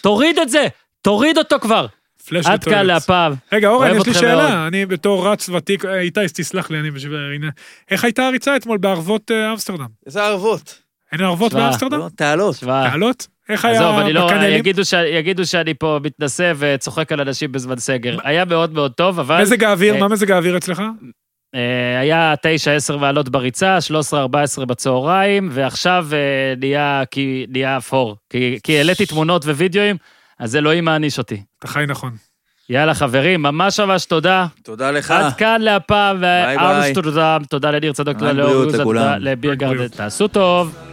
תוריד 0.00 0.38
את 0.38 0.48
זה, 0.48 0.66
תוריד 1.02 1.38
אותו 1.38 1.56
כבר. 1.60 1.86
פלאש 2.28 2.46
עד 2.46 2.64
כאן. 2.64 2.86
להפעם. 2.86 3.32
רגע, 3.52 3.68
אורן, 3.68 3.96
יש 3.96 4.06
לי 4.06 4.14
שאלה. 4.14 4.34
מאוד. 4.34 4.66
אני 4.66 4.86
בתור 4.86 5.28
רץ 5.28 5.48
ותיק, 5.48 5.84
אה, 5.84 6.00
איתי, 6.00 6.20
תסלח 6.34 6.70
לי, 6.70 6.80
אני 6.80 6.90
בשביל... 6.90 7.16
הנה. 7.34 7.48
איך 7.90 8.04
הייתה 8.04 8.26
הריצה 8.26 8.56
אתמול 8.56 8.78
בערבות 8.78 9.30
אה, 9.30 9.52
אמסטרדם? 9.52 9.86
איזה 10.06 10.24
ערבות. 10.24 10.78
אין 11.12 11.20
ערבות 11.20 11.54
באמסטרדם? 11.54 11.98
לא, 11.98 12.08
תעלות. 12.16 12.54
תשמע, 12.54 12.90
תעלות? 12.90 13.26
איך 13.48 13.64
היה 13.64 13.80
עזוב, 13.80 13.98
אני 13.98 14.12
לא? 14.12 14.30
יגידו, 14.48 14.84
ש... 14.84 14.92
יגידו 14.92 15.46
שאני 15.46 15.74
פה 15.74 15.98
מתנשא 16.02 16.52
וצוחק 16.56 17.12
על 17.12 17.20
אנשים 17.20 17.52
בזמן 17.52 17.76
סגר. 17.78 18.16
היה 18.24 18.44
מאוד 18.44 18.72
מאוד 18.72 18.92
טוב, 18.92 19.20
אבל... 19.20 19.42
מזג 19.42 19.64
האוויר, 19.64 19.94
אה, 19.94 20.00
מה 20.00 20.08
מזג 20.08 20.30
האוויר 20.30 20.56
אצלך? 20.56 20.82
היה 22.00 22.34
9-10 22.92 22.96
מעלות 22.96 23.28
בריצה, 23.28 23.78
13-14 24.60 24.64
בצהריים, 24.64 25.48
ועכשיו 25.52 26.06
נהיה, 26.56 27.02
נהיה 27.48 27.76
אפור. 27.76 28.16
כי, 28.30 28.58
כי 28.62 28.76
העליתי 28.76 29.06
תמונות 29.06 29.44
ווידאוים, 29.44 29.96
אז 30.44 30.56
אלוהים 30.56 30.84
מעניש 30.84 31.18
אותי. 31.18 31.42
אתה 31.58 31.68
חי 31.68 31.84
נכון. 31.88 32.12
יאללה, 32.70 32.94
חברים, 32.94 33.42
ממש 33.42 33.80
ממש 33.80 34.04
תודה. 34.04 34.46
תודה 34.62 34.90
לך. 34.90 35.10
עד 35.10 35.32
כאן 35.36 35.60
להפעם. 35.60 36.16
ואמסטרדם, 36.20 37.42
תודה 37.50 37.70
לניר 37.70 37.92
צדוק, 37.92 38.16
לבירגרד, 39.20 39.76
בריאות. 39.76 39.92
תעשו 39.92 40.28
טוב. 40.28 40.83